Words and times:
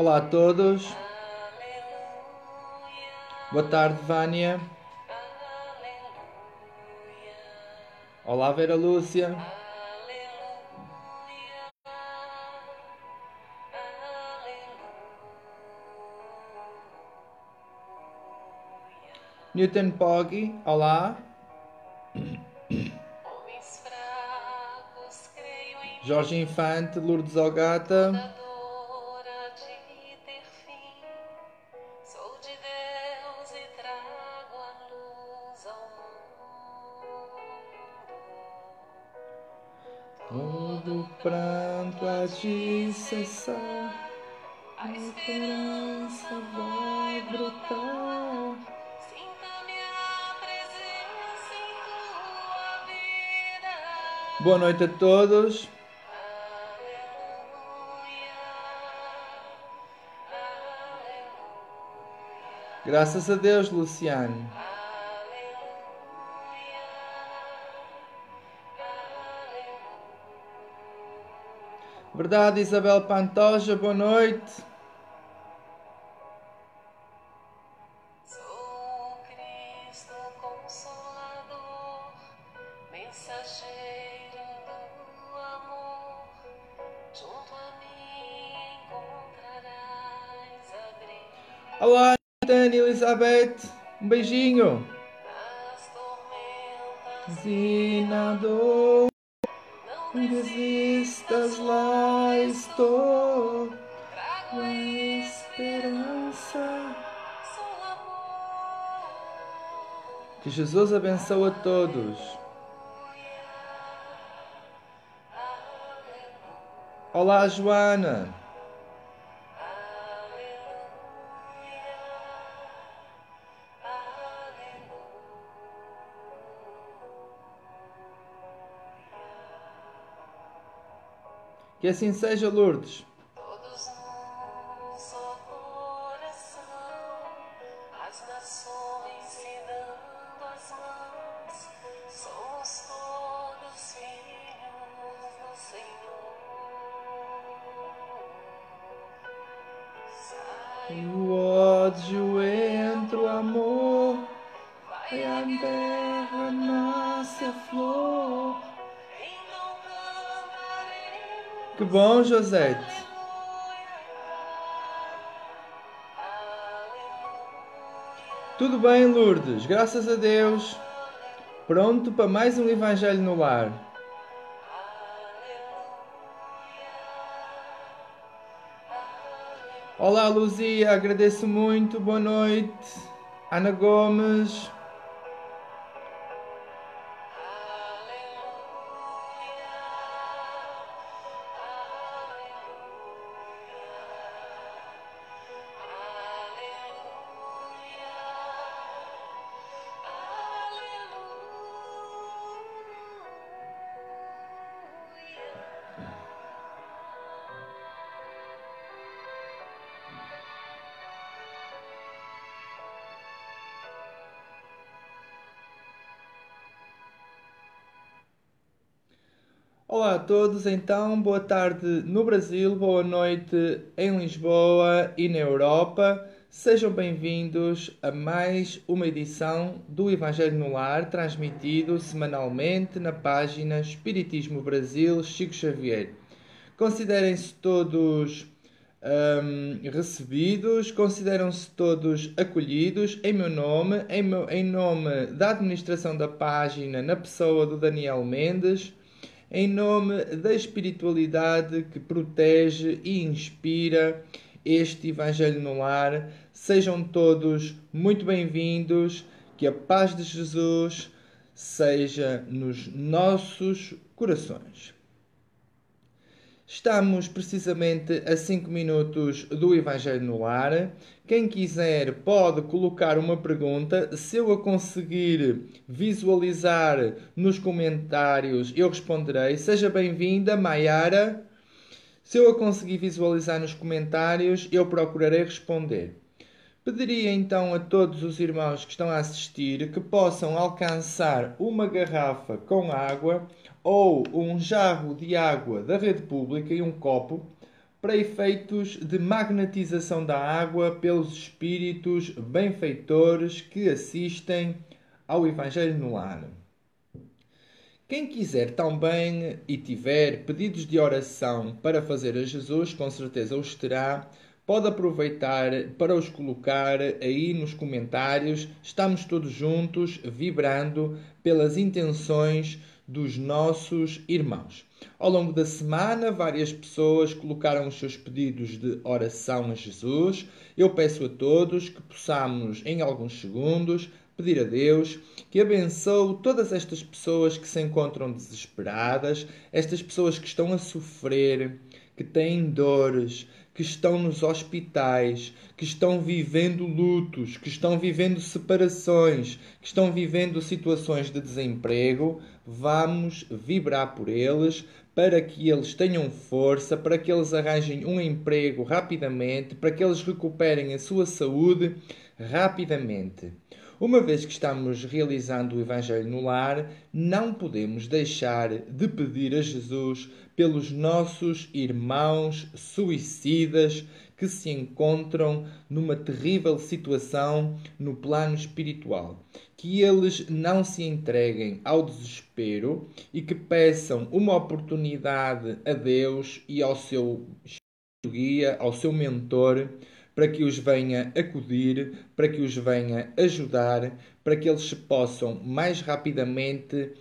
Olá 0.00 0.18
a 0.18 0.20
todos, 0.20 0.94
boa 3.50 3.64
tarde 3.64 4.00
Vânia, 4.02 4.60
olá 8.24 8.52
Vera 8.52 8.76
Lúcia. 8.76 9.36
Newton 19.52 19.90
Poggi, 19.90 20.54
olá, 20.64 21.16
Jorge 26.04 26.40
Infante, 26.40 27.00
Lourdes 27.00 27.34
Ogata, 27.34 28.12
Boa 54.58 54.72
noite 54.72 54.82
a 54.82 54.88
todos, 54.88 55.68
graças 62.84 63.30
a 63.30 63.36
Deus 63.36 63.70
Luciano, 63.70 64.50
verdade 72.12 72.60
Isabel 72.60 73.02
Pantoja, 73.02 73.76
boa 73.76 73.94
noite, 73.94 74.64
Sou 78.26 79.20
Cristo 79.28 80.14
Consolador, 80.40 82.12
mensageiro 82.90 83.77
olá 91.80 92.14
Natânia 92.42 92.80
Elizabeth, 92.80 93.56
um 94.02 94.08
beijinho, 94.08 94.86
dor, 98.40 99.08
Não 100.14 100.26
desistas, 100.26 101.58
lá 101.58 102.36
estou, 102.38 103.72
trago 104.12 104.62
a 104.62 104.72
esperança. 104.72 106.96
Que 110.42 110.50
Jesus 110.50 110.92
abençoe 110.92 111.48
a 111.48 111.50
todos. 111.50 112.38
Olá, 117.12 117.48
Joana. 117.48 118.32
Que 131.80 131.88
assim 131.88 132.12
seja, 132.12 132.48
Lourdes. 132.48 133.07
Josete. 162.38 163.04
Tudo 168.56 168.78
bem, 168.78 169.06
Lourdes, 169.06 169.66
graças 169.66 170.08
a 170.08 170.14
Deus. 170.14 170.76
Pronto 171.66 172.12
para 172.12 172.28
mais 172.28 172.56
um 172.56 172.68
Evangelho 172.68 173.20
no 173.20 173.34
Lar. 173.34 173.72
Olá, 179.98 180.28
Luzia, 180.28 180.92
agradeço 180.92 181.44
muito. 181.44 181.98
Boa 181.98 182.20
noite. 182.20 183.00
Ana 183.50 183.72
Gomes. 183.72 184.70
Olá 219.90 220.16
a 220.16 220.18
todos, 220.18 220.66
então, 220.66 221.18
boa 221.20 221.40
tarde 221.40 221.86
no 222.04 222.22
Brasil, 222.22 222.76
boa 222.76 223.02
noite 223.02 223.80
em 223.96 224.18
Lisboa 224.18 225.14
e 225.16 225.30
na 225.30 225.38
Europa. 225.38 226.28
Sejam 226.50 226.90
bem-vindos 226.90 227.96
a 228.02 228.12
mais 228.12 228.82
uma 228.86 229.06
edição 229.06 229.76
do 229.88 230.10
Evangelho 230.10 230.58
no 230.58 230.72
Lar, 230.72 231.08
transmitido 231.08 231.98
semanalmente 231.98 232.98
na 232.98 233.12
página 233.12 233.80
Espiritismo 233.80 234.60
Brasil 234.60 235.24
Chico 235.24 235.54
Xavier. 235.54 236.10
Considerem-se 236.76 237.54
todos 237.54 238.46
hum, 239.42 239.80
recebidos, 239.90 240.90
consideram-se 240.92 241.70
todos 241.70 242.34
acolhidos 242.36 243.18
em 243.24 243.32
meu 243.32 243.48
nome, 243.48 244.04
em, 244.10 244.22
meu- 244.22 244.50
em 244.50 244.62
nome 244.62 245.28
da 245.28 245.52
administração 245.52 246.14
da 246.14 246.28
página, 246.28 247.00
na 247.00 247.16
pessoa 247.16 247.64
do 247.64 247.78
Daniel 247.78 248.22
Mendes 248.22 248.92
em 249.50 249.66
nome 249.66 250.24
da 250.24 250.52
espiritualidade 250.52 251.86
que 251.90 251.98
protege 251.98 253.00
e 253.02 253.22
inspira 253.22 254.22
este 254.64 255.08
Evangelho 255.08 255.60
no 255.60 255.78
Lar. 255.78 256.30
Sejam 256.52 257.02
todos 257.02 257.74
muito 257.92 258.26
bem-vindos, 258.26 259.24
que 259.56 259.66
a 259.66 259.72
paz 259.72 260.14
de 260.14 260.22
Jesus 260.22 261.10
seja 261.54 262.44
nos 262.48 262.86
nossos 262.88 263.94
corações. 264.14 264.94
Estamos 266.66 267.26
precisamente 267.26 268.22
a 268.26 268.36
5 268.36 268.70
minutos 268.70 269.44
do 269.44 269.74
Evangelho 269.74 270.20
no 270.20 270.42
Lar. 270.42 270.92
Quem 271.28 271.46
quiser 271.46 272.22
pode 272.22 272.62
colocar 272.62 273.18
uma 273.18 273.36
pergunta. 273.36 274.16
Se 274.16 274.38
eu 274.38 274.50
a 274.50 274.62
conseguir 274.62 275.60
visualizar 275.86 277.16
nos 277.36 277.58
comentários, 277.58 278.72
eu 278.74 278.88
responderei. 278.88 279.58
Seja 279.58 279.90
bem-vinda, 279.90 280.56
Maiara. 280.56 281.44
Se 282.24 282.38
eu 282.38 282.50
a 282.50 282.58
conseguir 282.58 282.96
visualizar 282.96 283.60
nos 283.60 283.74
comentários, 283.74 284.70
eu 284.72 284.86
procurarei 284.86 285.44
responder. 285.44 286.16
Pediria 286.82 287.30
então 287.30 287.74
a 287.74 287.78
todos 287.78 288.22
os 288.22 288.40
irmãos 288.40 288.86
que 288.86 288.92
estão 288.92 289.10
a 289.10 289.18
assistir 289.18 289.92
que 289.92 290.00
possam 290.00 290.56
alcançar 290.56 291.54
uma 291.58 291.86
garrafa 291.86 292.56
com 292.56 292.90
água 292.90 293.46
ou 293.84 294.24
um 294.32 294.58
jarro 294.58 295.14
de 295.14 295.36
água 295.36 295.82
da 295.82 295.98
rede 295.98 296.22
pública 296.22 296.72
e 296.72 296.80
um 296.80 296.90
copo 296.90 297.57
para 298.00 298.16
efeitos 298.16 298.96
de 298.96 299.18
magnetização 299.18 300.24
da 300.24 300.38
água 300.38 300.96
pelos 300.96 301.32
espíritos 301.32 302.30
benfeitores 302.30 303.60
que 303.60 303.88
assistem 303.88 304.76
ao 305.26 305.46
Evangelho 305.46 305.98
no 305.98 306.14
Lar. 306.14 306.48
Quem 308.08 308.26
quiser 308.26 308.70
também 308.70 309.58
e 309.68 309.76
tiver 309.76 310.44
pedidos 310.44 310.86
de 310.86 310.98
oração 310.98 311.76
para 311.82 312.00
fazer 312.00 312.36
a 312.38 312.44
Jesus, 312.44 312.94
com 312.94 313.10
certeza 313.10 313.54
os 313.54 313.74
terá 313.74 314.30
pode 314.64 314.86
aproveitar 314.86 315.70
para 315.98 316.14
os 316.14 316.28
colocar 316.28 317.00
aí 317.00 317.52
nos 317.52 317.74
comentários. 317.74 318.68
Estamos 318.82 319.24
todos 319.24 319.50
juntos, 319.50 320.20
vibrando 320.24 321.18
pelas 321.42 321.76
intenções 321.76 322.78
dos 323.06 323.36
nossos 323.36 324.20
irmãos. 324.28 324.87
Ao 325.18 325.28
longo 325.28 325.52
da 325.52 325.64
semana, 325.64 326.30
várias 326.30 326.72
pessoas 326.72 327.34
colocaram 327.34 327.88
os 327.88 327.98
seus 327.98 328.16
pedidos 328.16 328.78
de 328.78 329.00
oração 329.02 329.70
a 329.70 329.74
Jesus. 329.74 330.46
Eu 330.76 330.90
peço 330.90 331.24
a 331.24 331.28
todos 331.28 331.88
que 331.88 332.00
possamos, 332.02 332.82
em 332.84 333.00
alguns 333.00 333.40
segundos, 333.40 334.08
pedir 334.36 334.60
a 334.60 334.64
Deus 334.64 335.18
que 335.50 335.60
abençoe 335.60 336.38
todas 336.42 336.72
estas 336.72 337.02
pessoas 337.02 337.58
que 337.58 337.66
se 337.66 337.80
encontram 337.80 338.30
desesperadas, 338.30 339.46
estas 339.72 340.00
pessoas 340.00 340.38
que 340.38 340.46
estão 340.46 340.72
a 340.72 340.78
sofrer, 340.78 341.80
que 342.16 342.22
têm 342.22 342.70
dores, 342.70 343.48
que 343.78 343.82
estão 343.82 344.18
nos 344.18 344.42
hospitais, 344.42 345.54
que 345.76 345.84
estão 345.84 346.20
vivendo 346.20 346.84
lutos, 346.84 347.56
que 347.56 347.68
estão 347.68 347.96
vivendo 347.96 348.40
separações, 348.40 349.56
que 349.80 349.86
estão 349.86 350.10
vivendo 350.10 350.60
situações 350.60 351.30
de 351.30 351.40
desemprego, 351.40 352.40
vamos 352.66 353.46
vibrar 353.48 354.16
por 354.16 354.28
eles 354.28 354.84
para 355.14 355.40
que 355.40 355.70
eles 355.70 355.94
tenham 355.94 356.28
força, 356.28 356.96
para 356.96 357.16
que 357.16 357.30
eles 357.30 357.54
arranjem 357.54 358.04
um 358.04 358.20
emprego 358.20 358.82
rapidamente, 358.82 359.76
para 359.76 359.92
que 359.92 360.02
eles 360.02 360.22
recuperem 360.22 360.92
a 360.92 360.98
sua 360.98 361.24
saúde 361.24 361.94
rapidamente. 362.36 363.52
Uma 364.00 364.20
vez 364.20 364.44
que 364.44 364.52
estamos 364.52 365.04
realizando 365.04 365.74
o 365.74 365.80
Evangelho 365.80 366.30
no 366.30 366.40
lar, 366.40 366.88
não 367.12 367.52
podemos 367.52 368.06
deixar 368.06 368.68
de 368.68 369.08
pedir 369.08 369.52
a 369.56 369.60
Jesus 369.60 370.30
pelos 370.54 370.92
nossos 370.92 371.68
irmãos 371.74 372.68
suicidas 372.76 374.04
que 374.36 374.46
se 374.46 374.70
encontram 374.70 375.66
numa 375.90 376.14
terrível 376.14 376.78
situação 376.78 377.76
no 377.98 378.14
plano 378.14 378.54
espiritual. 378.54 379.44
Que 379.76 380.00
eles 380.00 380.48
não 380.48 380.84
se 380.84 381.02
entreguem 381.02 381.80
ao 381.84 382.04
desespero 382.04 383.08
e 383.34 383.42
que 383.42 383.54
peçam 383.54 384.28
uma 384.30 384.54
oportunidade 384.54 385.76
a 385.84 385.92
Deus 385.92 386.62
e 386.68 386.80
ao 386.84 386.94
seu 386.94 387.48
guia, 388.24 388.76
ao 388.78 388.92
seu 388.92 389.12
mentor 389.12 389.88
para 390.38 390.46
que 390.46 390.62
os 390.62 390.78
venha 390.78 391.32
acudir, 391.36 392.12
para 392.36 392.48
que 392.48 392.60
os 392.60 392.76
venha 392.76 393.32
ajudar, 393.36 394.16
para 394.44 394.54
que 394.54 394.68
eles 394.68 394.82
se 394.82 394.94
possam 394.94 395.56
mais 395.64 396.00
rapidamente 396.00 397.12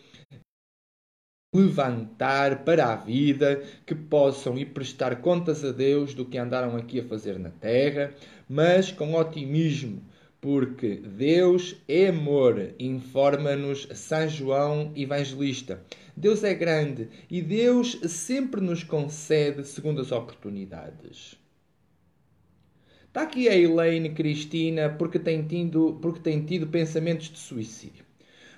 levantar 1.51 2.63
para 2.63 2.93
a 2.93 2.95
vida, 2.95 3.63
que 3.87 3.95
possam 3.95 4.55
ir 4.55 4.65
prestar 4.67 5.19
contas 5.19 5.65
a 5.65 5.71
Deus 5.71 6.13
do 6.13 6.25
que 6.25 6.37
andaram 6.37 6.75
aqui 6.77 6.99
a 6.99 7.05
fazer 7.05 7.39
na 7.39 7.49
terra, 7.49 8.13
mas 8.47 8.91
com 8.91 9.15
otimismo, 9.15 10.03
porque 10.39 10.97
Deus 10.97 11.75
é 11.87 12.09
amor, 12.09 12.75
informa-nos 12.77 13.87
São 13.95 14.29
João 14.29 14.91
Evangelista. 14.95 15.81
Deus 16.15 16.43
é 16.43 16.53
grande 16.53 17.09
e 17.31 17.41
Deus 17.41 17.99
sempre 18.11 18.61
nos 18.61 18.83
concede 18.83 19.67
segundo 19.67 20.01
as 20.01 20.11
oportunidades. 20.11 21.46
Está 23.17 23.25
aqui 23.25 23.49
a 23.49 23.57
Elaine 23.57 24.11
Cristina 24.11 24.89
porque 24.89 25.17
tem, 25.17 25.41
tido, 25.41 25.97
porque 25.99 26.19
tem 26.19 26.45
tido 26.45 26.67
pensamentos 26.67 27.31
de 27.31 27.39
suicídio. 27.39 28.05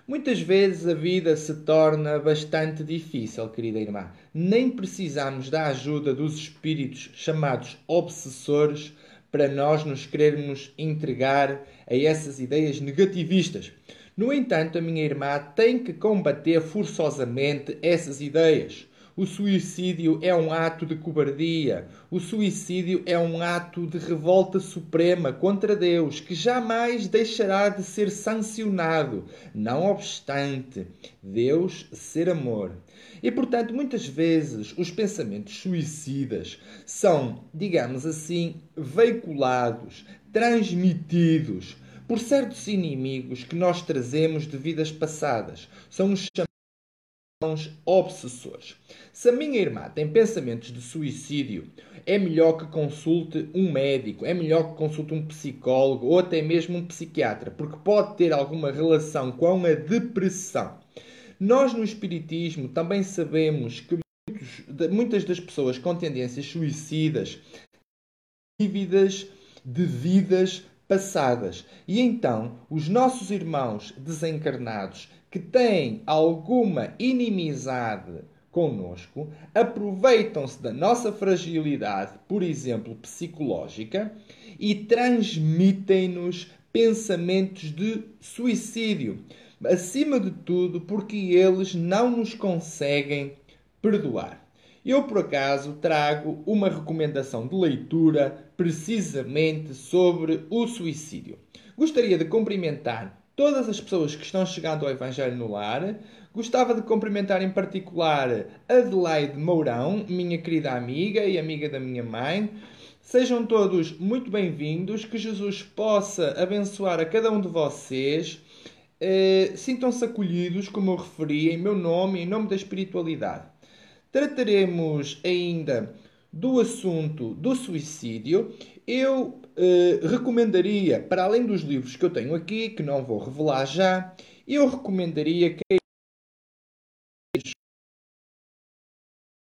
Muitas 0.05 0.41
vezes 0.41 0.85
a 0.85 0.93
vida 0.93 1.33
se 1.37 1.61
torna 1.61 2.19
bastante 2.19 2.83
difícil, 2.83 3.47
querida 3.47 3.79
irmã. 3.79 4.11
Nem 4.33 4.69
precisamos 4.69 5.49
da 5.49 5.67
ajuda 5.67 6.13
dos 6.13 6.35
espíritos 6.35 7.09
chamados 7.13 7.77
obsessores 7.87 8.91
para 9.31 9.47
nós 9.47 9.85
nos 9.85 10.05
querermos 10.05 10.73
entregar 10.77 11.65
a 11.89 11.95
essas 11.95 12.41
ideias 12.41 12.81
negativistas. 12.81 13.71
No 14.17 14.33
entanto, 14.33 14.77
a 14.77 14.81
minha 14.81 15.05
irmã 15.05 15.39
tem 15.55 15.79
que 15.79 15.93
combater 15.93 16.59
forçosamente 16.59 17.77
essas 17.81 18.19
ideias. 18.19 18.88
O 19.19 19.25
suicídio 19.25 20.17
é 20.21 20.33
um 20.33 20.49
ato 20.49 20.85
de 20.85 20.95
cobardia. 20.95 21.89
O 22.09 22.21
suicídio 22.21 23.03
é 23.05 23.19
um 23.19 23.41
ato 23.41 23.85
de 23.85 23.97
revolta 23.97 24.61
suprema 24.61 25.33
contra 25.33 25.75
Deus, 25.75 26.21
que 26.21 26.33
jamais 26.33 27.05
deixará 27.05 27.67
de 27.67 27.83
ser 27.83 28.11
sancionado. 28.11 29.25
Não 29.53 29.87
obstante, 29.87 30.87
Deus 31.21 31.89
ser 31.91 32.29
amor. 32.29 32.71
E 33.21 33.29
portanto, 33.29 33.73
muitas 33.73 34.07
vezes 34.07 34.73
os 34.77 34.89
pensamentos 34.89 35.57
suicidas 35.57 36.57
são, 36.85 37.43
digamos 37.53 38.05
assim, 38.05 38.61
veiculados, 38.73 40.05
transmitidos 40.31 41.75
por 42.07 42.19
certos 42.19 42.69
inimigos 42.69 43.43
que 43.43 43.57
nós 43.57 43.81
trazemos 43.81 44.47
de 44.47 44.55
vidas 44.55 44.93
passadas. 44.93 45.67
São 45.89 46.13
os 46.13 46.25
obsessores. 47.85 48.75
Se 49.13 49.29
a 49.29 49.31
minha 49.31 49.61
irmã 49.61 49.89
tem 49.89 50.11
pensamentos 50.11 50.73
de 50.73 50.81
suicídio, 50.81 51.71
é 52.05 52.17
melhor 52.17 52.57
que 52.57 52.67
consulte 52.67 53.49
um 53.55 53.71
médico, 53.71 54.25
é 54.25 54.33
melhor 54.33 54.71
que 54.71 54.77
consulte 54.77 55.13
um 55.13 55.25
psicólogo 55.25 56.07
ou 56.07 56.19
até 56.19 56.41
mesmo 56.41 56.77
um 56.77 56.85
psiquiatra, 56.85 57.49
porque 57.49 57.77
pode 57.77 58.17
ter 58.17 58.33
alguma 58.33 58.73
relação 58.73 59.31
com 59.31 59.65
a 59.65 59.73
depressão. 59.73 60.79
Nós 61.39 61.73
no 61.73 61.81
Espiritismo 61.81 62.67
também 62.67 63.03
sabemos 63.03 63.79
que 63.79 63.99
muitos, 64.27 64.89
muitas 64.91 65.23
das 65.23 65.39
pessoas 65.39 65.77
com 65.77 65.95
tendências 65.95 66.45
suicidas 66.45 67.39
dívidas 68.59 69.27
de 69.63 69.85
vidas 69.85 70.65
passadas. 70.89 71.65
E 71.87 72.01
então, 72.01 72.59
os 72.69 72.89
nossos 72.89 73.31
irmãos 73.31 73.93
desencarnados 73.97 75.07
que 75.29 75.39
têm 75.39 76.01
alguma 76.05 76.93
inimizade 76.97 78.21
conosco 78.51 79.29
aproveitam-se 79.53 80.61
da 80.61 80.73
nossa 80.73 81.11
fragilidade, 81.11 82.13
por 82.27 82.41
exemplo, 82.41 82.95
psicológica, 82.95 84.11
e 84.59 84.75
transmitem-nos 84.75 86.51
pensamentos 86.73 87.71
de 87.71 88.03
suicídio. 88.19 89.19
Acima 89.63 90.19
de 90.19 90.31
tudo, 90.31 90.81
porque 90.81 91.15
eles 91.15 91.75
não 91.75 92.09
nos 92.09 92.33
conseguem 92.33 93.33
perdoar. 93.81 94.45
Eu, 94.85 95.03
por 95.03 95.19
acaso, 95.19 95.73
trago 95.73 96.41
uma 96.45 96.69
recomendação 96.69 97.45
de 97.45 97.55
leitura 97.55 98.51
precisamente 98.55 99.73
sobre 99.73 100.45
o 100.49 100.65
suicídio. 100.67 101.37
Gostaria 101.77 102.17
de 102.17 102.25
cumprimentar 102.25 103.18
todas 103.39 103.69
as 103.69 103.79
pessoas 103.79 104.17
que 104.17 104.25
estão 104.25 104.45
chegando 104.45 104.85
ao 104.85 104.91
Evangelho 104.91 105.37
no 105.37 105.49
Lar. 105.49 105.95
Gostava 106.33 106.73
de 106.73 106.81
cumprimentar 106.81 107.41
em 107.41 107.49
particular 107.49 108.47
Adelaide 108.67 109.37
Mourão, 109.37 110.03
minha 110.09 110.37
querida 110.37 110.73
amiga 110.73 111.23
e 111.23 111.39
amiga 111.39 111.69
da 111.69 111.79
minha 111.79 112.03
mãe. 112.03 112.49
Sejam 113.01 113.45
todos 113.45 113.97
muito 113.97 114.29
bem-vindos, 114.29 115.05
que 115.05 115.17
Jesus 115.17 115.63
possa 115.63 116.31
abençoar 116.31 116.99
a 116.99 117.05
cada 117.05 117.31
um 117.31 117.39
de 117.39 117.47
vocês. 117.47 118.41
Eh, 118.99 119.53
Sintam-se 119.55 120.03
acolhidos, 120.03 120.67
como 120.67 120.91
eu 120.91 120.97
referi, 120.97 121.49
em 121.49 121.57
meu 121.57 121.77
nome 121.77 122.19
e 122.19 122.23
em 122.23 122.25
nome 122.25 122.49
da 122.49 122.57
espiritualidade. 122.57 123.45
Trataremos 124.11 125.21
ainda 125.23 125.95
do 126.31 126.59
assunto 126.59 127.35
do 127.35 127.55
suicídio. 127.55 128.53
Eu 128.85 129.39
eh, 129.61 129.99
recomendaria, 130.07 131.01
para 131.01 131.23
além 131.23 131.45
dos 131.45 131.61
livros 131.61 131.97
que 131.97 132.05
eu 132.05 132.09
tenho 132.09 132.33
aqui, 132.33 132.69
que 132.69 132.81
não 132.81 133.03
vou 133.03 133.19
revelar 133.19 133.65
já, 133.65 134.15
eu 134.47 134.69
recomendaria 134.69 135.53
que 135.53 135.61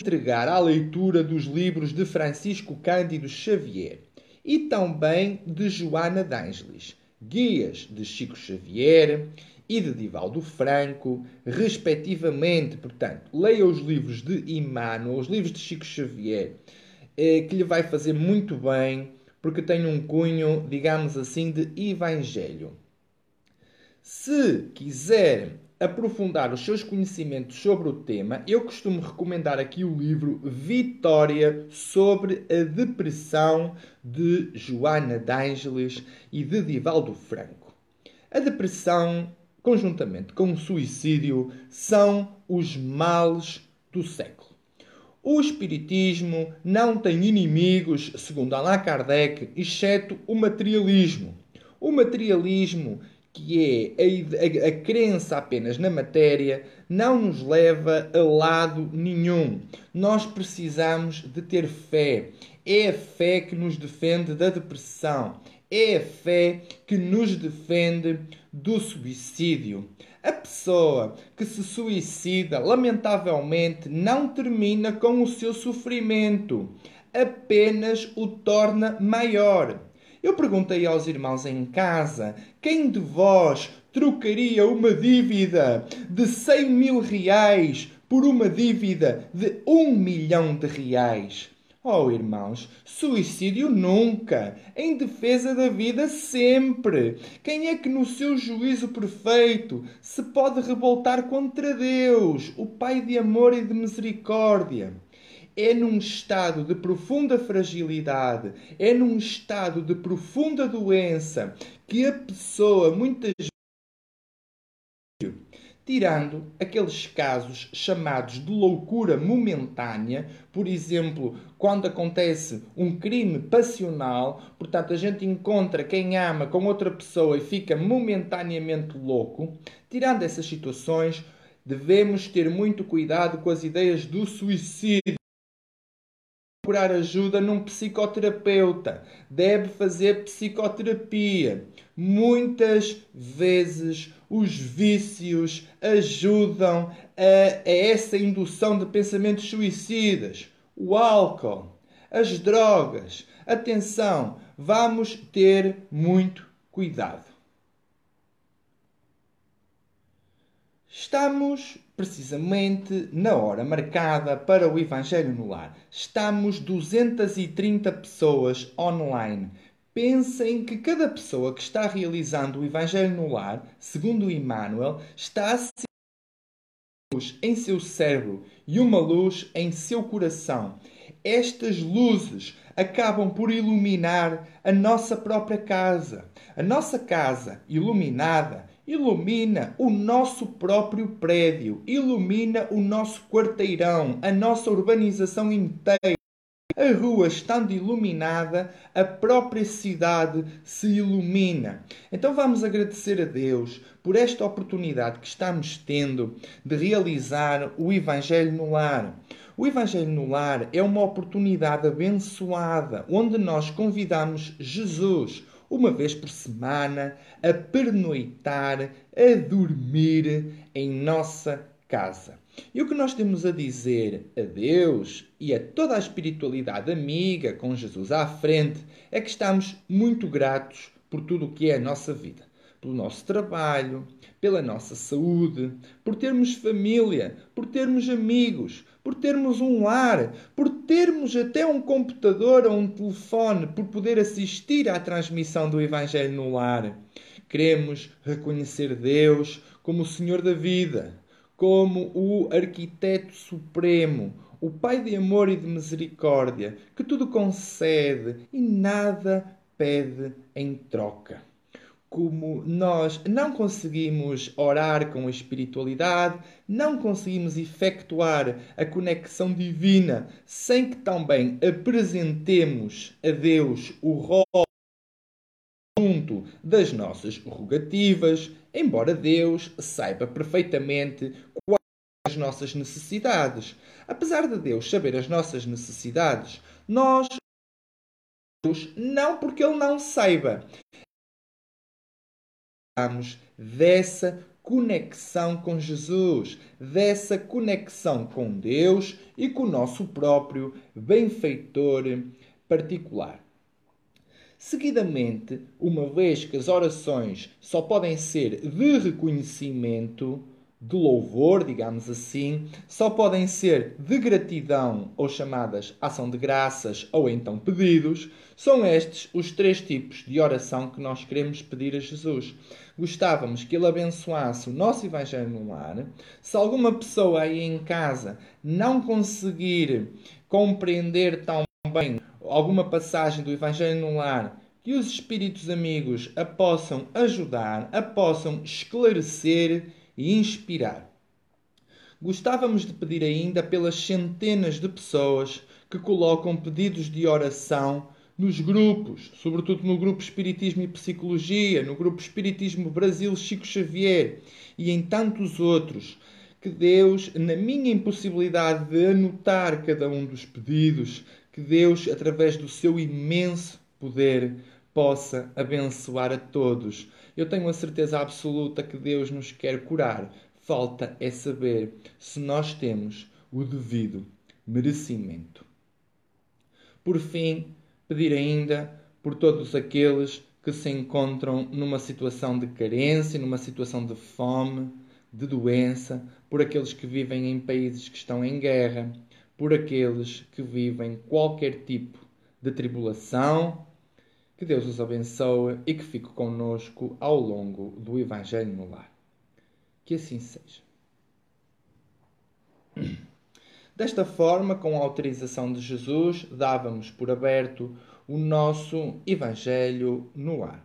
entregar 0.00 0.48
à 0.48 0.58
leitura 0.58 1.22
dos 1.22 1.44
livros 1.44 1.92
de 1.92 2.06
Francisco 2.06 2.74
Cândido 2.76 3.28
Xavier 3.28 4.00
e 4.42 4.60
também 4.60 5.42
de 5.46 5.68
Joana 5.68 6.24
d'Ângeles, 6.24 6.96
guias 7.22 7.86
de 7.90 8.02
Chico 8.02 8.34
Xavier 8.34 9.28
e 9.68 9.78
de 9.78 9.92
Divaldo 9.92 10.40
Franco, 10.40 11.26
respectivamente. 11.44 12.78
Portanto, 12.78 13.28
leia 13.36 13.66
os 13.66 13.80
livros 13.80 14.22
de 14.22 14.50
Emmanuel, 14.56 15.18
os 15.18 15.26
livros 15.26 15.52
de 15.52 15.58
Chico 15.58 15.84
Xavier, 15.84 16.52
eh, 17.14 17.42
que 17.42 17.56
lhe 17.56 17.64
vai 17.64 17.82
fazer 17.82 18.14
muito 18.14 18.56
bem, 18.56 19.17
porque 19.40 19.62
tem 19.62 19.86
um 19.86 20.04
cunho, 20.06 20.66
digamos 20.68 21.16
assim, 21.16 21.50
de 21.50 21.70
evangelho. 21.76 22.72
Se 24.02 24.70
quiser 24.74 25.58
aprofundar 25.78 26.52
os 26.52 26.64
seus 26.64 26.82
conhecimentos 26.82 27.56
sobre 27.56 27.88
o 27.88 27.92
tema, 27.92 28.42
eu 28.48 28.62
costumo 28.62 29.00
recomendar 29.00 29.60
aqui 29.60 29.84
o 29.84 29.94
livro 29.94 30.40
Vitória 30.42 31.66
sobre 31.70 32.44
a 32.50 32.64
Depressão 32.64 33.76
de 34.02 34.50
Joana 34.54 35.18
d'Ângeles 35.18 36.02
e 36.32 36.42
de 36.42 36.62
Divaldo 36.62 37.14
Franco. 37.14 37.72
A 38.30 38.40
depressão, 38.40 39.32
conjuntamente 39.62 40.32
com 40.32 40.52
o 40.52 40.56
suicídio, 40.56 41.52
são 41.70 42.36
os 42.48 42.76
males 42.76 43.60
do 43.92 44.02
século. 44.02 44.47
O 45.30 45.42
Espiritismo 45.42 46.54
não 46.64 46.96
tem 46.96 47.22
inimigos, 47.22 48.12
segundo 48.16 48.54
Allan 48.54 48.78
Kardec, 48.78 49.50
exceto 49.54 50.18
o 50.26 50.34
materialismo. 50.34 51.36
O 51.78 51.92
materialismo 51.92 52.98
que 53.30 53.94
é 53.98 54.64
a, 54.64 54.64
a, 54.64 54.68
a, 54.68 54.72
crença 54.80 55.36
apenas 55.36 55.76
na 55.76 55.90
matéria, 55.90 56.62
não 56.88 57.20
nos 57.20 57.42
leva 57.42 58.10
a 58.14 58.18
lado 58.22 58.88
nenhum. 58.90 59.60
Nós 59.92 60.24
precisamos 60.24 61.16
de 61.16 61.42
ter 61.42 61.68
fé. 61.68 62.30
É 62.64 62.88
a 62.88 62.94
fé 62.94 63.42
que 63.42 63.54
nos 63.54 63.76
defende 63.76 64.32
da 64.32 64.48
depressão. 64.48 65.42
É 65.70 65.98
a 65.98 66.00
fé 66.00 66.62
que 66.86 66.96
nos 66.96 67.36
defende 67.36 68.18
do 68.50 68.80
suicídio. 68.80 69.90
A 70.20 70.32
pessoa 70.32 71.14
que 71.36 71.44
se 71.44 71.62
suicida, 71.62 72.58
lamentavelmente, 72.58 73.88
não 73.88 74.26
termina 74.26 74.90
com 74.90 75.22
o 75.22 75.28
seu 75.28 75.54
sofrimento, 75.54 76.68
apenas 77.14 78.10
o 78.16 78.26
torna 78.26 78.96
maior. 79.00 79.78
Eu 80.20 80.34
perguntei 80.34 80.84
aos 80.86 81.06
irmãos 81.06 81.46
em 81.46 81.64
casa: 81.64 82.34
quem 82.60 82.90
de 82.90 82.98
vós 82.98 83.70
trocaria 83.92 84.66
uma 84.66 84.92
dívida 84.92 85.86
de 86.10 86.26
100 86.26 86.68
mil 86.68 86.98
reais 86.98 87.88
por 88.08 88.24
uma 88.24 88.48
dívida 88.48 89.30
de 89.32 89.62
um 89.64 89.94
milhão 89.94 90.56
de 90.56 90.66
reais? 90.66 91.48
Oh, 91.82 92.10
irmãos, 92.10 92.68
suicídio 92.84 93.70
nunca, 93.70 94.58
em 94.76 94.96
defesa 94.96 95.54
da 95.54 95.68
vida 95.68 96.08
sempre. 96.08 97.18
Quem 97.40 97.68
é 97.68 97.76
que 97.76 97.88
no 97.88 98.04
seu 98.04 98.36
juízo 98.36 98.88
perfeito 98.88 99.84
se 100.00 100.24
pode 100.24 100.60
revoltar 100.60 101.28
contra 101.28 101.72
Deus, 101.74 102.52
o 102.56 102.66
Pai 102.66 103.00
de 103.00 103.16
amor 103.16 103.54
e 103.54 103.64
de 103.64 103.72
misericórdia? 103.74 104.92
é 105.56 105.74
num 105.74 105.98
estado 105.98 106.62
de 106.62 106.72
profunda 106.72 107.36
fragilidade, 107.36 108.52
é 108.78 108.94
num 108.94 109.16
estado 109.16 109.82
de 109.82 109.96
profunda 109.96 110.68
doença 110.68 111.52
que 111.84 112.06
a 112.06 112.12
pessoa 112.12 112.94
muitas 112.94 113.32
tirando 115.88 116.52
aqueles 116.60 117.06
casos 117.06 117.70
chamados 117.72 118.44
de 118.44 118.52
loucura 118.52 119.16
momentânea, 119.16 120.28
por 120.52 120.68
exemplo, 120.68 121.38
quando 121.56 121.86
acontece 121.86 122.62
um 122.76 122.98
crime 122.98 123.38
passional, 123.38 124.42
portanto 124.58 124.92
a 124.92 124.96
gente 124.96 125.24
encontra 125.24 125.82
quem 125.82 126.18
ama 126.18 126.46
com 126.46 126.62
outra 126.66 126.90
pessoa 126.90 127.38
e 127.38 127.40
fica 127.40 127.74
momentaneamente 127.74 128.98
louco, 128.98 129.56
tirando 129.88 130.24
essas 130.24 130.44
situações, 130.44 131.24
devemos 131.64 132.28
ter 132.28 132.50
muito 132.50 132.84
cuidado 132.84 133.38
com 133.38 133.48
as 133.48 133.64
ideias 133.64 134.04
do 134.04 134.26
suicídio 134.26 135.16
procurar 136.68 136.92
ajuda 136.92 137.40
num 137.40 137.64
psicoterapeuta, 137.64 139.02
deve 139.30 139.70
fazer 139.70 140.24
psicoterapia. 140.24 141.66
Muitas 142.00 142.96
vezes 143.12 144.14
os 144.30 144.54
vícios 144.54 145.66
ajudam 145.82 146.94
a, 147.16 147.68
a 147.68 147.68
essa 147.68 148.16
indução 148.16 148.78
de 148.78 148.86
pensamentos 148.86 149.50
suicidas. 149.50 150.48
O 150.76 150.96
álcool, 150.96 151.76
as 152.08 152.38
drogas. 152.38 153.26
Atenção, 153.44 154.38
vamos 154.56 155.16
ter 155.16 155.88
muito 155.90 156.46
cuidado. 156.70 157.26
Estamos 160.88 161.78
precisamente 161.96 163.08
na 163.12 163.34
hora 163.34 163.64
marcada 163.64 164.36
para 164.36 164.72
o 164.72 164.78
Evangelho 164.78 165.34
no 165.34 165.48
Lar. 165.48 165.76
Estamos 165.90 166.60
230 166.60 167.90
pessoas 167.90 168.72
online. 168.78 169.50
Pensem 170.00 170.64
que 170.64 170.76
cada 170.76 171.08
pessoa 171.08 171.52
que 171.52 171.60
está 171.60 171.84
realizando 171.88 172.60
o 172.60 172.64
Evangelho 172.64 173.16
no 173.16 173.32
Lar, 173.32 173.66
segundo 173.80 174.30
Emmanuel, 174.30 175.00
está 175.16 175.52
a 175.52 175.58
ser 175.58 175.88
luz 177.12 177.36
em 177.42 177.56
seu 177.56 177.80
cérebro 177.80 178.44
e 178.64 178.78
uma 178.78 179.00
luz 179.00 179.50
em 179.56 179.72
seu 179.72 180.04
coração. 180.04 180.78
Estas 181.24 181.82
luzes 181.82 182.56
acabam 182.76 183.30
por 183.30 183.50
iluminar 183.50 184.46
a 184.62 184.70
nossa 184.70 185.16
própria 185.16 185.58
casa. 185.58 186.30
A 186.56 186.62
nossa 186.62 187.00
casa 187.00 187.60
iluminada 187.68 188.70
ilumina 188.86 189.74
o 189.78 189.90
nosso 189.90 190.46
próprio 190.46 191.08
prédio, 191.08 191.82
ilumina 191.88 192.68
o 192.70 192.80
nosso 192.80 193.26
quarteirão, 193.28 194.20
a 194.22 194.30
nossa 194.30 194.70
urbanização 194.70 195.50
inteira. 195.50 196.17
A 196.78 196.92
rua 196.92 197.26
estando 197.26 197.72
iluminada, 197.72 198.72
a 198.94 199.02
própria 199.02 199.64
cidade 199.64 200.44
se 200.62 200.86
ilumina. 200.86 201.82
Então 202.12 202.36
vamos 202.36 202.62
agradecer 202.62 203.20
a 203.20 203.24
Deus 203.24 203.80
por 204.00 204.14
esta 204.14 204.44
oportunidade 204.44 205.18
que 205.18 205.26
estamos 205.26 205.76
tendo 205.76 206.36
de 206.64 206.76
realizar 206.76 207.72
o 207.76 207.92
Evangelho 207.92 208.52
no 208.52 208.70
Lar. 208.70 209.18
O 209.56 209.66
Evangelho 209.66 210.08
no 210.08 210.28
Lar 210.28 210.68
é 210.72 210.80
uma 210.80 211.02
oportunidade 211.02 211.84
abençoada 211.84 213.04
onde 213.10 213.38
nós 213.38 213.70
convidamos 213.70 214.54
Jesus 214.60 215.42
uma 215.68 215.90
vez 215.90 216.14
por 216.14 216.28
semana, 216.28 217.16
a 217.42 217.52
pernoitar, 217.52 218.92
a 219.16 219.34
dormir 219.48 220.52
em 220.72 220.88
nossa 220.88 221.60
casa. 221.88 222.38
E 222.74 222.82
o 222.82 222.88
que 222.88 222.94
nós 222.94 223.14
temos 223.14 223.44
a 223.44 223.50
dizer 223.50 224.26
a 224.36 224.42
Deus 224.42 225.26
e 225.38 225.54
a 225.54 225.60
toda 225.60 225.96
a 225.96 225.98
espiritualidade 225.98 226.90
amiga 226.90 227.52
com 227.52 227.74
Jesus 227.74 228.12
à 228.12 228.26
frente 228.26 228.80
é 229.10 229.20
que 229.20 229.30
estamos 229.30 229.76
muito 229.88 230.26
gratos 230.28 230.90
por 231.10 231.20
tudo 231.22 231.46
o 231.46 231.52
que 231.52 231.70
é 231.70 231.76
a 231.76 231.80
nossa 231.80 232.12
vida. 232.12 232.46
Pelo 232.80 232.94
nosso 232.94 233.24
trabalho, 233.24 234.06
pela 234.40 234.62
nossa 234.62 234.94
saúde, 234.94 235.72
por 236.04 236.14
termos 236.14 236.54
família, 236.54 237.36
por 237.54 237.66
termos 237.66 238.08
amigos, 238.08 238.84
por 239.02 239.14
termos 239.14 239.60
um 239.60 239.82
lar, 239.82 240.32
por 240.54 240.68
termos 240.68 241.34
até 241.34 241.66
um 241.66 241.80
computador 241.80 242.66
ou 242.66 242.78
um 242.78 242.86
telefone, 242.86 243.66
por 243.66 243.86
poder 243.86 244.18
assistir 244.18 244.88
à 244.88 245.00
transmissão 245.00 245.68
do 245.68 245.80
Evangelho 245.80 246.32
no 246.32 246.52
lar. 246.52 246.96
Queremos 247.48 248.10
reconhecer 248.22 248.94
Deus 248.94 249.60
como 249.82 250.02
o 250.02 250.06
Senhor 250.06 250.42
da 250.42 250.52
vida, 250.52 251.18
como 251.58 252.12
o 252.14 252.48
Arquiteto 252.52 253.34
Supremo, 253.34 254.32
o 254.60 254.70
Pai 254.70 255.02
de 255.02 255.16
amor 255.16 255.48
e 255.48 255.56
de 255.56 255.66
misericórdia, 255.66 256.78
que 256.94 257.02
tudo 257.02 257.26
concede 257.26 258.46
e 258.52 258.60
nada 258.60 259.44
pede 259.76 260.32
em 260.54 260.76
troca. 260.76 261.42
Como 262.08 262.62
nós 262.64 263.20
não 263.28 263.50
conseguimos 263.50 264.52
orar 264.56 265.10
com 265.10 265.26
a 265.26 265.30
espiritualidade, 265.30 266.38
não 266.66 266.96
conseguimos 266.96 267.58
efetuar 267.58 268.56
a 268.76 268.84
conexão 268.84 269.52
divina 269.52 270.28
sem 270.46 270.90
que 270.90 270.96
também 270.98 271.58
apresentemos 271.60 273.18
a 273.20 273.32
Deus 273.32 273.92
o 274.00 274.12
rol 274.12 274.68
junto 276.08 276.46
das 276.64 276.92
nossas 276.92 277.38
rogativas, 277.38 278.50
embora 278.72 279.14
Deus 279.14 279.70
saiba 279.78 280.26
perfeitamente 280.26 281.34
quais 281.66 281.78
as 282.26 282.36
nossas 282.36 282.74
necessidades. 282.74 283.76
Apesar 284.06 284.48
de 284.48 284.58
Deus 284.58 284.88
saber 284.88 285.14
as 285.16 285.28
nossas 285.28 285.66
necessidades, 285.66 286.62
nós 286.86 287.28
não 288.96 289.38
porque 289.38 289.62
Ele 289.62 289.76
não 289.76 289.98
saiba, 289.98 290.66
dessa 293.56 294.44
conexão 294.62 295.62
com 295.62 295.78
Jesus, 295.78 296.58
dessa 296.80 297.38
conexão 297.38 298.26
com 298.26 298.50
Deus 298.58 299.16
e 299.36 299.48
com 299.48 299.62
o 299.62 299.70
nosso 299.70 300.08
próprio 300.08 300.74
benfeitor 300.94 302.04
particular. 302.68 303.47
Seguidamente, 304.58 305.60
uma 305.78 306.08
vez 306.08 306.44
que 306.44 306.56
as 306.56 306.66
orações 306.66 307.48
só 307.60 307.80
podem 307.80 308.16
ser 308.16 308.60
de 308.68 308.98
reconhecimento, 308.98 310.42
de 310.80 310.96
louvor, 310.96 311.64
digamos 311.64 312.10
assim, 312.10 312.68
só 312.88 313.08
podem 313.08 313.46
ser 313.46 313.94
de 314.00 314.18
gratidão 314.18 315.12
ou 315.16 315.28
chamadas 315.28 315.94
ação 316.00 316.28
de 316.28 316.36
graças 316.36 317.08
ou 317.12 317.30
então 317.30 317.56
pedidos. 317.56 318.30
São 318.56 318.84
estes 318.84 319.28
os 319.32 319.52
três 319.52 319.80
tipos 319.80 320.24
de 320.26 320.40
oração 320.40 320.90
que 320.90 321.00
nós 321.00 321.24
queremos 321.24 321.62
pedir 321.62 321.94
a 321.94 322.00
Jesus. 322.00 322.52
Gostávamos 322.98 323.62
que 323.62 323.76
ele 323.76 323.86
abençoasse 323.86 324.68
o 324.68 324.72
nosso 324.72 325.06
Evangelho 325.06 325.50
no 325.50 325.68
lar. 325.68 326.04
Se 326.42 326.56
alguma 326.56 326.92
pessoa 326.92 327.42
aí 327.42 327.60
em 327.60 327.78
casa 327.78 328.38
não 328.62 329.00
conseguir 329.00 330.08
compreender 330.48 331.44
tão 331.44 331.67
bem 331.88 332.20
alguma 332.42 332.84
passagem 332.84 333.44
do 333.44 333.50
Evangelho 333.50 334.00
no 334.00 334.16
lar, 334.16 334.62
que 334.82 334.94
os 334.94 335.06
espíritos 335.06 335.68
amigos 335.68 336.30
a 336.36 336.44
possam 336.44 337.08
ajudar, 337.14 337.88
a 337.92 338.00
possam 338.00 338.62
esclarecer 338.62 339.86
e 340.16 340.34
inspirar. 340.34 341.10
Gostávamos 342.20 342.84
de 342.84 342.92
pedir 342.92 343.22
ainda 343.22 343.62
pelas 343.62 343.94
centenas 343.94 344.80
de 344.80 344.88
pessoas 344.88 345.62
que 345.90 345.98
colocam 345.98 346.56
pedidos 346.56 347.10
de 347.10 347.26
oração 347.26 348.08
nos 348.36 348.60
grupos, 348.60 349.32
sobretudo 349.42 349.84
no 349.84 349.98
grupo 349.98 350.22
Espiritismo 350.22 350.82
e 350.82 350.88
Psicologia, 350.88 351.82
no 351.82 351.94
grupo 351.94 352.20
Espiritismo 352.20 352.90
Brasil 352.90 353.34
Chico 353.36 353.66
Xavier 353.66 354.40
e 354.76 354.90
em 354.90 355.02
tantos 355.02 355.58
outros, 355.58 356.18
que 356.60 356.68
Deus, 356.68 357.32
na 357.34 357.54
minha 357.54 357.92
impossibilidade 357.92 358.86
de 358.86 359.06
anotar 359.06 359.84
cada 359.84 360.08
um 360.08 360.24
dos 360.24 360.44
pedidos, 360.44 361.24
que 361.58 361.64
Deus, 361.64 362.06
através 362.06 362.56
do 362.56 362.68
seu 362.68 363.00
imenso 363.00 363.80
poder, 363.98 364.58
possa 364.94 365.50
abençoar 365.56 366.30
a 366.30 366.38
todos. 366.38 367.08
Eu 367.36 367.48
tenho 367.48 367.68
a 367.68 367.72
certeza 367.72 368.20
absoluta 368.20 368.80
que 368.80 368.96
Deus 368.96 369.28
nos 369.28 369.50
quer 369.50 369.82
curar. 369.82 370.32
Falta 370.60 371.16
é 371.18 371.32
saber 371.32 371.94
se 372.16 372.38
nós 372.38 372.74
temos 372.74 373.28
o 373.50 373.64
devido 373.64 374.24
merecimento. 374.64 375.66
Por 377.02 377.18
fim, 377.18 377.74
pedir 378.06 378.32
ainda 378.32 378.88
por 379.20 379.34
todos 379.34 379.74
aqueles 379.74 380.40
que 380.62 380.72
se 380.72 380.88
encontram 380.90 381.64
numa 381.64 381.98
situação 381.98 382.56
de 382.56 382.68
carência, 382.68 383.40
numa 383.40 383.58
situação 383.58 384.06
de 384.06 384.14
fome, 384.14 384.92
de 385.32 385.44
doença, 385.44 386.24
por 386.48 386.62
aqueles 386.62 386.92
que 386.92 387.06
vivem 387.06 387.50
em 387.50 387.58
países 387.58 388.08
que 388.08 388.16
estão 388.16 388.44
em 388.44 388.60
guerra, 388.60 389.12
por 389.58 389.74
aqueles 389.74 390.46
que 390.52 390.62
vivem 390.62 391.18
qualquer 391.28 391.84
tipo 391.84 392.18
de 392.62 392.70
tribulação, 392.70 393.84
que 394.56 394.64
Deus 394.64 394.86
os 394.86 395.00
abençoe 395.00 395.80
e 395.84 395.94
que 395.94 396.04
fique 396.04 396.28
conosco 396.28 397.16
ao 397.18 397.38
longo 397.38 398.00
do 398.00 398.18
Evangelho 398.18 398.72
no 398.72 398.88
Lar. 398.88 399.12
Que 400.04 400.14
assim 400.14 400.38
seja. 400.38 400.80
Desta 403.94 404.24
forma, 404.24 404.76
com 404.76 404.96
a 404.96 405.00
autorização 405.00 405.72
de 405.72 405.80
Jesus, 405.80 406.46
dávamos 406.52 407.10
por 407.10 407.28
aberto 407.28 407.96
o 408.28 408.38
nosso 408.38 409.16
Evangelho 409.26 410.30
no 410.36 410.60
Lar. 410.60 410.84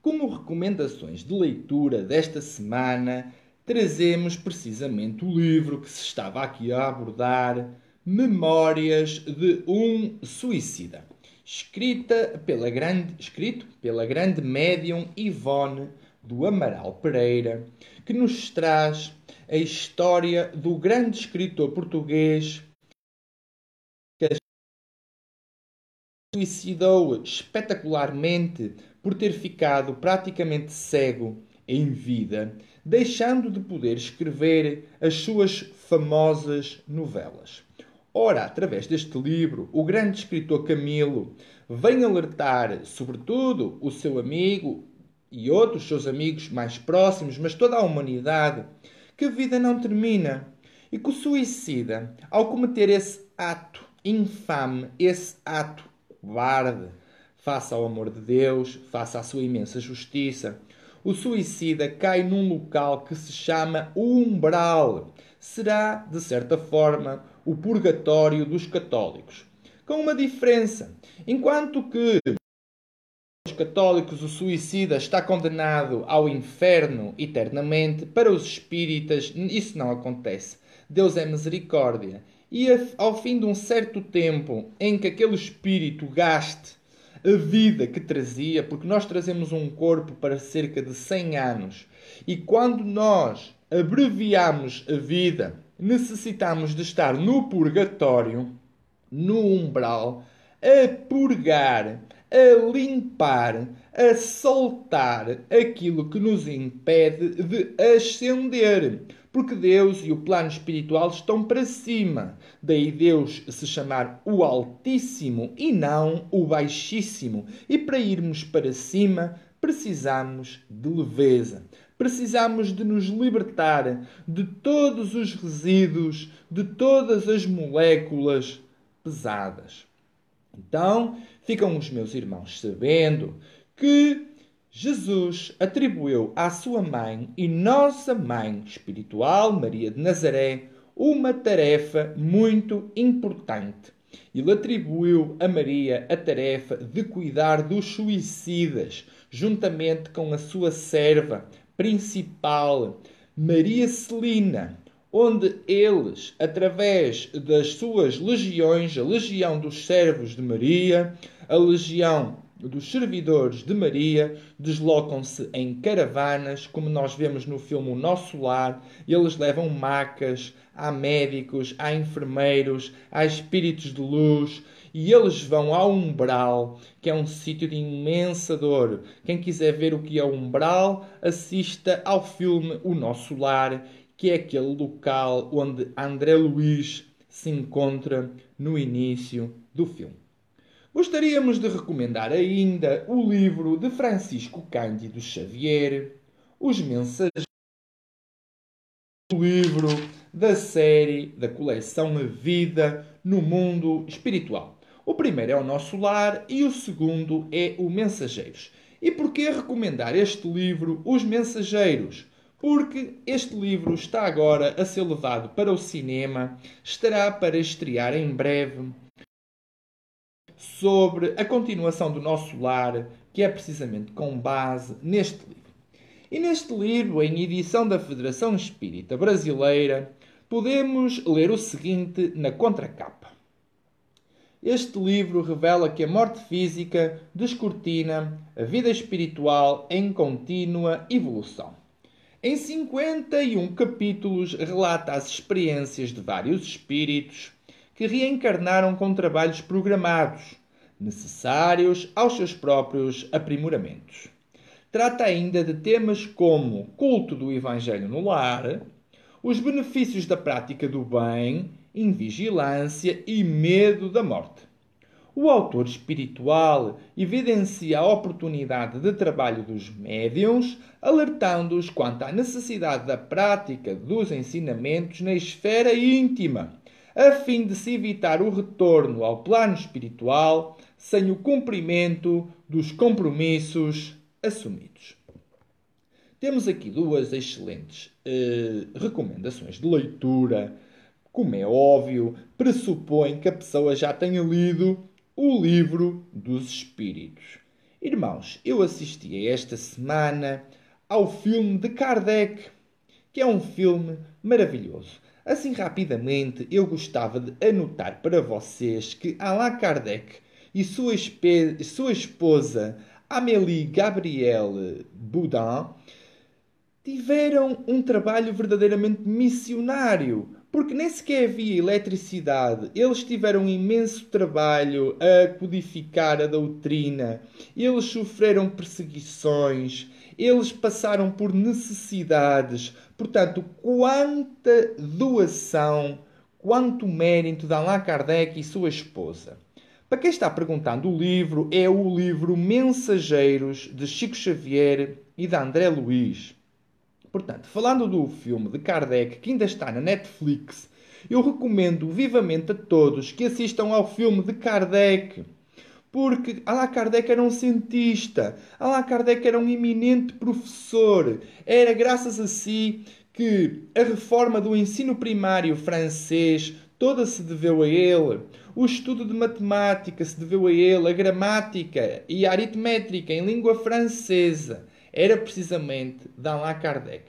Como 0.00 0.28
recomendações 0.28 1.24
de 1.24 1.34
leitura 1.34 2.04
desta 2.04 2.40
semana, 2.40 3.34
trazemos 3.64 4.36
precisamente 4.36 5.24
o 5.24 5.30
livro 5.30 5.80
que 5.80 5.90
se 5.90 6.02
estava 6.02 6.40
aqui 6.40 6.70
a 6.72 6.86
abordar, 6.86 7.68
Memórias 8.08 9.18
de 9.18 9.64
um 9.66 10.24
Suicida 10.24 11.04
escrita 11.44 12.40
pela 12.46 12.70
grande, 12.70 13.16
escrito 13.18 13.66
pela 13.82 14.06
grande 14.06 14.40
médium 14.40 15.08
Ivone 15.16 15.90
do 16.22 16.46
Amaral 16.46 17.00
Pereira, 17.00 17.66
que 18.04 18.12
nos 18.12 18.48
traz 18.50 19.12
a 19.48 19.56
história 19.56 20.46
do 20.54 20.78
grande 20.78 21.18
escritor 21.18 21.72
português 21.72 22.62
que 24.20 24.28
suicidou 26.32 27.20
espetacularmente 27.24 28.76
por 29.02 29.14
ter 29.14 29.32
ficado 29.32 29.96
praticamente 29.96 30.70
cego 30.72 31.42
em 31.66 31.90
vida, 31.90 32.56
deixando 32.84 33.50
de 33.50 33.58
poder 33.58 33.96
escrever 33.96 34.88
as 35.00 35.14
suas 35.14 35.58
famosas 35.88 36.80
novelas. 36.86 37.65
Ora, 38.18 38.46
através 38.46 38.86
deste 38.86 39.18
livro, 39.18 39.68
o 39.74 39.84
grande 39.84 40.20
escritor 40.20 40.64
Camilo 40.64 41.36
vem 41.68 42.02
alertar, 42.02 42.80
sobretudo, 42.86 43.76
o 43.82 43.90
seu 43.90 44.18
amigo 44.18 44.88
e 45.30 45.50
outros 45.50 45.86
seus 45.86 46.06
amigos 46.06 46.48
mais 46.48 46.78
próximos, 46.78 47.36
mas 47.36 47.52
toda 47.52 47.76
a 47.76 47.82
humanidade, 47.82 48.64
que 49.18 49.26
a 49.26 49.30
vida 49.30 49.58
não 49.58 49.78
termina 49.78 50.48
e 50.90 50.98
que 50.98 51.10
o 51.10 51.12
suicida, 51.12 52.16
ao 52.30 52.48
cometer 52.48 52.88
esse 52.88 53.20
ato 53.36 53.84
infame, 54.02 54.88
esse 54.98 55.36
ato 55.44 55.84
cobarde, 56.18 56.88
face 57.36 57.74
ao 57.74 57.84
amor 57.84 58.08
de 58.08 58.20
Deus, 58.20 58.76
face 58.90 59.18
à 59.18 59.22
sua 59.22 59.42
imensa 59.42 59.78
justiça, 59.78 60.58
o 61.04 61.12
suicida 61.12 61.86
cai 61.86 62.22
num 62.22 62.48
local 62.48 63.04
que 63.04 63.14
se 63.14 63.30
chama 63.30 63.92
umbral. 63.94 65.12
Será, 65.38 65.96
de 66.10 66.20
certa 66.22 66.56
forma, 66.56 67.22
o 67.46 67.56
purgatório 67.56 68.44
dos 68.44 68.66
católicos. 68.66 69.46
Com 69.86 70.00
uma 70.00 70.16
diferença. 70.16 70.96
Enquanto 71.24 71.88
que 71.88 72.20
os 73.46 73.52
católicos 73.52 74.20
o 74.20 74.28
suicida 74.28 74.96
está 74.96 75.22
condenado 75.22 76.04
ao 76.08 76.28
inferno 76.28 77.14
eternamente, 77.16 78.04
para 78.04 78.32
os 78.32 78.44
espíritas 78.44 79.32
isso 79.36 79.78
não 79.78 79.92
acontece. 79.92 80.58
Deus 80.90 81.16
é 81.16 81.24
misericórdia. 81.24 82.24
E 82.50 82.66
ao 82.98 83.22
fim 83.22 83.38
de 83.38 83.46
um 83.46 83.54
certo 83.54 84.00
tempo 84.00 84.72
em 84.80 84.98
que 84.98 85.06
aquele 85.06 85.36
espírito 85.36 86.06
gaste 86.06 86.76
a 87.24 87.36
vida 87.36 87.86
que 87.86 88.00
trazia, 88.00 88.62
porque 88.62 88.86
nós 88.86 89.06
trazemos 89.06 89.52
um 89.52 89.68
corpo 89.70 90.14
para 90.14 90.38
cerca 90.38 90.80
de 90.80 90.94
100 90.94 91.36
anos, 91.36 91.86
e 92.24 92.36
quando 92.36 92.84
nós 92.84 93.52
abreviamos 93.68 94.84
a 94.88 94.96
vida 94.96 95.65
necessitamos 95.78 96.74
de 96.74 96.82
estar 96.82 97.14
no 97.14 97.48
purgatório, 97.48 98.50
no 99.10 99.38
umbral, 99.38 100.24
a 100.62 100.88
purgar, 101.08 102.00
a 102.30 102.72
limpar, 102.72 103.68
a 103.94 104.14
soltar 104.14 105.40
aquilo 105.50 106.10
que 106.10 106.18
nos 106.18 106.48
impede 106.48 107.42
de 107.42 107.74
ascender. 107.96 109.02
Porque 109.36 109.54
Deus 109.54 110.00
e 110.02 110.10
o 110.10 110.16
plano 110.16 110.48
espiritual 110.48 111.10
estão 111.10 111.44
para 111.44 111.66
cima. 111.66 112.38
Daí 112.62 112.90
Deus 112.90 113.42
se 113.46 113.66
chamar 113.66 114.22
o 114.24 114.42
Altíssimo 114.42 115.52
e 115.58 115.74
não 115.74 116.26
o 116.30 116.46
Baixíssimo. 116.46 117.44
E 117.68 117.76
para 117.76 117.98
irmos 117.98 118.44
para 118.44 118.72
cima, 118.72 119.38
precisamos 119.60 120.60
de 120.70 120.88
leveza. 120.88 121.66
Precisamos 121.98 122.74
de 122.74 122.82
nos 122.82 123.08
libertar 123.08 124.08
de 124.26 124.44
todos 124.44 125.14
os 125.14 125.34
resíduos, 125.34 126.30
de 126.50 126.64
todas 126.64 127.28
as 127.28 127.44
moléculas 127.44 128.58
pesadas. 129.04 129.86
Então, 130.56 131.18
ficam 131.42 131.76
os 131.76 131.90
meus 131.90 132.14
irmãos 132.14 132.58
sabendo 132.58 133.36
que 133.76 134.28
Jesus 134.78 135.52
atribuiu 135.58 136.34
à 136.36 136.50
sua 136.50 136.82
mãe 136.82 137.30
e 137.34 137.48
nossa 137.48 138.14
mãe 138.14 138.62
espiritual, 138.66 139.50
Maria 139.50 139.90
de 139.90 139.98
Nazaré, 139.98 140.64
uma 140.94 141.32
tarefa 141.32 142.12
muito 142.14 142.92
importante. 142.94 143.90
Ele 144.34 144.52
atribuiu 144.52 145.34
a 145.40 145.48
Maria 145.48 146.06
a 146.10 146.14
tarefa 146.14 146.76
de 146.76 147.04
cuidar 147.04 147.62
dos 147.62 147.86
suicidas, 147.86 149.06
juntamente 149.30 150.10
com 150.10 150.34
a 150.34 150.36
sua 150.36 150.70
serva, 150.70 151.48
principal, 151.74 153.00
Maria 153.34 153.88
Celina, 153.88 154.78
onde 155.10 155.56
eles, 155.66 156.34
através 156.38 157.30
das 157.32 157.68
suas 157.68 158.20
legiões, 158.20 158.98
a 158.98 159.02
legião 159.02 159.58
dos 159.58 159.86
servos 159.86 160.36
de 160.36 160.42
Maria, 160.42 161.14
a 161.48 161.56
legião 161.56 162.44
dos 162.58 162.90
servidores 162.90 163.62
de 163.62 163.74
Maria 163.74 164.36
deslocam-se 164.58 165.48
em 165.52 165.74
caravanas, 165.74 166.66
como 166.66 166.88
nós 166.88 167.14
vemos 167.14 167.44
no 167.44 167.58
filme 167.58 167.90
O 167.90 167.94
Nosso 167.94 168.40
Lar, 168.40 168.82
eles 169.06 169.36
levam 169.36 169.68
macas, 169.68 170.54
há 170.74 170.90
médicos, 170.90 171.74
há 171.78 171.94
enfermeiros, 171.94 172.92
há 173.10 173.24
espíritos 173.26 173.92
de 173.92 174.00
luz, 174.00 174.62
e 174.94 175.12
eles 175.12 175.42
vão 175.42 175.74
ao 175.74 175.92
umbral, 175.92 176.80
que 177.00 177.10
é 177.10 177.14
um 177.14 177.26
sítio 177.26 177.68
de 177.68 177.76
imensa 177.76 178.56
dor. 178.56 179.02
Quem 179.24 179.38
quiser 179.38 179.72
ver 179.72 179.92
o 179.92 180.02
que 180.02 180.18
é 180.18 180.24
o 180.24 180.32
umbral, 180.32 181.06
assista 181.20 182.00
ao 182.04 182.26
filme 182.26 182.80
O 182.82 182.94
Nosso 182.94 183.36
Lar, 183.36 183.86
que 184.16 184.30
é 184.30 184.34
aquele 184.36 184.74
local 184.74 185.50
onde 185.52 185.88
André 185.94 186.34
Luiz 186.34 187.04
se 187.28 187.50
encontra 187.50 188.30
no 188.58 188.78
início 188.78 189.54
do 189.74 189.84
filme. 189.84 190.25
Gostaríamos 190.96 191.58
de 191.58 191.68
recomendar 191.68 192.32
ainda 192.32 193.04
o 193.06 193.30
livro 193.30 193.76
de 193.76 193.90
Francisco 193.90 194.66
Cândido 194.70 195.20
Xavier, 195.20 196.16
Os 196.58 196.80
Mensageiros, 196.80 197.44
o 199.30 199.44
livro 199.44 199.88
da 200.32 200.56
série 200.56 201.26
da 201.26 201.50
coleção 201.50 202.16
A 202.16 202.22
Vida 202.22 203.06
no 203.22 203.42
Mundo 203.42 204.06
Espiritual. 204.08 204.80
O 205.04 205.14
primeiro 205.14 205.52
é 205.52 205.56
o 205.56 205.62
Nosso 205.62 205.98
Lar 205.98 206.46
e 206.48 206.64
o 206.64 206.72
segundo 206.72 207.46
é 207.52 207.74
o 207.76 207.90
Mensageiros. 207.90 208.72
E 209.02 209.10
por 209.10 209.34
que 209.34 209.50
recomendar 209.50 210.16
este 210.16 210.48
livro, 210.48 211.02
Os 211.04 211.22
Mensageiros? 211.22 212.26
Porque 212.58 213.18
este 213.26 213.54
livro 213.54 213.92
está 213.92 214.22
agora 214.22 214.74
a 214.80 214.86
ser 214.86 215.02
levado 215.02 215.50
para 215.50 215.70
o 215.70 215.76
cinema, 215.76 216.58
estará 216.82 217.30
para 217.30 217.58
estrear 217.58 218.16
em 218.16 218.34
breve 218.34 218.94
sobre 220.56 221.34
a 221.36 221.44
continuação 221.44 222.10
do 222.10 222.20
nosso 222.20 222.58
lar, 222.60 223.08
que 223.32 223.42
é 223.42 223.48
precisamente 223.48 224.12
com 224.12 224.38
base 224.38 224.96
neste 225.02 225.38
livro. 225.46 225.66
E 226.30 226.40
neste 226.40 226.74
livro, 226.74 227.22
em 227.22 227.42
edição 227.42 227.86
da 227.86 227.98
Federação 227.98 228.56
Espírita 228.56 229.16
Brasileira, 229.16 230.12
podemos 230.48 231.24
ler 231.24 231.50
o 231.50 231.58
seguinte 231.58 232.32
na 232.34 232.50
contracapa. 232.50 233.30
Este 234.62 234.98
livro 234.98 235.42
revela 235.42 235.88
que 235.88 236.02
a 236.02 236.08
morte 236.08 236.40
física 236.48 237.20
descortina 237.34 238.40
a 238.56 238.64
vida 238.64 238.90
espiritual 238.90 239.86
em 239.88 240.12
contínua 240.12 241.06
evolução. 241.08 241.74
Em 242.42 242.56
51 242.56 243.74
capítulos, 243.74 244.54
relata 244.54 245.12
as 245.12 245.28
experiências 245.28 246.10
de 246.10 246.20
vários 246.20 246.62
espíritos 246.62 247.52
que 247.96 248.06
reencarnaram 248.06 248.94
com 248.94 249.14
trabalhos 249.14 249.62
programados, 249.62 250.54
necessários 251.00 252.12
aos 252.14 252.36
seus 252.36 252.52
próprios 252.52 253.26
aprimoramentos. 253.32 254.28
Trata 254.92 255.24
ainda 255.24 255.64
de 255.64 255.72
temas 255.72 256.26
como 256.26 256.88
culto 256.96 257.34
do 257.34 257.50
Evangelho 257.50 258.06
no 258.06 258.20
lar, 258.20 258.82
os 259.42 259.58
benefícios 259.58 260.26
da 260.26 260.36
prática 260.36 260.86
do 260.86 261.02
bem, 261.02 261.70
invigilância 261.94 263.22
e 263.26 263.42
medo 263.42 264.10
da 264.10 264.22
morte. 264.22 264.66
O 265.34 265.48
autor 265.48 265.86
espiritual 265.86 267.00
evidencia 267.16 267.98
a 267.98 268.06
oportunidade 268.06 269.00
de 269.00 269.12
trabalho 269.12 269.62
dos 269.62 269.88
médiums, 269.90 270.78
alertando-os 271.00 271.88
quanto 271.88 272.24
à 272.24 272.32
necessidade 272.32 273.06
da 273.06 273.16
prática 273.16 273.94
dos 273.94 274.30
ensinamentos 274.30 275.20
na 275.22 275.32
esfera 275.32 275.94
íntima 275.94 276.74
a 277.16 277.32
fim 277.32 277.66
de 277.66 277.74
se 277.74 277.94
evitar 277.94 278.42
o 278.42 278.50
retorno 278.50 279.24
ao 279.24 279.42
plano 279.42 279.72
espiritual 279.72 280.76
sem 280.98 281.30
o 281.30 281.36
cumprimento 281.36 282.46
dos 282.68 282.92
compromissos 282.92 284.14
assumidos. 284.42 285.16
Temos 286.38 286.68
aqui 286.68 286.90
duas 286.90 287.32
excelentes 287.32 288.10
eh, 288.22 288.86
recomendações 288.94 289.80
de 289.80 289.88
leitura. 289.88 290.76
Como 291.32 291.54
é 291.54 291.66
óbvio, 291.66 292.36
pressupõe 292.58 293.40
que 293.40 293.48
a 293.48 293.52
pessoa 293.52 293.96
já 293.96 294.12
tenha 294.12 294.42
lido 294.42 295.08
o 295.34 295.58
livro 295.62 296.26
dos 296.30 296.68
Espíritos. 296.68 297.58
Irmãos, 298.02 298.60
eu 298.62 298.82
assisti 298.82 299.48
esta 299.48 299.76
semana 299.78 300.62
ao 301.08 301.32
filme 301.32 301.78
de 301.78 301.88
Kardec, 301.88 302.66
que 303.32 303.40
é 303.40 303.46
um 303.46 303.60
filme 303.60 304.18
maravilhoso. 304.42 305.25
Assim, 305.46 305.72
rapidamente, 305.72 306.66
eu 306.72 306.84
gostava 306.84 307.38
de 307.38 307.54
anotar 307.64 308.20
para 308.20 308.42
vocês 308.42 309.14
que 309.14 309.36
Allan 309.38 309.76
Kardec 309.76 310.38
e 310.74 310.82
sua, 310.82 311.14
sua 311.84 312.10
esposa 312.10 312.98
Amélie 313.30 313.84
Gabrielle 313.84 315.06
Boudin 315.14 315.86
tiveram 317.04 317.84
um 317.86 318.02
trabalho 318.02 318.52
verdadeiramente 318.52 319.22
missionário, 319.22 320.48
porque 320.72 320.92
nem 320.92 321.08
sequer 321.08 321.44
havia 321.44 321.78
eletricidade. 321.78 322.90
Eles 322.92 323.22
tiveram 323.22 323.62
um 323.62 323.68
imenso 323.68 324.24
trabalho 324.24 325.16
a 325.20 325.46
codificar 325.46 326.42
a 326.42 326.48
doutrina, 326.48 327.40
eles 327.76 328.06
sofreram 328.06 328.68
perseguições, 328.68 330.10
eles 330.38 330.72
passaram 330.72 331.30
por 331.30 331.52
necessidades. 331.52 332.94
Portanto, 333.16 333.64
quanta 333.82 334.94
doação, 334.98 336.18
quanto 336.58 337.06
mérito 337.06 337.66
de 337.66 337.74
Allan 337.74 338.00
Kardec 338.00 338.58
e 338.58 338.64
sua 338.64 338.88
esposa. 338.88 339.58
Para 340.08 340.18
quem 340.18 340.30
está 340.30 340.48
perguntando, 340.48 341.10
o 341.10 341.18
livro 341.18 341.68
é 341.72 341.88
o 341.88 342.14
livro 342.14 342.56
Mensageiros 342.56 343.90
de 343.92 344.06
Chico 344.06 344.36
Xavier 344.36 345.18
e 345.36 345.46
de 345.46 345.56
André 345.56 345.88
Luiz. 345.88 346.54
Portanto, 347.32 347.66
falando 347.66 348.06
do 348.06 348.26
filme 348.28 348.68
de 348.68 348.78
Kardec, 348.78 349.38
que 349.40 349.50
ainda 349.50 349.64
está 349.64 349.90
na 349.90 350.00
Netflix, 350.00 350.88
eu 351.28 351.42
recomendo 351.42 352.08
vivamente 352.08 352.72
a 352.72 352.74
todos 352.74 353.32
que 353.32 353.44
assistam 353.44 353.88
ao 353.88 354.14
filme 354.14 354.42
de 354.42 354.52
Kardec 354.52 355.44
porque 356.16 356.62
Allan 356.64 356.86
Kardec 356.86 357.30
era 357.30 357.42
um 357.42 357.50
cientista, 357.50 358.56
Allan 358.80 359.02
Kardec 359.02 359.46
era 359.46 359.58
um 359.58 359.68
eminente 359.68 360.32
professor. 360.32 361.42
Era 361.66 361.92
graças 361.92 362.40
a 362.40 362.46
si 362.46 363.04
que 363.34 363.82
a 363.94 364.02
reforma 364.02 364.58
do 364.58 364.74
ensino 364.74 365.16
primário 365.16 365.76
francês 365.76 366.72
toda 366.98 367.26
se 367.26 367.42
deveu 367.42 367.82
a 367.82 367.86
ele. 367.86 368.40
O 368.74 368.86
estudo 368.86 369.26
de 369.26 369.34
matemática 369.34 370.24
se 370.24 370.40
deveu 370.40 370.66
a 370.66 370.72
ele, 370.72 371.06
a 371.06 371.12
gramática 371.12 372.24
e 372.26 372.46
a 372.46 372.50
aritmética 372.50 373.34
em 373.34 373.44
língua 373.44 373.74
francesa 373.74 374.86
era 375.12 375.36
precisamente 375.36 376.30
de 376.34 376.48
Allan 376.48 376.78
Kardec. 376.78 377.24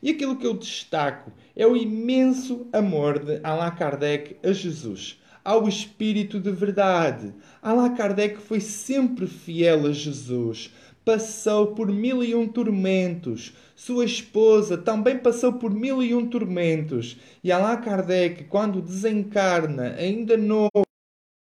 E 0.00 0.12
aquilo 0.12 0.36
que 0.36 0.46
eu 0.46 0.54
destaco 0.54 1.32
é 1.56 1.66
o 1.66 1.76
imenso 1.76 2.68
amor 2.72 3.18
de 3.18 3.40
Allan 3.42 3.72
Kardec 3.72 4.36
a 4.44 4.52
Jesus 4.52 5.18
ao 5.48 5.66
Espírito 5.66 6.38
de 6.38 6.50
verdade. 6.50 7.32
Allan 7.62 7.94
Kardec 7.94 8.36
foi 8.36 8.60
sempre 8.60 9.26
fiel 9.26 9.86
a 9.86 9.92
Jesus. 9.92 10.70
Passou 11.02 11.68
por 11.68 11.90
mil 11.90 12.22
e 12.22 12.34
um 12.34 12.46
tormentos. 12.46 13.54
Sua 13.74 14.04
esposa 14.04 14.76
também 14.76 15.16
passou 15.16 15.54
por 15.54 15.72
mil 15.72 16.02
e 16.02 16.14
um 16.14 16.28
tormentos. 16.28 17.16
E 17.42 17.50
Allan 17.50 17.78
Kardec, 17.78 18.44
quando 18.44 18.82
desencarna, 18.82 19.94
ainda 19.98 20.36
novo, 20.36 20.82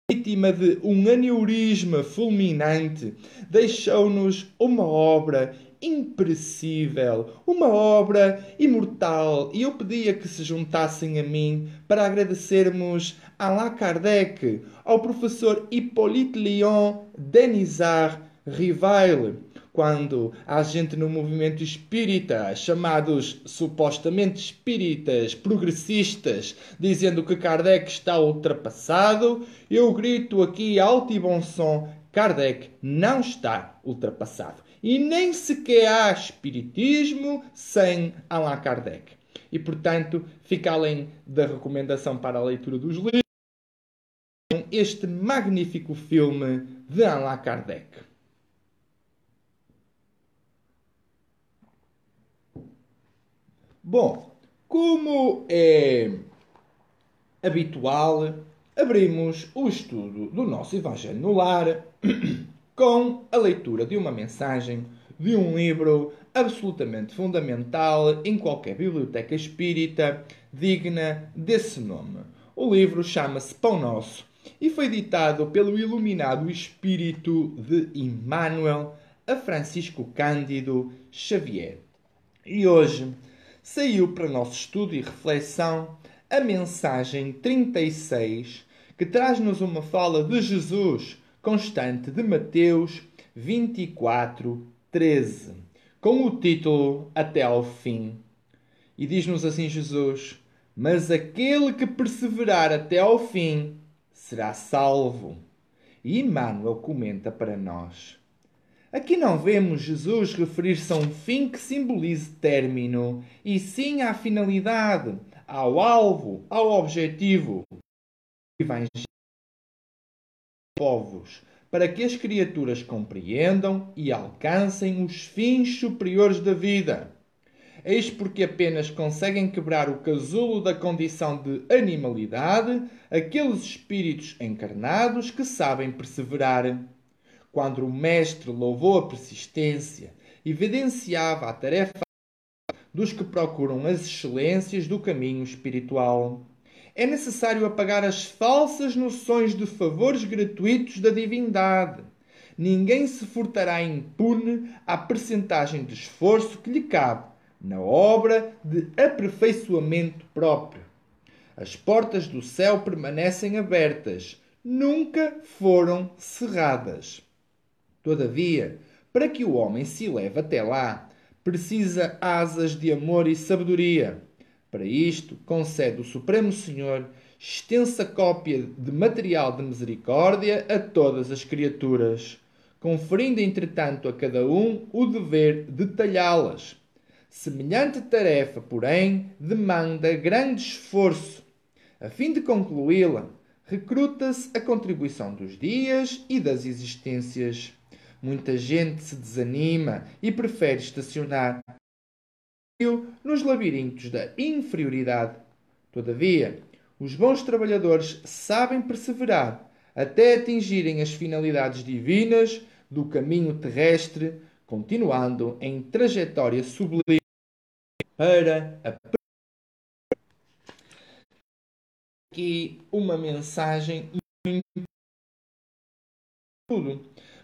vítima 0.09 0.53
de 0.53 0.79
um 0.81 1.09
aneurisma 1.09 2.01
fulminante, 2.01 3.13
deixou-nos 3.49 4.53
uma 4.57 4.85
obra 4.85 5.53
imperecível, 5.81 7.31
uma 7.45 7.67
obra 7.67 8.45
imortal, 8.59 9.49
e 9.53 9.63
eu 9.63 9.71
pedia 9.73 10.13
que 10.13 10.27
se 10.27 10.43
juntassem 10.43 11.19
a 11.19 11.23
mim 11.23 11.69
para 11.87 12.05
agradecermos 12.05 13.17
a 13.39 13.47
Allan 13.47 13.71
Kardec, 13.71 14.61
ao 14.85 14.99
professor 14.99 15.67
Hippolyte 15.71 16.37
Léon 16.37 17.05
Denisard 17.17 18.21
Rivail, 18.45 19.37
quando 19.73 20.33
há 20.45 20.61
gente 20.63 20.97
no 20.97 21.09
movimento 21.09 21.63
espírita, 21.63 22.53
chamados 22.55 23.41
supostamente 23.45 24.39
espíritas 24.39 25.33
progressistas, 25.33 26.55
dizendo 26.79 27.23
que 27.23 27.37
Kardec 27.37 27.89
está 27.89 28.19
ultrapassado, 28.19 29.45
eu 29.69 29.93
grito 29.93 30.41
aqui 30.41 30.79
alto 30.79 31.13
e 31.13 31.19
bom 31.19 31.41
som: 31.41 31.87
Kardec 32.11 32.71
não 32.81 33.21
está 33.21 33.79
ultrapassado. 33.83 34.61
E 34.83 34.97
nem 34.97 35.31
sequer 35.31 35.87
há 35.87 36.11
espiritismo 36.11 37.43
sem 37.53 38.15
Allan 38.29 38.59
Kardec. 38.59 39.13
E, 39.51 39.59
portanto, 39.59 40.25
fica 40.43 40.71
além 40.71 41.09
da 41.25 41.45
recomendação 41.45 42.17
para 42.17 42.39
a 42.39 42.43
leitura 42.43 42.77
dos 42.79 42.95
livros, 42.95 43.21
este 44.71 45.05
magnífico 45.05 45.93
filme 45.93 46.61
de 46.89 47.03
Allan 47.03 47.37
Kardec. 47.37 48.11
Bom, 53.83 54.35
como 54.67 55.45
é 55.49 56.17
habitual, 57.43 58.35
abrimos 58.75 59.49
o 59.53 59.67
estudo 59.67 60.27
do 60.27 60.43
nosso 60.43 60.75
Evangelho 60.75 61.19
no 61.19 61.33
Lar 61.33 61.83
com 62.75 63.25
a 63.31 63.37
leitura 63.37 63.85
de 63.85 63.97
uma 63.97 64.11
mensagem 64.11 64.85
de 65.19 65.35
um 65.35 65.55
livro 65.55 66.13
absolutamente 66.33 67.13
fundamental 67.13 68.21
em 68.23 68.37
qualquer 68.37 68.75
biblioteca 68.75 69.35
espírita 69.35 70.25
digna 70.51 71.31
desse 71.35 71.79
nome. 71.79 72.19
O 72.55 72.73
livro 72.73 73.03
chama-se 73.03 73.53
Pão 73.53 73.79
Nosso 73.79 74.25
e 74.59 74.69
foi 74.69 74.89
ditado 74.89 75.47
pelo 75.47 75.77
iluminado 75.77 76.49
espírito 76.49 77.49
de 77.57 77.89
Emmanuel 77.93 78.95
a 79.27 79.35
Francisco 79.35 80.09
Cândido 80.15 80.91
Xavier. 81.11 81.77
E 82.45 82.65
hoje 82.65 83.13
saiu 83.61 84.13
para 84.13 84.27
nosso 84.27 84.53
estudo 84.53 84.95
e 84.95 85.01
reflexão 85.01 85.97
a 86.29 86.39
mensagem 86.39 87.31
36, 87.31 88.65
que 88.97 89.05
traz-nos 89.05 89.61
uma 89.61 89.81
fala 89.81 90.23
de 90.23 90.41
Jesus 90.41 91.20
constante 91.41 92.11
de 92.11 92.21
Mateus 92.21 93.01
24, 93.35 94.67
13, 94.91 95.55
com 95.99 96.25
o 96.25 96.39
título 96.39 97.11
Até 97.15 97.41
ao 97.41 97.63
fim. 97.63 98.19
E 98.95 99.07
diz-nos 99.07 99.43
assim 99.43 99.67
Jesus: 99.67 100.39
Mas 100.75 101.09
aquele 101.09 101.73
que 101.73 101.87
perseverar 101.87 102.71
até 102.71 102.99
ao 102.99 103.17
fim 103.17 103.77
será 104.13 104.53
salvo. 104.53 105.37
E 106.03 106.19
Emmanuel 106.19 106.75
comenta 106.75 107.31
para 107.31 107.57
nós. 107.57 108.19
Aqui 108.91 109.17
não 109.17 109.39
vemos 109.39 109.81
Jesus 109.81 110.35
referir-se 110.35 110.93
a 110.93 110.97
um 110.97 111.09
fim 111.09 111.49
que 111.49 111.57
simbolize 111.57 112.35
término, 112.35 113.23
e 113.43 113.57
sim 113.57 114.01
à 114.01 114.13
finalidade, 114.13 115.17
ao 115.47 115.79
alvo, 115.79 116.45
ao 116.49 116.71
objetivo. 116.71 117.63
Evangelho 118.59 119.10
povos, 120.81 121.43
para 121.69 121.87
que 121.87 122.03
as 122.03 122.15
criaturas 122.15 122.81
compreendam 122.81 123.93
e 123.95 124.11
alcancem 124.11 125.05
os 125.05 125.25
fins 125.25 125.79
superiores 125.79 126.39
da 126.39 126.55
vida. 126.55 127.11
Eis 127.85 128.09
porque 128.09 128.41
apenas 128.41 128.89
conseguem 128.89 129.47
quebrar 129.47 129.91
o 129.91 129.99
casulo 129.99 130.59
da 130.59 130.73
condição 130.73 131.39
de 131.39 131.61
animalidade 131.71 132.81
aqueles 133.11 133.61
espíritos 133.61 134.35
encarnados 134.41 135.29
que 135.29 135.45
sabem 135.45 135.91
perseverar. 135.91 136.83
Quando 137.51 137.85
o 137.85 137.93
Mestre 137.93 138.49
louvou 138.49 138.97
a 138.97 139.07
persistência, 139.07 140.15
evidenciava 140.43 141.47
a 141.47 141.53
tarefa 141.53 141.99
dos 142.91 143.13
que 143.13 143.23
procuram 143.23 143.85
as 143.85 144.01
excelências 144.01 144.87
do 144.87 144.99
caminho 144.99 145.43
espiritual. 145.43 146.50
É 146.95 147.05
necessário 147.05 147.65
apagar 147.65 148.03
as 148.03 148.25
falsas 148.25 148.95
noções 148.95 149.55
de 149.55 149.65
favores 149.65 150.23
gratuitos 150.23 150.99
da 150.99 151.09
divindade. 151.09 152.03
Ninguém 152.57 153.07
se 153.07 153.25
furtará 153.25 153.81
impune 153.81 154.69
à 154.85 154.97
percentagem 154.97 155.83
de 155.83 155.93
esforço 155.93 156.57
que 156.59 156.69
lhe 156.69 156.81
cabe 156.81 157.31
na 157.59 157.79
obra 157.79 158.53
de 158.63 158.87
aperfeiçoamento 158.97 160.25
próprio. 160.33 160.81
As 161.55 161.75
portas 161.75 162.27
do 162.27 162.41
céu 162.41 162.79
permanecem 162.79 163.57
abertas, 163.57 164.41
nunca 164.63 165.37
foram 165.43 166.11
cerradas. 166.17 167.21
Todavia, 168.03 168.79
para 169.13 169.29
que 169.29 169.45
o 169.45 169.53
homem 169.53 169.85
se 169.85 170.05
eleve 170.05 170.39
até 170.39 170.63
lá, 170.63 171.09
precisa 171.43 172.17
asas 172.19 172.71
de 172.71 172.91
amor 172.91 173.27
e 173.27 173.35
sabedoria. 173.35 174.23
Para 174.71 174.85
isto, 174.85 175.37
concede 175.45 175.99
o 175.99 176.05
Supremo 176.05 176.49
Senhor 176.49 177.09
extensa 177.37 178.05
cópia 178.05 178.65
de 178.77 178.89
material 178.89 179.57
de 179.57 179.63
misericórdia 179.63 180.65
a 180.69 180.79
todas 180.79 181.29
as 181.29 181.43
criaturas, 181.43 182.39
conferindo, 182.79 183.41
entretanto, 183.41 184.07
a 184.07 184.13
cada 184.13 184.47
um 184.47 184.87
o 184.93 185.05
dever 185.07 185.65
de 185.65 185.87
talhá-las. 185.87 186.77
Semelhante 187.29 187.99
tarefa, 187.99 188.61
porém, 188.61 189.31
demanda 189.37 190.13
grande 190.13 190.61
esforço. 190.61 191.43
A 191.99 192.09
fim 192.09 192.31
de 192.31 192.39
concluí-la, 192.39 193.29
recruta-se 193.65 194.51
a 194.55 194.61
contribuição 194.61 195.35
dos 195.35 195.57
dias 195.59 196.23
e 196.29 196.39
das 196.39 196.65
existências. 196.65 197.73
Muita 198.21 198.57
gente 198.57 199.03
se 199.03 199.17
desanima 199.17 200.05
e 200.23 200.31
prefere 200.31 200.79
estacionar 200.79 201.61
nos 203.23 203.43
labirintos 203.43 204.09
da 204.09 204.31
inferioridade. 204.37 205.37
Todavia, 205.91 206.61
os 206.99 207.15
bons 207.15 207.43
trabalhadores 207.43 208.21
sabem 208.25 208.81
perseverar 208.81 209.69
até 209.95 210.35
atingirem 210.35 211.01
as 211.01 211.11
finalidades 211.11 211.83
divinas 211.83 212.61
do 212.89 213.05
caminho 213.05 213.57
terrestre, 213.57 214.41
continuando 214.65 215.57
em 215.59 215.81
trajetória 215.81 216.63
sublime 216.63 217.19
para 218.17 218.79
a 218.83 219.11
aqui 222.31 222.81
uma 222.89 223.17
mensagem 223.17 224.09
muito. 224.45 224.63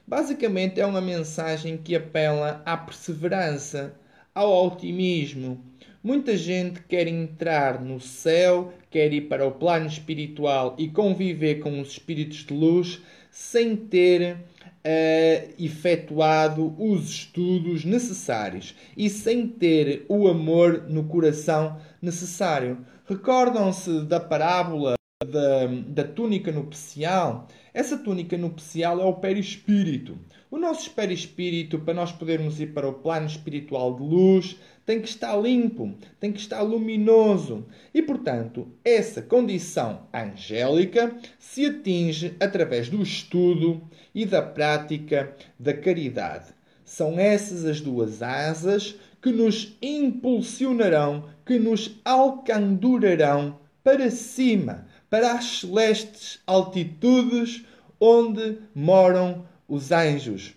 Basicamente 0.08 0.80
é 0.80 0.86
uma 0.86 1.02
mensagem 1.02 1.78
que 1.78 1.94
apela 1.94 2.62
à 2.66 2.78
perseverança, 2.78 3.94
ao 4.38 4.68
otimismo. 4.68 5.60
Muita 6.04 6.38
gente 6.38 6.84
quer 6.84 7.08
entrar 7.08 7.84
no 7.84 8.00
céu, 8.00 8.72
quer 8.92 9.12
ir 9.12 9.22
para 9.22 9.48
o 9.48 9.52
plano 9.52 9.88
espiritual 9.88 10.76
e 10.78 10.88
conviver 10.88 11.56
com 11.56 11.82
os 11.82 11.94
espíritos 11.94 12.46
de 12.46 12.54
luz 12.54 13.02
sem 13.32 13.76
ter 13.76 14.34
uh, 14.36 15.54
efetuado 15.58 16.76
os 16.78 17.10
estudos 17.10 17.84
necessários 17.84 18.76
e 18.96 19.10
sem 19.10 19.48
ter 19.48 20.06
o 20.08 20.28
amor 20.28 20.86
no 20.88 21.06
coração 21.06 21.80
necessário. 22.00 22.86
Recordam-se 23.08 24.02
da 24.06 24.20
parábola 24.20 24.94
da, 25.26 25.66
da 25.88 26.04
túnica 26.04 26.52
nupcial? 26.52 27.48
Essa 27.74 27.98
túnica 27.98 28.38
nupcial 28.38 29.02
é 29.02 29.04
o 29.04 29.16
perispírito. 29.16 30.16
O 30.50 30.58
nosso 30.58 30.92
perispírito, 30.92 31.78
para 31.78 31.94
nós 31.94 32.14
podermos 32.14 32.62
ir 32.62 32.68
para 32.68 32.88
o 32.88 32.94
plano 32.94 33.28
espiritual 33.28 33.94
de 33.96 34.02
luz, 34.02 34.56
tem 34.86 35.02
que 35.02 35.10
estar 35.10 35.36
limpo, 35.36 35.94
tem 36.22 36.32
que 36.32 36.40
estar 36.40 36.62
luminoso. 36.62 37.66
E, 37.94 38.02
portanto, 38.02 38.66
essa 38.84 39.22
condição 39.22 40.04
angélica 40.14 41.14
se 41.38 41.66
atinge 41.66 42.34
através 42.40 42.88
do 42.88 43.04
estudo 43.04 43.82
e 44.16 44.26
da 44.26 44.42
prática 44.42 45.36
da 45.60 45.74
caridade. 45.74 46.54
São 46.86 47.20
essas 47.20 47.66
as 47.66 47.82
duas 47.82 48.22
asas 48.22 48.96
que 49.22 49.34
nos 49.34 49.76
impulsionarão, 49.82 51.26
que 51.46 51.60
nos 51.60 52.00
alcandurarão 52.06 53.60
para 53.84 54.10
cima, 54.10 54.88
para 55.10 55.34
as 55.34 55.60
celestes 55.60 56.40
altitudes 56.48 57.66
onde 58.00 58.60
moram 58.74 59.46
os 59.68 59.92
anjos. 59.92 60.54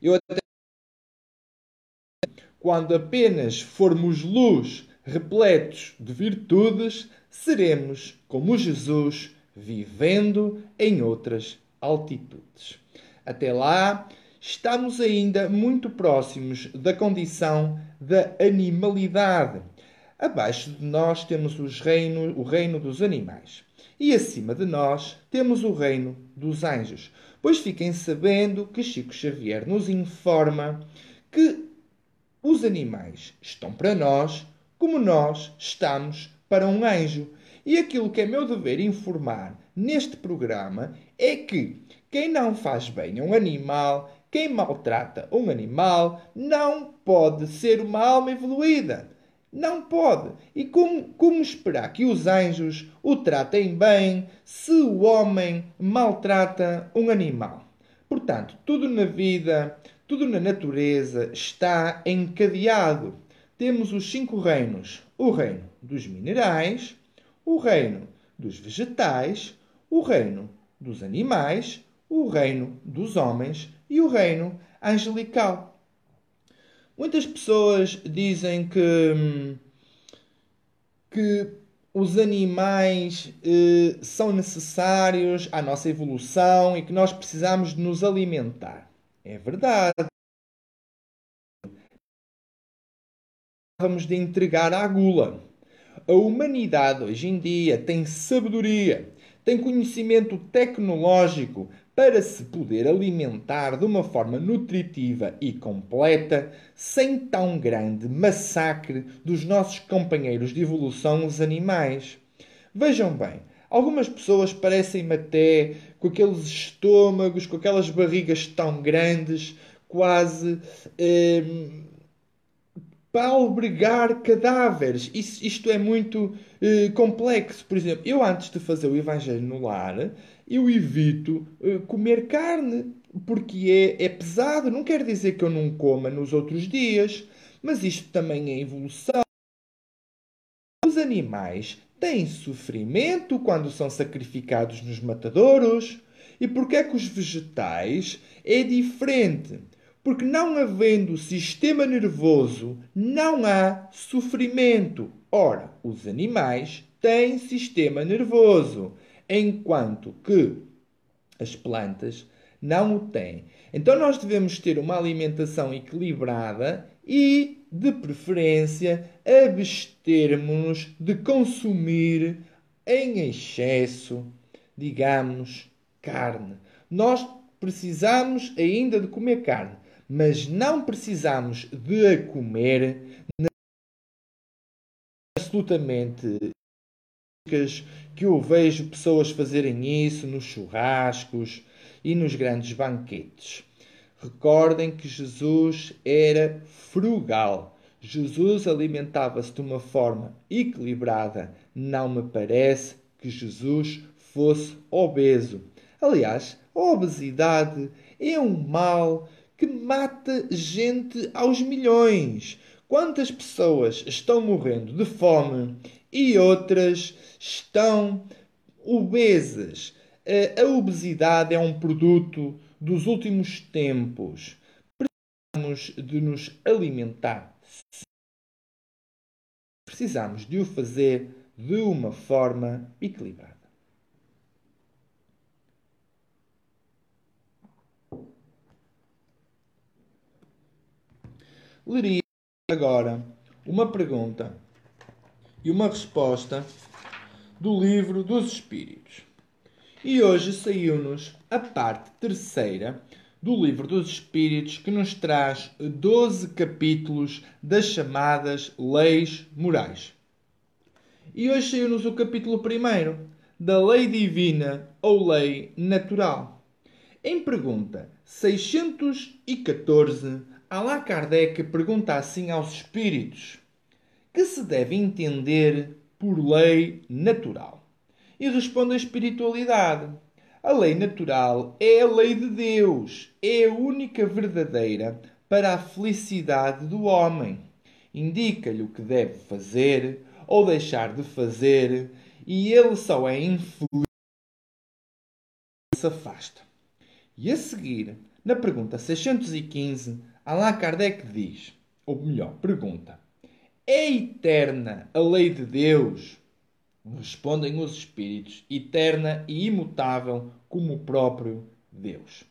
Eu 0.00 0.14
até 0.14 0.42
quando 2.62 2.94
apenas 2.94 3.60
formos 3.60 4.22
luz, 4.22 4.88
repletos 5.02 5.94
de 5.98 6.12
virtudes, 6.12 7.08
seremos 7.28 8.16
como 8.28 8.56
Jesus, 8.56 9.32
vivendo 9.54 10.62
em 10.78 11.02
outras 11.02 11.58
altitudes. 11.80 12.78
Até 13.26 13.52
lá, 13.52 14.08
estamos 14.40 15.00
ainda 15.00 15.48
muito 15.48 15.90
próximos 15.90 16.68
da 16.68 16.94
condição 16.94 17.80
da 18.00 18.32
animalidade. 18.40 19.60
Abaixo 20.16 20.70
de 20.70 20.84
nós 20.84 21.24
temos 21.24 21.58
os 21.58 21.80
reino, 21.80 22.38
o 22.38 22.44
reino 22.44 22.78
dos 22.78 23.02
animais. 23.02 23.64
E 23.98 24.14
acima 24.14 24.54
de 24.54 24.64
nós 24.64 25.18
temos 25.30 25.64
o 25.64 25.72
reino 25.72 26.16
dos 26.36 26.62
anjos. 26.62 27.10
Pois 27.42 27.58
fiquem 27.58 27.92
sabendo 27.92 28.68
que 28.68 28.84
Chico 28.84 29.12
Xavier 29.12 29.68
nos 29.68 29.88
informa 29.88 30.86
que 31.28 31.68
os 32.40 32.64
animais 32.64 33.34
estão 33.42 33.72
para 33.72 33.96
nós 33.96 34.46
como 34.78 34.96
nós 34.98 35.52
estamos 35.58 36.30
para 36.48 36.68
um 36.68 36.84
anjo. 36.84 37.30
E 37.66 37.78
aquilo 37.78 38.10
que 38.10 38.20
é 38.20 38.26
meu 38.26 38.46
dever 38.46 38.78
informar 38.78 39.58
neste 39.74 40.16
programa 40.16 40.94
é 41.18 41.34
que 41.34 41.82
quem 42.10 42.28
não 42.30 42.54
faz 42.54 42.88
bem 42.88 43.18
a 43.18 43.24
um 43.24 43.34
animal, 43.34 44.12
quem 44.30 44.48
maltrata 44.48 45.28
um 45.32 45.50
animal, 45.50 46.22
não 46.34 46.92
pode 47.04 47.48
ser 47.48 47.80
uma 47.80 48.04
alma 48.04 48.30
evoluída. 48.30 49.10
Não 49.52 49.82
pode. 49.82 50.32
E 50.56 50.64
como, 50.64 51.10
como 51.10 51.42
esperar 51.42 51.92
que 51.92 52.06
os 52.06 52.26
anjos 52.26 52.88
o 53.02 53.16
tratem 53.16 53.76
bem 53.76 54.26
se 54.46 54.72
o 54.72 55.02
homem 55.02 55.66
maltrata 55.78 56.90
um 56.94 57.10
animal? 57.10 57.62
Portanto, 58.08 58.56
tudo 58.64 58.88
na 58.88 59.04
vida, 59.04 59.76
tudo 60.08 60.26
na 60.26 60.40
natureza 60.40 61.30
está 61.34 62.00
encadeado. 62.06 63.14
Temos 63.58 63.92
os 63.92 64.10
cinco 64.10 64.38
reinos: 64.38 65.02
o 65.18 65.30
reino 65.30 65.64
dos 65.82 66.06
minerais, 66.06 66.96
o 67.44 67.58
reino 67.58 68.08
dos 68.38 68.58
vegetais, 68.58 69.54
o 69.90 70.00
reino 70.00 70.48
dos 70.80 71.02
animais, 71.02 71.84
o 72.08 72.26
reino 72.26 72.80
dos 72.82 73.16
homens 73.16 73.68
e 73.88 74.00
o 74.00 74.08
reino 74.08 74.58
angelical. 74.80 75.71
Muitas 76.96 77.26
pessoas 77.26 78.00
dizem 78.04 78.68
que, 78.68 79.58
que 81.10 81.62
os 81.94 82.18
animais 82.18 83.32
eh, 83.42 83.98
são 84.02 84.32
necessários 84.32 85.48
à 85.52 85.60
nossa 85.60 85.88
evolução 85.88 86.76
e 86.76 86.82
que 86.84 86.92
nós 86.92 87.12
precisamos 87.12 87.74
de 87.74 87.80
nos 87.82 88.02
alimentar. 88.02 88.90
É 89.24 89.38
verdade. 89.38 89.92
Vamos 93.80 94.06
de 94.06 94.14
entregar 94.14 94.72
à 94.72 94.86
gula. 94.86 95.42
A 96.06 96.12
humanidade 96.12 97.04
hoje 97.04 97.28
em 97.28 97.38
dia 97.38 97.78
tem 97.78 98.06
sabedoria, 98.06 99.12
tem 99.44 99.60
conhecimento 99.60 100.38
tecnológico 100.38 101.68
para 101.94 102.22
se 102.22 102.44
poder 102.44 102.88
alimentar 102.88 103.76
de 103.76 103.84
uma 103.84 104.02
forma 104.02 104.38
nutritiva 104.38 105.34
e 105.40 105.52
completa, 105.52 106.50
sem 106.74 107.18
tão 107.18 107.58
grande 107.58 108.08
massacre 108.08 109.04
dos 109.24 109.44
nossos 109.44 109.78
companheiros 109.78 110.54
de 110.54 110.62
evolução, 110.62 111.26
os 111.26 111.40
animais. 111.40 112.18
Vejam 112.74 113.12
bem, 113.12 113.40
algumas 113.68 114.08
pessoas 114.08 114.52
parecem-me 114.54 115.14
até 115.14 115.74
com 115.98 116.08
aqueles 116.08 116.46
estômagos, 116.46 117.46
com 117.46 117.56
aquelas 117.56 117.90
barrigas 117.90 118.46
tão 118.46 118.80
grandes, 118.80 119.54
quase. 119.86 120.58
Hum, 120.98 121.82
para 123.12 123.28
albergar 123.28 124.22
cadáveres. 124.22 125.10
Isto 125.12 125.70
é 125.70 125.76
muito 125.76 126.34
eh, 126.62 126.88
complexo. 126.94 127.62
Por 127.66 127.76
exemplo, 127.76 128.02
eu 128.06 128.24
antes 128.24 128.50
de 128.50 128.58
fazer 128.58 128.86
o 128.86 128.96
Evangelho 128.96 129.42
no 129.42 129.60
lar, 129.60 130.12
eu 130.48 130.68
evito 130.68 131.46
eh, 131.60 131.78
comer 131.86 132.26
carne, 132.26 132.94
porque 133.26 133.96
é, 133.98 134.04
é 134.04 134.08
pesado. 134.08 134.70
Não 134.70 134.84
quer 134.84 135.04
dizer 135.04 135.32
que 135.32 135.44
eu 135.44 135.50
não 135.50 135.76
coma 135.76 136.10
nos 136.10 136.32
outros 136.32 136.68
dias, 136.68 137.24
mas 137.62 137.84
isto 137.84 138.10
também 138.10 138.50
é 138.50 138.60
evolução. 138.60 139.22
Os 140.84 140.96
animais 140.98 141.78
têm 142.00 142.26
sofrimento 142.26 143.38
quando 143.38 143.70
são 143.70 143.88
sacrificados 143.88 144.82
nos 144.82 145.00
matadouros. 145.00 146.00
E 146.40 146.48
porque 146.48 146.74
é 146.74 146.82
que 146.82 146.96
os 146.96 147.06
vegetais 147.06 148.20
é 148.44 148.64
diferente? 148.64 149.60
Porque 150.02 150.24
não 150.24 150.56
havendo 150.56 151.16
sistema 151.16 151.86
nervoso, 151.86 152.76
não 152.92 153.46
há 153.46 153.88
sofrimento. 153.92 155.12
Ora, 155.30 155.72
os 155.84 156.08
animais 156.08 156.82
têm 157.00 157.38
sistema 157.38 158.04
nervoso, 158.04 158.94
enquanto 159.28 160.14
que 160.24 160.56
as 161.38 161.56
plantas 161.56 162.26
não 162.60 162.96
o 162.96 163.00
têm. 163.08 163.46
Então 163.72 163.98
nós 163.98 164.18
devemos 164.18 164.58
ter 164.58 164.78
uma 164.78 164.96
alimentação 164.96 165.74
equilibrada 165.74 166.88
e, 167.04 167.66
de 167.70 167.90
preferência, 167.92 169.10
abstermos 169.24 170.94
de 171.00 171.16
consumir 171.16 172.38
em 172.86 173.28
excesso, 173.28 174.24
digamos, 174.76 175.70
carne. 176.00 176.56
Nós 176.90 177.26
precisamos 177.58 178.52
ainda 178.56 179.00
de 179.00 179.08
comer 179.08 179.42
carne, 179.42 179.76
mas 180.08 180.46
não 180.46 180.84
precisamos 180.84 181.64
de 181.72 182.06
a 182.06 182.26
comer 182.26 183.24
absolutamente 185.38 186.52
que 188.14 188.24
eu 188.24 188.40
vejo 188.40 188.86
pessoas 188.86 189.30
fazerem 189.30 190.06
isso 190.06 190.28
nos 190.28 190.44
churrascos 190.44 191.64
e 192.04 192.14
nos 192.14 192.36
grandes 192.36 192.72
banquetes. 192.72 193.64
Recordem 194.22 194.92
que 194.92 195.08
Jesus 195.08 195.92
era 196.04 196.62
frugal. 196.66 197.76
Jesus 198.00 198.68
alimentava-se 198.68 199.50
de 199.50 199.60
uma 199.60 199.80
forma 199.80 200.36
equilibrada. 200.48 201.52
Não 201.74 202.08
me 202.08 202.22
parece 202.22 202.94
que 203.18 203.28
Jesus 203.28 204.00
fosse 204.16 204.76
obeso. 204.88 205.62
Aliás, 206.00 206.56
a 206.72 206.80
obesidade 206.80 207.90
é 208.20 208.38
um 208.38 208.56
mal 208.56 209.28
que 209.58 209.66
mata 209.66 210.46
gente 210.48 211.28
aos 211.34 211.60
milhões. 211.60 212.58
Quantas 212.92 213.30
pessoas 213.30 214.04
estão 214.06 214.42
morrendo 214.42 214.92
de 214.92 215.06
fome 215.06 215.80
e 216.12 216.36
outras 216.36 217.16
estão 217.40 218.28
obesas? 218.84 219.96
A 220.60 220.66
obesidade 220.66 221.54
é 221.54 221.58
um 221.58 221.80
produto 221.80 222.60
dos 222.78 223.06
últimos 223.06 223.62
tempos. 223.62 224.58
Precisamos 224.98 225.94
de 226.06 226.20
nos 226.20 226.50
alimentar. 226.66 227.58
Precisamos 229.86 230.44
de 230.44 230.58
o 230.58 230.66
fazer 230.66 231.30
de 231.56 231.76
uma 231.76 232.12
forma 232.12 232.94
equilibrada. 233.00 233.56
leria 241.84 242.21
agora 242.72 243.22
uma 243.66 243.92
pergunta 243.92 244.56
e 245.62 245.70
uma 245.70 245.88
resposta 245.88 246.64
do 247.60 247.78
livro 247.78 248.24
dos 248.24 248.54
Espíritos. 248.54 249.20
E 250.02 250.22
hoje 250.22 250.54
saiu-nos 250.54 251.36
a 251.50 251.58
parte 251.58 252.10
terceira 252.18 253.02
do 253.42 253.62
livro 253.62 253.86
dos 253.86 254.08
Espíritos 254.08 254.78
que 254.78 254.90
nos 254.90 255.12
traz 255.12 255.70
12 255.78 256.54
capítulos 256.54 257.44
das 257.62 257.84
chamadas 257.84 258.72
leis 258.78 259.46
morais. 259.54 260.14
E 261.34 261.50
hoje 261.50 261.70
saiu-nos 261.70 262.06
o 262.06 262.12
capítulo 262.12 262.60
primeiro 262.60 263.28
da 263.60 263.84
lei 263.84 264.06
divina 264.06 264.88
ou 265.02 265.30
lei 265.30 265.74
natural. 265.76 266.64
Em 267.22 267.44
pergunta 267.44 268.10
614 268.24 270.51
Allan 270.72 271.02
Kardec 271.02 271.64
pergunta 271.64 272.16
assim 272.16 272.50
aos 272.50 272.72
espíritos: 272.72 273.58
que 274.32 274.42
se 274.46 274.64
deve 274.64 274.96
entender 274.96 275.98
por 276.18 276.38
lei 276.42 277.02
natural? 277.10 277.86
E 278.40 278.48
responde 278.48 278.94
a 278.94 278.96
espiritualidade: 278.96 280.10
a 280.62 280.72
lei 280.72 280.94
natural 280.94 281.76
é 281.78 282.00
a 282.00 282.06
lei 282.06 282.34
de 282.34 282.48
Deus, 282.48 283.28
é 283.42 283.66
a 283.66 283.74
única 283.74 284.26
verdadeira 284.26 285.20
para 285.46 285.74
a 285.74 285.78
felicidade 285.78 286.86
do 286.86 287.02
homem. 287.02 287.60
Indica-lhe 288.14 288.82
o 288.82 288.88
que 288.88 289.02
deve 289.02 289.34
fazer 289.40 290.24
ou 290.46 290.64
deixar 290.64 291.14
de 291.14 291.22
fazer, 291.22 292.12
e 292.46 292.72
ele 292.72 292.96
só 292.96 293.28
é 293.28 293.38
infeliz 293.38 294.06
se 295.94 296.06
afasta. 296.06 296.62
E 297.36 297.52
a 297.52 297.58
seguir, 297.58 298.16
na 298.42 298.56
pergunta 298.56 298.96
615, 298.96 300.31
Allan 300.44 300.72
Kardec 300.72 301.24
diz, 301.32 301.72
ou 302.04 302.20
melhor, 302.20 302.54
pergunta: 302.60 303.16
É 303.86 304.10
eterna 304.10 305.08
a 305.14 305.20
lei 305.20 305.50
de 305.50 305.64
Deus? 305.64 306.36
Respondem 307.16 307.78
os 307.80 307.92
espíritos: 307.92 308.64
eterna 308.68 309.44
e 309.46 309.66
imutável 309.66 310.50
como 310.68 310.94
o 310.94 310.98
próprio 310.98 311.64
Deus. 311.92 312.42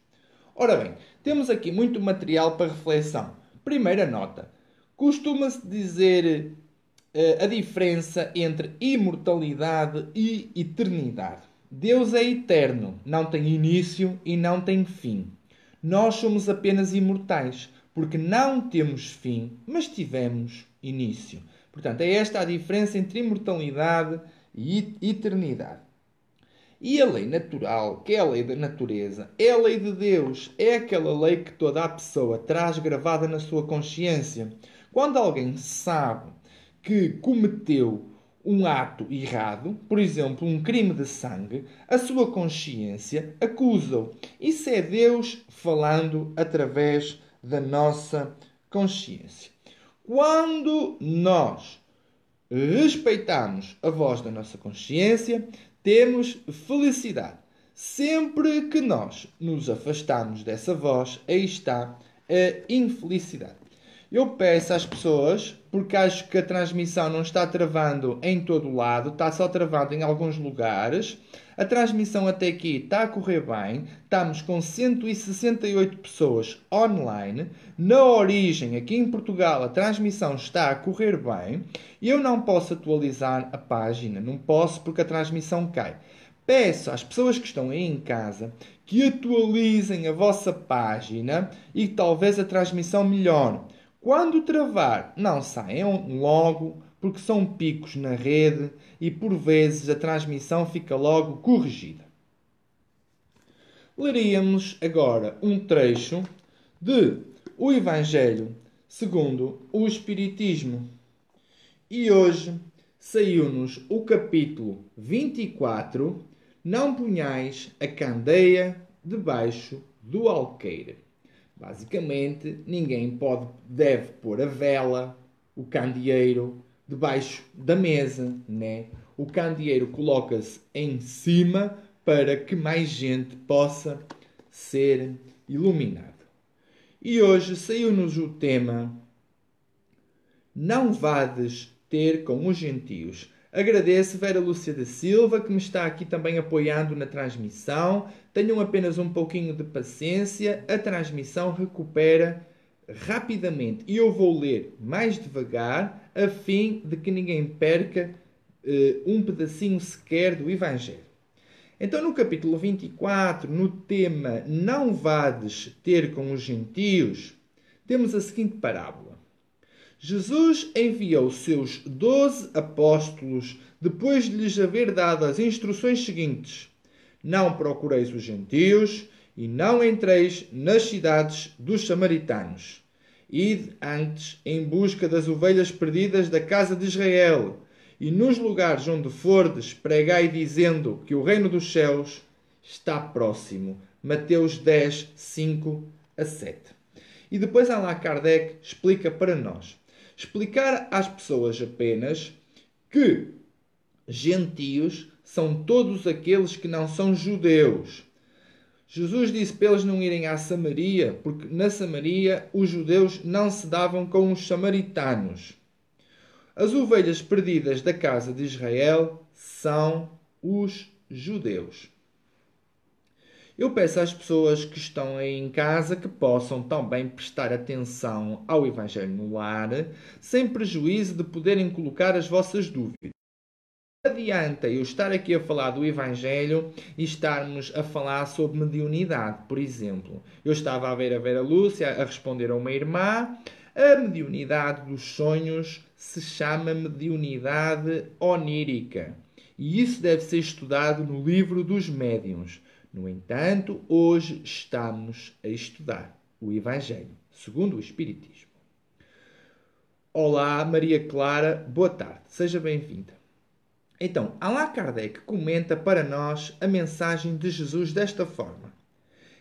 Ora 0.56 0.78
bem, 0.78 0.96
temos 1.22 1.50
aqui 1.50 1.70
muito 1.70 2.00
material 2.00 2.56
para 2.56 2.72
reflexão. 2.72 3.36
Primeira 3.66 4.06
nota: 4.06 4.50
costuma-se 4.96 5.68
dizer 5.68 6.54
uh, 7.14 7.44
a 7.44 7.48
diferença 7.48 8.32
entre 8.34 8.72
imortalidade 8.80 10.08
e 10.16 10.50
eternidade. 10.56 11.42
Deus 11.70 12.14
é 12.14 12.24
eterno, 12.24 13.02
não 13.06 13.26
tem 13.26 13.50
início 13.50 14.18
e 14.24 14.38
não 14.38 14.62
tem 14.62 14.86
fim. 14.86 15.30
Nós 15.84 16.16
somos 16.16 16.48
apenas 16.48 16.94
imortais 16.94 17.70
porque 17.94 18.18
não 18.18 18.70
temos 18.70 19.12
fim, 19.12 19.60
mas 19.66 19.88
tivemos 19.88 20.66
início. 20.82 21.42
Portanto, 21.72 22.02
é 22.02 22.12
esta 22.12 22.40
a 22.40 22.46
diferença 22.46 22.98
entre 22.98 23.20
imortalidade 23.20 24.20
e 24.54 24.98
eternidade. 25.02 25.82
E 26.80 27.00
a 27.00 27.06
lei 27.06 27.28
natural, 27.28 28.02
que 28.02 28.16
é 28.16 28.20
a 28.20 28.24
lei 28.24 28.44
da 28.44 28.56
natureza, 28.56 29.30
é 29.38 29.52
a 29.52 29.58
lei 29.58 29.80
de 29.80 29.92
Deus, 29.92 30.52
é 30.58 30.76
aquela 30.76 31.18
lei 31.20 31.38
que 31.38 31.52
toda 31.52 31.84
a 31.84 31.90
pessoa 31.90 32.40
traz 32.40 32.80
gravada 32.80 33.28
na 33.28 33.40
sua 33.40 33.68
consciência. 33.68 34.52
Quando 34.92 35.18
alguém 35.18 35.56
sabe 35.58 36.32
que 36.82 37.10
cometeu 37.10 38.10
um 38.44 38.66
ato 38.66 39.06
errado, 39.12 39.78
por 39.88 40.00
exemplo, 40.00 40.48
um 40.48 40.64
crime 40.64 40.94
de 40.94 41.06
sangue, 41.06 41.66
a 41.88 42.00
sua 42.00 42.32
consciência 42.32 43.36
acusa-o. 43.40 44.12
Isso 44.40 44.68
é 44.68 44.82
Deus 44.82 45.46
falando 45.50 46.34
através 46.36 47.22
da 47.44 47.60
nossa 47.60 48.36
consciência. 48.70 49.52
Quando 50.04 50.98
nós 51.00 51.80
respeitamos 52.50 53.78
a 53.82 53.90
voz 53.90 54.22
da 54.22 54.32
nossa 54.32 54.58
consciência, 54.58 55.48
temos 55.82 56.38
felicidade. 56.68 57.38
Sempre 57.74 58.68
que 58.68 58.82
nós 58.82 59.28
nos 59.40 59.70
afastamos 59.70 60.44
dessa 60.44 60.74
voz, 60.74 61.20
aí 61.28 61.46
está 61.46 61.98
a 62.30 62.64
infelicidade. 62.74 63.61
Eu 64.12 64.28
peço 64.32 64.74
às 64.74 64.86
pessoas, 64.86 65.58
porque 65.72 65.96
acho 65.96 66.28
que 66.28 66.38
a 66.38 66.44
transmissão 66.44 67.10
não 67.10 67.22
está 67.22 67.48
travando 67.48 68.20
em 68.22 68.42
todo 68.42 68.68
o 68.68 68.76
lado, 68.76 69.12
está 69.12 69.32
só 69.32 69.48
travando 69.48 69.94
em 69.94 70.04
alguns 70.04 70.38
lugares. 70.38 71.18
A 71.56 71.64
transmissão 71.64 72.28
até 72.28 72.50
aqui 72.50 72.76
está 72.76 73.04
a 73.04 73.08
correr 73.08 73.40
bem. 73.40 73.86
Estamos 74.04 74.42
com 74.42 74.62
168 74.62 76.00
pessoas 76.00 76.62
online. 76.70 77.52
Na 77.78 78.04
origem, 78.04 78.76
aqui 78.76 78.98
em 78.98 79.10
Portugal, 79.10 79.64
a 79.64 79.70
transmissão 79.70 80.36
está 80.36 80.72
a 80.72 80.76
correr 80.76 81.16
bem. 81.16 81.64
Eu 82.02 82.20
não 82.20 82.42
posso 82.42 82.74
atualizar 82.74 83.48
a 83.54 83.58
página, 83.58 84.20
não 84.20 84.38
posso 84.38 84.82
porque 84.82 85.00
a 85.00 85.06
transmissão 85.06 85.68
cai. 85.68 85.96
Peço 86.46 86.92
às 86.92 87.02
pessoas 87.02 87.40
que 87.40 87.46
estão 87.46 87.70
aí 87.70 87.86
em 87.86 88.02
casa 88.02 88.52
que 88.86 89.08
atualizem 89.08 90.06
a 90.06 90.12
vossa 90.12 90.52
página 90.52 91.50
e 91.74 91.88
talvez 91.88 92.38
a 92.38 92.44
transmissão 92.44 93.06
melhore. 93.06 93.62
Quando 94.02 94.42
travar, 94.42 95.14
não 95.16 95.44
saiam 95.44 96.08
logo, 96.18 96.82
porque 97.00 97.20
são 97.20 97.46
picos 97.46 97.96
na 97.96 98.16
rede 98.16 98.72
e 99.00 99.12
por 99.12 99.32
vezes 99.36 99.88
a 99.90 99.96
transmissão 99.96 100.66
fica 100.66 100.96
logo 100.96 101.38
corrigida. 101.38 102.04
Leríamos 103.96 104.76
agora 104.82 105.38
um 105.40 105.60
trecho 105.60 106.24
de 106.82 107.20
O 107.56 107.72
Evangelho 107.72 108.56
segundo 108.88 109.70
o 109.72 109.86
Espiritismo. 109.86 110.90
E 111.88 112.10
hoje 112.10 112.60
saiu-nos 113.00 113.86
o 113.88 114.02
capítulo 114.02 114.84
24: 114.98 116.26
Não 116.64 116.96
punhais 116.96 117.72
a 117.80 117.88
candeia 117.88 118.82
debaixo 119.06 119.80
do 120.02 120.28
alqueire. 120.28 121.01
Basicamente, 121.62 122.58
ninguém 122.66 123.16
pode, 123.16 123.48
deve 123.70 124.14
pôr 124.14 124.42
a 124.42 124.48
vela, 124.48 125.16
o 125.56 125.64
candeeiro, 125.64 126.66
debaixo 126.88 127.44
da 127.54 127.76
mesa, 127.76 128.36
né? 128.50 128.88
O 129.16 129.28
candeeiro 129.28 129.90
coloca-se 129.90 130.60
em 130.74 131.00
cima 131.00 131.78
para 132.04 132.36
que 132.36 132.56
mais 132.56 132.90
gente 132.90 133.36
possa 133.36 134.04
ser 134.50 135.14
iluminado. 135.48 136.26
E 137.00 137.22
hoje 137.22 137.56
saiu-nos 137.56 138.18
o 138.18 138.30
tema 138.30 139.00
Não 140.56 140.92
vades 140.92 141.72
ter 141.88 142.24
com 142.24 142.48
os 142.48 142.58
gentios. 142.58 143.32
Agradeço 143.54 144.18
Vera 144.18 144.40
Lúcia 144.40 144.74
da 144.74 144.86
Silva, 144.86 145.42
que 145.42 145.52
me 145.52 145.58
está 145.58 145.86
aqui 145.86 146.06
também 146.06 146.38
apoiando 146.38 146.96
na 146.96 147.06
transmissão. 147.06 148.08
Tenham 148.34 148.62
apenas 148.62 148.98
um 148.98 149.12
pouquinho 149.12 149.54
de 149.54 149.66
paciência, 149.66 150.64
a 150.70 150.78
transmissão 150.78 151.52
recupera 151.52 152.48
rapidamente. 153.06 153.84
E 153.86 153.98
eu 153.98 154.10
vou 154.10 154.40
ler 154.40 154.78
mais 154.80 155.20
devagar, 155.20 156.10
a 156.16 156.30
fim 156.30 156.82
de 156.86 156.96
que 156.96 157.12
ninguém 157.12 157.46
perca 157.46 158.16
uh, 158.64 159.02
um 159.06 159.22
pedacinho 159.22 159.82
sequer 159.82 160.34
do 160.34 160.50
Evangelho. 160.50 161.12
Então, 161.78 162.02
no 162.02 162.14
capítulo 162.14 162.58
24, 162.58 163.52
no 163.52 163.70
tema 163.70 164.44
Não 164.48 164.94
vades 164.94 165.76
ter 165.84 166.14
com 166.14 166.32
os 166.32 166.42
gentios, 166.42 167.34
temos 167.86 168.16
a 168.16 168.22
seguinte 168.22 168.56
parábola. 168.60 169.20
Jesus 170.04 170.72
enviou 170.76 171.30
seus 171.30 171.78
doze 171.86 172.50
apóstolos 172.56 173.60
depois 173.80 174.24
de 174.24 174.36
lhes 174.36 174.58
haver 174.58 174.92
dado 174.92 175.26
as 175.26 175.38
instruções 175.38 176.04
seguintes: 176.04 176.72
Não 177.24 177.54
procureis 177.54 178.12
os 178.12 178.24
gentios 178.24 179.08
e 179.38 179.48
não 179.48 179.84
entreis 179.84 180.48
nas 180.52 180.90
cidades 180.90 181.52
dos 181.60 181.86
samaritanos. 181.86 182.82
Ide 183.30 183.78
antes 183.80 184.42
em 184.44 184.64
busca 184.64 185.08
das 185.08 185.28
ovelhas 185.28 185.72
perdidas 185.72 186.30
da 186.30 186.40
casa 186.40 186.76
de 186.76 186.86
Israel, 186.88 187.60
e 188.00 188.10
nos 188.10 188.40
lugares 188.40 188.88
onde 188.88 189.12
fordes, 189.12 189.72
pregai 189.72 190.28
dizendo 190.28 191.04
que 191.06 191.14
o 191.14 191.22
reino 191.22 191.48
dos 191.48 191.72
céus 191.72 192.24
está 192.64 193.00
próximo. 193.00 193.80
Mateus 194.02 194.58
10, 194.58 195.10
5 195.16 195.88
a 196.18 196.26
7. 196.26 196.58
E 197.30 197.38
depois 197.38 197.70
Allan 197.70 197.94
Kardec 197.94 198.56
explica 198.64 199.12
para 199.12 199.36
nós 199.36 199.80
explicar 200.22 200.88
às 200.92 201.08
pessoas 201.08 201.60
apenas 201.62 202.32
que 202.90 203.28
gentios 204.08 205.08
são 205.24 205.64
todos 205.64 206.06
aqueles 206.06 206.56
que 206.56 206.68
não 206.68 206.88
são 206.88 207.16
judeus. 207.16 208.04
Jesus 208.88 209.32
disse 209.32 209.54
para 209.54 209.72
eles 209.72 209.84
não 209.84 210.02
irem 210.02 210.28
à 210.28 210.38
Samaria, 210.38 211.18
porque 211.24 211.48
na 211.50 211.70
Samaria 211.70 212.48
os 212.54 212.70
judeus 212.70 213.24
não 213.24 213.50
se 213.50 213.66
davam 213.66 214.06
com 214.06 214.32
os 214.32 214.46
samaritanos. 214.46 215.54
As 216.56 216.74
ovelhas 216.74 217.22
perdidas 217.22 217.82
da 217.82 217.94
casa 217.94 218.32
de 218.32 218.44
Israel 218.44 219.26
são 219.34 220.12
os 220.42 220.92
judeus. 221.10 221.91
Eu 223.58 223.72
peço 223.72 224.00
às 224.00 224.14
pessoas 224.14 224.66
que 224.66 224.78
estão 224.78 225.18
aí 225.18 225.38
em 225.38 225.50
casa 225.50 225.96
que 225.96 226.08
possam 226.08 226.64
também 226.64 227.08
prestar 227.08 227.52
atenção 227.52 228.44
ao 228.48 228.66
Evangelho 228.66 229.10
no 229.10 229.34
lar, 229.34 229.70
sem 230.20 230.48
prejuízo 230.48 231.16
de 231.16 231.24
poderem 231.24 231.70
colocar 231.70 232.16
as 232.16 232.28
vossas 232.28 232.70
dúvidas. 232.70 233.12
Adianta 234.04 234.68
eu 234.68 234.82
estar 234.82 235.12
aqui 235.12 235.36
a 235.36 235.40
falar 235.40 235.72
do 235.72 235.86
Evangelho 235.86 236.74
e 236.98 237.04
estarmos 237.04 237.72
a 237.76 237.84
falar 237.84 238.26
sobre 238.26 238.60
mediunidade, 238.60 239.44
por 239.48 239.60
exemplo. 239.60 240.24
Eu 240.44 240.54
estava 240.54 240.90
a 240.90 240.96
ver 240.96 241.14
a 241.14 241.20
Vera 241.20 241.42
Lúcia 241.42 241.88
a 241.88 242.04
responder 242.04 242.50
a 242.50 242.56
uma 242.56 242.72
irmã. 242.72 243.38
A 243.76 243.96
mediunidade 243.98 244.90
dos 244.90 245.04
sonhos 245.04 245.86
se 245.96 246.20
chama 246.20 246.74
mediunidade 246.74 248.06
onírica. 248.20 249.16
E 249.56 249.80
isso 249.80 250.02
deve 250.02 250.24
ser 250.24 250.40
estudado 250.40 251.04
no 251.04 251.24
livro 251.24 251.64
dos 251.64 251.88
médiuns. 251.88 252.60
No 252.94 253.08
entanto, 253.08 253.80
hoje 253.88 254.42
estamos 254.44 255.34
a 255.42 255.48
estudar 255.48 256.20
o 256.42 256.52
Evangelho 256.52 257.16
segundo 257.32 257.78
o 257.78 257.80
Espiritismo. 257.80 258.52
Olá, 260.12 260.66
Maria 260.66 261.08
Clara, 261.08 261.56
boa 261.70 261.90
tarde, 261.90 262.20
seja 262.28 262.60
bem-vinda. 262.60 263.14
Então, 263.98 264.36
Allan 264.42 264.68
Kardec 264.74 265.22
comenta 265.22 265.78
para 265.78 266.04
nós 266.04 266.58
a 266.60 266.68
mensagem 266.68 267.38
de 267.38 267.50
Jesus 267.50 267.94
desta 267.94 268.26
forma. 268.26 268.74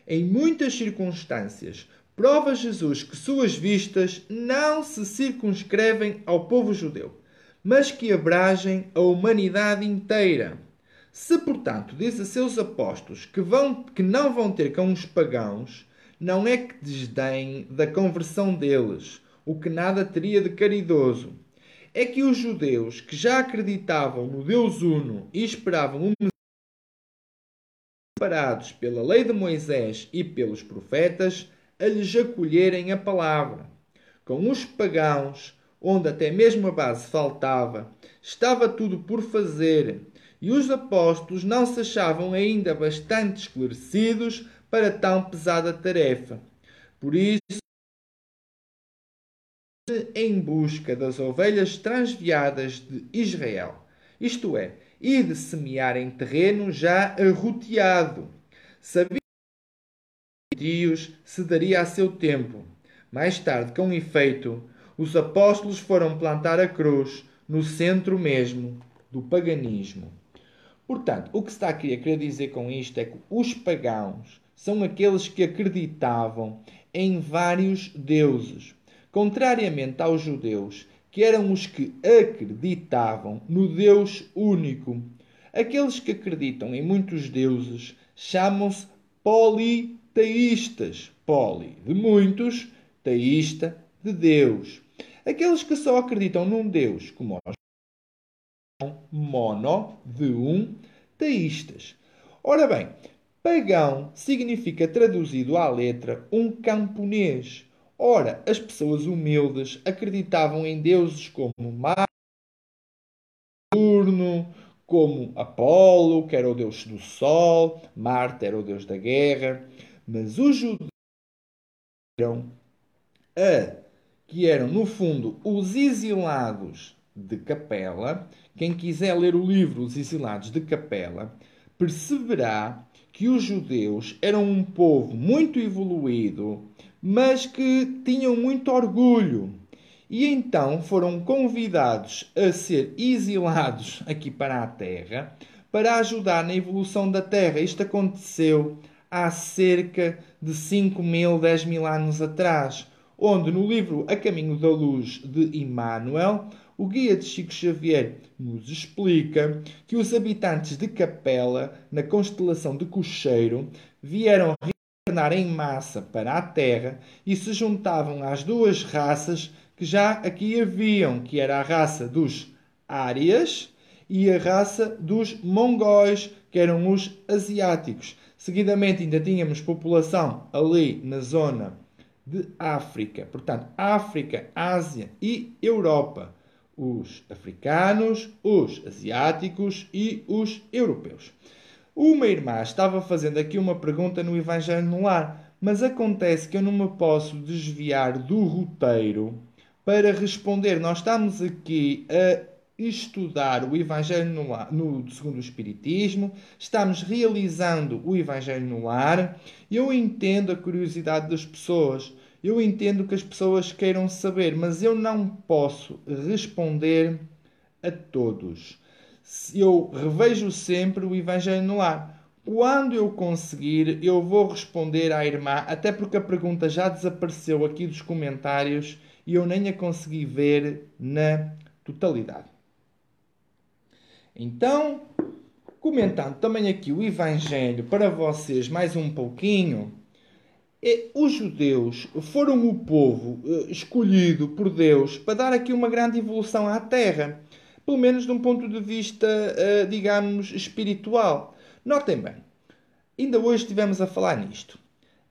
Em 0.07 0.25
muitas 0.25 0.75
circunstâncias, 0.75 1.89
prova 2.15 2.55
Jesus 2.55 3.03
que 3.03 3.17
suas 3.17 3.57
vistas 3.57 4.23
não 4.29 4.85
se 4.85 5.05
circunscrevem 5.05 6.23
ao 6.25 6.47
povo 6.47 6.73
judeu, 6.73 7.21
mas 7.65 7.91
que 7.91 8.13
abrangem 8.13 8.93
a 8.95 9.01
humanidade 9.01 9.85
inteira 9.85 10.70
se, 11.13 11.39
portanto, 11.39 11.95
diz 11.97 12.21
a 12.21 12.25
seus 12.25 12.59
apóstolos 12.59 13.27
que, 13.27 13.41
vão, 13.41 13.83
que 13.83 14.03
não 14.03 14.33
vão 14.33 14.53
ter 14.53 14.73
com 14.73 14.93
os 14.93 15.05
pagãos, 15.05 15.87
não 16.19 16.47
é 16.47 16.57
que 16.57 16.75
desdém 16.83 17.67
da 17.71 17.87
conversão 17.87 18.55
deles, 18.55 19.21
o 19.45 19.59
que 19.59 19.69
nada 19.69 20.05
teria 20.05 20.41
de 20.41 20.51
caridoso. 20.51 21.33
É 21.93 22.07
que 22.07 22.23
os 22.23 22.37
judeus, 22.37 23.01
que 23.01 23.17
já 23.17 23.41
acreditavam 23.41 24.27
no 24.27 24.45
Deus 24.45 24.83
Uno 24.83 25.29
e 25.33 25.43
esperavam 25.43 26.13
um 26.21 26.31
preparados 28.17 28.71
pela 28.73 29.03
lei 29.03 29.25
de 29.25 29.33
Moisés 29.33 30.09
e 30.13 30.23
pelos 30.23 30.63
profetas, 30.63 31.51
a 31.79 31.87
lhes 31.87 32.15
acolherem 32.15 32.93
a 32.93 32.97
palavra. 32.97 33.67
Com 34.25 34.49
os 34.51 34.65
pagãos, 34.65 35.59
onde 35.81 36.09
até 36.09 36.31
mesmo 36.31 36.69
a 36.69 36.71
base 36.71 37.07
faltava, 37.07 37.91
estava 38.21 38.69
tudo 38.69 38.99
por 38.99 39.23
fazer 39.23 40.03
e 40.41 40.51
os 40.51 40.70
apóstolos 40.70 41.45
não 41.45 41.66
se 41.66 41.80
achavam 41.80 42.32
ainda 42.32 42.74
bastante 42.74 43.43
esclarecidos 43.43 44.49
para 44.70 44.91
tão 44.91 45.28
pesada 45.28 45.72
tarefa. 45.72 46.41
Por 46.99 47.14
isso, 47.14 47.41
em 50.14 50.41
busca 50.41 50.95
das 50.95 51.18
ovelhas 51.18 51.76
transviadas 51.76 52.74
de 52.74 53.05
Israel, 53.12 53.86
isto 54.20 54.57
é, 54.57 54.76
e 55.01 55.22
de 55.22 55.34
semear 55.34 55.97
em 55.97 56.11
terreno 56.11 56.70
já 56.70 57.16
arroteado. 57.16 58.28
Sabia 58.80 59.18
que 60.57 60.86
os 60.86 61.12
se 61.24 61.43
daria 61.43 61.80
a 61.80 61.86
seu 61.86 62.12
tempo. 62.12 62.64
Mais 63.11 63.38
tarde, 63.38 63.72
com 63.72 63.93
efeito, 63.93 64.62
os 64.97 65.16
apóstolos 65.16 65.78
foram 65.78 66.18
plantar 66.18 66.61
a 66.61 66.68
cruz 66.68 67.24
no 67.49 67.62
centro 67.62 68.18
mesmo 68.18 68.78
do 69.11 69.22
paganismo. 69.22 70.20
Portanto, 70.91 71.30
o 71.32 71.41
que 71.41 71.53
está 71.53 71.68
aqui 71.68 71.95
a 71.95 71.97
querer 71.97 72.16
dizer 72.16 72.49
com 72.49 72.68
isto 72.68 72.99
é 72.99 73.05
que 73.05 73.16
os 73.30 73.55
pagãos 73.55 74.41
são 74.57 74.82
aqueles 74.82 75.28
que 75.28 75.45
acreditavam 75.45 76.59
em 76.93 77.20
vários 77.20 77.91
deuses, 77.91 78.74
contrariamente 79.12 80.03
aos 80.03 80.20
judeus, 80.20 80.88
que 81.09 81.22
eram 81.22 81.53
os 81.53 81.64
que 81.64 81.95
acreditavam 82.05 83.41
no 83.49 83.68
Deus 83.68 84.24
único. 84.34 85.01
Aqueles 85.53 86.01
que 86.01 86.11
acreditam 86.11 86.74
em 86.74 86.82
muitos 86.82 87.28
deuses 87.28 87.97
chamam-se 88.16 88.88
politeístas. 89.22 91.12
Poli 91.24 91.76
de 91.86 91.95
muitos, 91.95 92.66
teísta 93.05 93.78
de 94.03 94.12
Deus. 94.12 94.82
Aqueles 95.24 95.62
que 95.62 95.76
só 95.76 95.99
acreditam 95.99 96.45
num 96.45 96.66
Deus, 96.66 97.12
como 97.12 97.38
nós 97.47 97.55
mono 99.11 99.99
de 100.05 100.33
um, 100.33 100.74
teístas. 101.18 101.97
Ora 102.43 102.66
bem, 102.66 102.89
pagão 103.43 104.11
significa 104.14 104.89
traduzido 104.89 105.57
à 105.57 105.68
letra 105.68 106.26
um 106.33 106.51
camponês. 106.51 107.64
Ora, 107.99 108.43
as 108.47 108.59
pessoas 108.59 109.05
humildes 109.05 109.81
acreditavam 109.85 110.66
em 110.66 110.81
deuses 110.81 111.28
como 111.28 111.53
Saturno, 113.72 114.53
como 114.87 115.33
Apolo, 115.39 116.26
que 116.26 116.35
era 116.35 116.51
o 116.51 116.55
deus 116.55 116.87
do 116.87 116.99
sol, 116.99 117.81
Marte 117.95 118.45
era 118.47 118.59
o 118.59 118.62
deus 118.62 118.85
da 118.85 118.97
guerra, 118.97 119.68
mas 120.07 120.39
os 120.39 120.57
judeus 120.57 120.89
a 123.37 123.76
que 124.26 124.49
eram 124.49 124.68
no 124.68 124.87
fundo 124.87 125.41
os 125.45 125.74
exilados 125.74 126.97
de 127.15 127.37
Capela. 127.39 128.29
Quem 128.57 128.75
quiser 128.75 129.15
ler 129.15 129.35
o 129.35 129.45
livro 129.45 129.83
Os 129.83 129.97
Exilados 129.97 130.51
de 130.51 130.61
Capela, 130.61 131.37
perceberá 131.79 132.85
que 133.13 133.29
os 133.29 133.43
judeus 133.43 134.17
eram 134.23 134.45
um 134.45 134.63
povo 134.63 135.15
muito 135.15 135.59
evoluído, 135.59 136.65
mas 137.03 137.47
que 137.47 138.01
tinham 138.05 138.37
muito 138.37 138.71
orgulho. 138.71 139.55
E 140.09 140.27
então 140.27 140.83
foram 140.83 141.21
convidados 141.21 142.33
a 142.37 142.53
ser 142.53 142.95
exilados 142.99 144.03
aqui 144.07 144.31
para 144.31 144.63
a 144.63 144.67
Terra 144.67 145.37
para 145.71 145.97
ajudar 145.97 146.45
na 146.45 146.55
evolução 146.55 147.11
da 147.11 147.23
Terra. 147.23 147.61
Isto 147.61 147.83
aconteceu 147.83 148.79
há 149.11 149.31
cerca 149.31 150.19
de 150.41 150.55
5 150.55 151.03
mil, 151.03 151.39
10 151.39 151.65
mil 151.65 151.87
anos 151.87 152.21
atrás, 152.21 152.87
onde 153.19 153.51
no 153.51 153.67
livro 153.67 154.05
A 154.09 154.17
Caminho 154.17 154.57
da 154.57 154.69
Luz 154.69 155.21
de 155.25 155.57
Emmanuel, 155.59 156.47
o 156.81 156.87
guia 156.87 157.14
de 157.14 157.26
Chico 157.26 157.53
Xavier 157.53 158.14
nos 158.39 158.70
explica 158.70 159.62
que 159.87 159.97
os 159.97 160.14
habitantes 160.14 160.78
de 160.78 160.89
Capela, 160.89 161.74
na 161.93 162.03
constelação 162.03 162.74
de 162.74 162.87
Cocheiro, 162.87 163.68
vieram 164.03 164.55
reencarnar 164.62 165.35
em 165.35 165.45
massa 165.45 166.01
para 166.01 166.39
a 166.39 166.41
Terra 166.41 166.99
e 167.26 167.37
se 167.37 167.53
juntavam 167.53 168.22
às 168.22 168.43
duas 168.45 168.83
raças 168.83 169.53
que 169.76 169.85
já 169.85 170.12
aqui 170.12 170.59
haviam, 170.59 171.20
que 171.20 171.39
era 171.39 171.61
a 171.61 171.62
raça 171.62 172.09
dos 172.09 172.51
Árias 172.89 173.68
e 174.09 174.31
a 174.31 174.39
raça 174.39 174.89
dos 174.99 175.39
Mongóis, 175.45 176.31
que 176.51 176.59
eram 176.59 176.91
os 176.91 177.11
asiáticos. 177.28 178.16
Seguidamente 178.39 179.03
ainda 179.03 179.20
tínhamos 179.20 179.61
população 179.61 180.49
ali 180.51 180.99
na 181.05 181.20
zona 181.20 181.78
de 182.26 182.49
África. 182.59 183.28
Portanto, 183.31 183.66
África, 183.76 184.49
Ásia 184.55 185.11
e 185.20 185.53
Europa. 185.61 186.39
Os 186.83 187.22
africanos, 187.28 188.31
os 188.43 188.81
asiáticos 188.87 189.87
e 189.93 190.24
os 190.26 190.62
europeus. 190.72 191.31
Uma 191.95 192.26
irmã 192.26 192.62
estava 192.62 193.03
fazendo 193.03 193.37
aqui 193.37 193.59
uma 193.59 193.74
pergunta 193.74 194.22
no 194.22 194.35
Evangelho 194.35 194.87
no 194.87 195.03
Lar, 195.03 195.53
mas 195.61 195.83
acontece 195.83 196.49
que 196.49 196.57
eu 196.57 196.62
não 196.62 196.72
me 196.72 196.89
posso 196.97 197.37
desviar 197.37 198.16
do 198.16 198.41
roteiro 198.45 199.39
para 199.85 200.11
responder. 200.11 200.81
Nós 200.81 200.99
estamos 200.99 201.43
aqui 201.43 202.07
a 202.09 202.49
estudar 202.78 203.70
o 203.70 203.76
Evangelho 203.76 204.31
no, 204.31 204.49
lar, 204.49 204.72
no 204.72 205.07
segundo 205.11 205.37
o 205.37 205.41
Espiritismo, 205.41 206.33
estamos 206.59 207.03
realizando 207.03 208.01
o 208.07 208.16
Evangelho 208.16 208.64
no 208.64 208.85
lar. 208.85 209.39
Eu 209.70 209.93
entendo 209.93 210.51
a 210.51 210.57
curiosidade 210.57 211.28
das 211.28 211.45
pessoas, 211.45 212.11
eu 212.43 212.61
entendo 212.61 213.07
que 213.07 213.14
as 213.14 213.22
pessoas 213.22 213.72
queiram 213.72 214.09
saber, 214.09 214.57
mas 214.57 214.82
eu 214.82 214.95
não 214.95 215.28
posso 215.28 216.01
responder 216.07 217.20
a 217.82 217.91
todos. 217.91 218.78
Eu 219.55 219.91
revejo 219.91 220.51
sempre 220.51 221.05
o 221.05 221.14
Evangelho 221.14 221.62
no 221.62 221.76
lar. 221.76 222.20
Quando 222.45 222.95
eu 222.95 223.11
conseguir, 223.11 224.03
eu 224.03 224.22
vou 224.22 224.49
responder 224.49 225.12
à 225.12 225.24
irmã, 225.24 225.64
até 225.66 225.93
porque 225.93 226.16
a 226.16 226.20
pergunta 226.20 226.68
já 226.68 226.88
desapareceu 226.88 227.64
aqui 227.64 227.86
dos 227.86 228.01
comentários 228.01 228.99
e 229.26 229.34
eu 229.34 229.47
nem 229.47 229.68
a 229.68 229.72
consegui 229.72 230.24
ver 230.24 230.88
na 230.99 231.53
totalidade. 231.84 232.49
Então, 234.34 235.03
comentando 235.78 236.36
também 236.36 236.68
aqui 236.68 236.91
o 236.91 237.03
Evangelho 237.03 237.84
para 237.84 238.09
vocês 238.09 238.68
mais 238.68 238.97
um 238.97 239.11
pouquinho, 239.11 240.00
os 241.14 241.33
judeus 241.33 242.09
foram 242.33 242.66
o 242.68 242.74
povo 242.74 243.39
eh, 243.45 243.70
escolhido 243.70 244.49
por 244.49 244.70
Deus 244.70 245.18
para 245.18 245.35
dar 245.35 245.53
aqui 245.53 245.74
uma 245.74 245.91
grande 245.91 246.18
evolução 246.18 246.66
à 246.66 246.81
Terra, 246.81 247.39
pelo 247.85 247.99
menos 247.99 248.24
de 248.24 248.33
um 248.33 248.39
ponto 248.39 248.66
de 248.66 248.81
vista, 248.81 249.26
eh, 249.26 249.85
digamos, 249.85 250.53
espiritual. 250.53 251.55
Notem 251.85 252.16
bem, 252.16 252.37
ainda 253.18 253.39
hoje 253.39 253.64
estivemos 253.64 254.01
a 254.01 254.07
falar 254.07 254.39
nisto. 254.39 254.78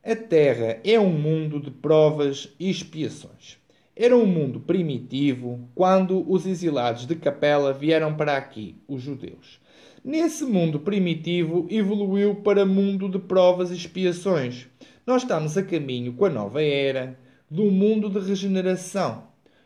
A 0.04 0.16
Terra 0.16 0.80
é 0.84 1.00
um 1.00 1.12
mundo 1.12 1.60
de 1.60 1.72
provas 1.72 2.50
e 2.60 2.70
expiações. 2.70 3.58
Era 3.96 4.16
um 4.16 4.26
mundo 4.26 4.60
primitivo 4.60 5.68
quando 5.76 6.24
os 6.32 6.46
exilados 6.46 7.06
de 7.06 7.16
Capela 7.16 7.74
vieram 7.74 8.16
para 8.16 8.38
aqui, 8.38 8.76
os 8.88 9.02
judeus. 9.02 9.60
Nesse 10.06 10.46
mundo 10.46 10.80
primitivo 10.80 11.68
evoluiu 11.70 12.36
para 12.36 12.66
mundo 12.66 13.10
de 13.10 13.20
provas 13.20 13.72
e 13.72 13.74
expiações. 13.74 14.68
Nós 15.10 15.24
estamos 15.24 15.58
a 15.58 15.64
caminho 15.64 16.14
com 16.14 16.26
a 16.26 16.30
nova 16.30 16.62
era 16.62 17.18
do 17.50 17.72
mundo 17.72 18.12
de 18.12 18.20
regeneração. 18.20 19.24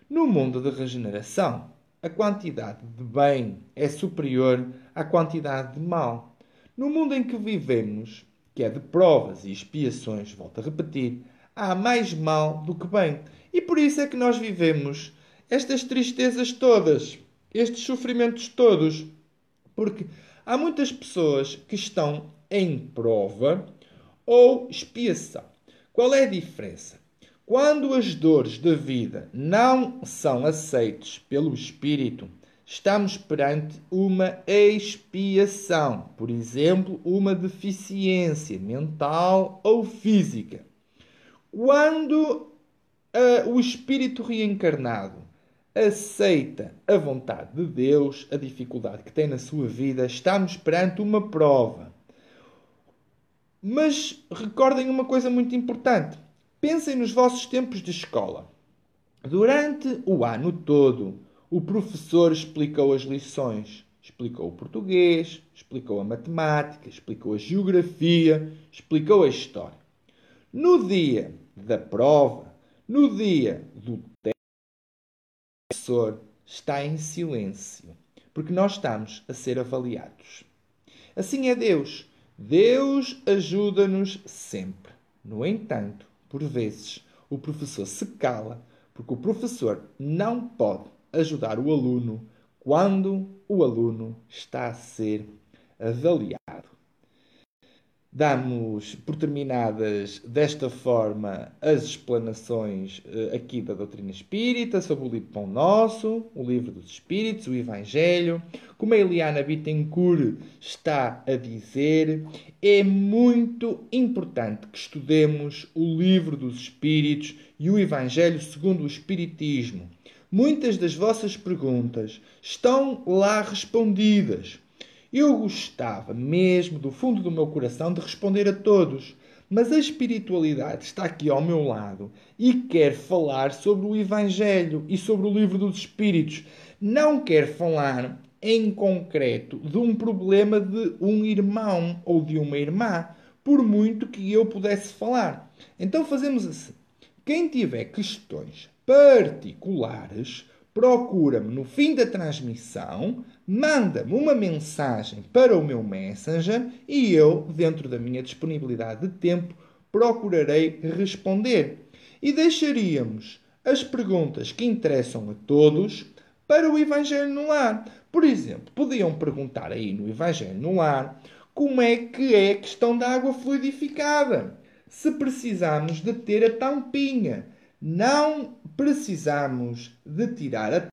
No 0.10 0.26
mundo 0.26 0.62
de 0.62 0.70
regeneração, 0.70 1.70
a 2.02 2.08
quantidade 2.08 2.88
de 2.88 3.04
bem 3.04 3.58
é 3.76 3.90
superior 3.90 4.66
à 4.96 5.04
quantidade 5.04 5.74
de 5.74 5.86
mal. 5.86 6.38
No 6.78 6.90
mundo 6.90 7.14
em 7.14 7.26
que 7.26 7.36
vivemos, 7.36 8.26
que 8.56 8.64
é 8.64 8.70
de 8.70 8.80
provas 8.80 9.44
e 9.44 9.52
expiações, 9.52 10.32
volto 10.32 10.62
a 10.62 10.64
repetir, 10.64 11.26
há 11.54 11.76
mais 11.76 12.14
mal 12.14 12.64
do 12.64 12.74
que 12.74 12.88
bem. 12.88 13.20
E 13.52 13.60
por 13.60 13.78
isso 13.78 14.00
é 14.00 14.08
que 14.08 14.16
nós 14.16 14.38
vivemos 14.38 15.12
estas 15.50 15.84
tristezas 15.84 16.54
todas, 16.54 17.20
estes 17.54 17.84
sofrimentos 17.84 18.48
todos. 18.48 19.06
Porque 19.76 20.06
há 20.46 20.58
muitas 20.58 20.90
pessoas 20.90 21.58
que 21.68 21.76
estão 21.76 22.32
em 22.50 22.80
prova 22.80 23.68
ou 24.26 24.68
expiação. 24.70 25.44
Qual 25.92 26.14
é 26.14 26.24
a 26.24 26.30
diferença? 26.30 27.00
Quando 27.46 27.94
as 27.94 28.16
dores 28.16 28.58
da 28.58 28.74
vida 28.74 29.30
não 29.34 30.04
são 30.06 30.46
aceites 30.46 31.20
pelo 31.20 31.54
espírito, 31.54 32.30
estamos 32.66 33.18
perante 33.18 33.82
uma 33.92 34.40
expiação, 34.48 36.10
por 36.18 36.30
exemplo, 36.30 37.00
uma 37.04 37.36
deficiência 37.36 38.58
mental 38.58 39.60
ou 39.64 39.84
física. 39.84 40.66
Quando 41.52 42.48
uh, 43.14 43.50
o 43.50 43.60
espírito 43.60 44.24
reencarnado 44.24 45.22
aceita 45.76 46.74
a 46.88 46.98
vontade 46.98 47.56
de 47.56 47.66
Deus, 47.66 48.28
a 48.32 48.38
dificuldade 48.38 49.04
que 49.04 49.12
tem 49.12 49.28
na 49.28 49.38
sua 49.38 49.68
vida, 49.68 50.06
estamos 50.06 50.56
perante 50.58 51.02
uma 51.02 51.30
prova. 51.30 51.93
Mas 53.66 54.22
recordem 54.30 54.90
uma 54.90 55.06
coisa 55.06 55.30
muito 55.30 55.56
importante. 55.56 56.20
Pensem 56.60 56.98
nos 56.98 57.14
vossos 57.14 57.46
tempos 57.46 57.82
de 57.82 57.92
escola. 57.92 58.52
Durante 59.22 60.04
o 60.06 60.26
ano 60.26 60.52
todo, 60.52 61.22
o 61.50 61.62
professor 61.62 62.34
explicou 62.34 62.92
as 62.92 63.04
lições. 63.04 63.86
Explicou 64.02 64.50
o 64.50 64.52
português, 64.52 65.42
explicou 65.56 66.02
a 66.02 66.04
matemática, 66.04 66.90
explicou 66.90 67.36
a 67.36 67.38
geografia, 67.38 68.52
explicou 68.70 69.24
a 69.24 69.30
história. 69.30 69.78
No 70.52 70.86
dia 70.86 71.34
da 71.56 71.78
prova, 71.78 72.54
no 72.86 73.16
dia 73.16 73.66
do 73.74 74.04
teste, 74.22 74.36
o 75.72 75.74
professor 75.74 76.22
está 76.46 76.86
em 76.86 76.98
silêncio, 76.98 77.96
porque 78.34 78.52
nós 78.52 78.74
estamos 78.74 79.24
a 79.26 79.34
ser 79.34 79.58
avaliados. 79.58 80.44
Assim 81.16 81.48
é 81.48 81.56
Deus. 81.56 82.12
Deus 82.38 83.22
ajuda-nos 83.26 84.20
sempre. 84.26 84.92
No 85.24 85.46
entanto, 85.46 86.08
por 86.28 86.44
vezes, 86.44 87.06
o 87.30 87.38
professor 87.38 87.86
se 87.86 88.06
cala, 88.06 88.66
porque 88.94 89.14
o 89.14 89.18
professor 89.18 89.84
não 90.00 90.48
pode 90.48 90.90
ajudar 91.12 91.60
o 91.60 91.72
aluno 91.72 92.28
quando 92.60 93.30
o 93.48 93.64
aluno 93.64 94.16
está 94.28 94.68
a 94.68 94.74
ser 94.74 95.28
avaliado. 95.80 96.73
Damos 98.16 98.94
por 98.94 99.16
terminadas 99.16 100.20
desta 100.20 100.70
forma 100.70 101.52
as 101.60 101.82
explanações 101.84 103.00
uh, 103.00 103.36
aqui 103.36 103.60
da 103.60 103.74
doutrina 103.74 104.12
espírita 104.12 104.82
sobre 104.82 105.08
o 105.08 105.12
livro 105.12 105.30
Pão 105.34 105.48
Nosso, 105.48 106.28
o 106.36 106.44
livro 106.44 106.72
dos 106.72 106.86
Espíritos, 106.86 107.48
o 107.48 107.56
Evangelho. 107.56 108.40
Como 108.78 108.94
a 108.94 108.98
Eliana 108.98 109.42
Bittencourt 109.42 110.36
está 110.62 111.24
a 111.26 111.36
dizer, 111.36 112.24
é 112.62 112.84
muito 112.84 113.80
importante 113.92 114.68
que 114.68 114.78
estudemos 114.78 115.68
o 115.74 115.84
livro 115.84 116.38
dos 116.38 116.54
Espíritos 116.58 117.34
e 117.60 117.68
o 117.72 117.80
Evangelho 117.80 118.40
segundo 118.40 118.84
o 118.84 118.88
Espiritismo. 118.88 119.90
Muitas 120.32 120.78
das 120.78 120.94
vossas 120.94 121.36
perguntas 121.36 122.22
estão 122.44 123.02
lá 123.08 123.42
respondidas. 123.42 124.60
Eu 125.14 125.38
gostava 125.38 126.12
mesmo, 126.12 126.80
do 126.80 126.90
fundo 126.90 127.22
do 127.22 127.30
meu 127.30 127.46
coração, 127.46 127.94
de 127.94 128.02
responder 128.02 128.50
a 128.50 128.54
todos, 128.54 129.16
mas 129.48 129.72
a 129.72 129.78
espiritualidade 129.78 130.86
está 130.86 131.04
aqui 131.04 131.30
ao 131.30 131.40
meu 131.40 131.62
lado 131.62 132.12
e 132.40 132.54
quer 132.54 132.96
falar 132.96 133.54
sobre 133.54 133.86
o 133.86 133.96
Evangelho 133.96 134.84
e 134.90 134.98
sobre 134.98 135.28
o 135.28 135.34
livro 135.34 135.60
dos 135.60 135.78
Espíritos. 135.78 136.44
Não 136.82 137.20
quer 137.20 137.46
falar 137.46 138.20
em 138.42 138.72
concreto 138.72 139.58
de 139.60 139.78
um 139.78 139.94
problema 139.94 140.60
de 140.60 140.96
um 141.00 141.24
irmão 141.24 142.02
ou 142.04 142.26
de 142.26 142.40
uma 142.40 142.58
irmã, 142.58 143.08
por 143.44 143.62
muito 143.62 144.08
que 144.08 144.34
eu 144.34 144.48
pudesse 144.48 144.94
falar. 144.94 145.54
Então 145.80 146.04
fazemos 146.04 146.44
assim. 146.48 146.74
Quem 147.24 147.50
tiver 147.50 147.86
questões 147.86 148.68
particulares, 148.84 150.46
procura-me 150.74 151.54
no 151.54 151.64
fim 151.64 151.94
da 151.94 152.06
transmissão, 152.06 153.24
manda-me 153.46 154.14
uma 154.14 154.34
mensagem 154.34 155.24
para 155.32 155.58
o 155.58 155.64
meu 155.64 155.84
Messenger 155.84 156.68
e 156.88 157.14
eu, 157.14 157.48
dentro 157.56 157.88
da 157.88 158.00
minha 158.00 158.24
disponibilidade 158.24 159.08
de 159.08 159.14
tempo, 159.14 159.54
procurarei 159.92 160.80
responder. 160.98 161.90
E 162.22 162.32
deixaríamos 162.32 163.40
as 163.64 163.84
perguntas 163.84 164.52
que 164.52 164.66
interessam 164.66 165.30
a 165.30 165.34
todos 165.46 166.06
para 166.48 166.70
o 166.70 166.78
Evangelho 166.78 167.30
no 167.30 167.48
Lar. 167.48 167.86
Por 168.12 168.24
exemplo, 168.24 168.72
podiam 168.74 169.14
perguntar 169.14 169.72
aí 169.72 169.94
no 169.94 170.10
Evangelho 170.10 170.60
no 170.60 170.76
Lar 170.76 171.22
como 171.54 171.82
é 171.82 171.96
que 171.96 172.34
é 172.34 172.54
a 172.54 172.58
questão 172.58 172.98
da 172.98 173.10
água 173.10 173.34
fluidificada. 173.34 174.58
Se 174.90 175.12
precisamos 175.12 176.02
de 176.02 176.14
ter 176.14 176.44
a 176.44 176.58
tampinha, 176.58 177.48
não 177.86 178.56
precisamos 178.78 179.92
de 180.06 180.28
tirar 180.34 180.90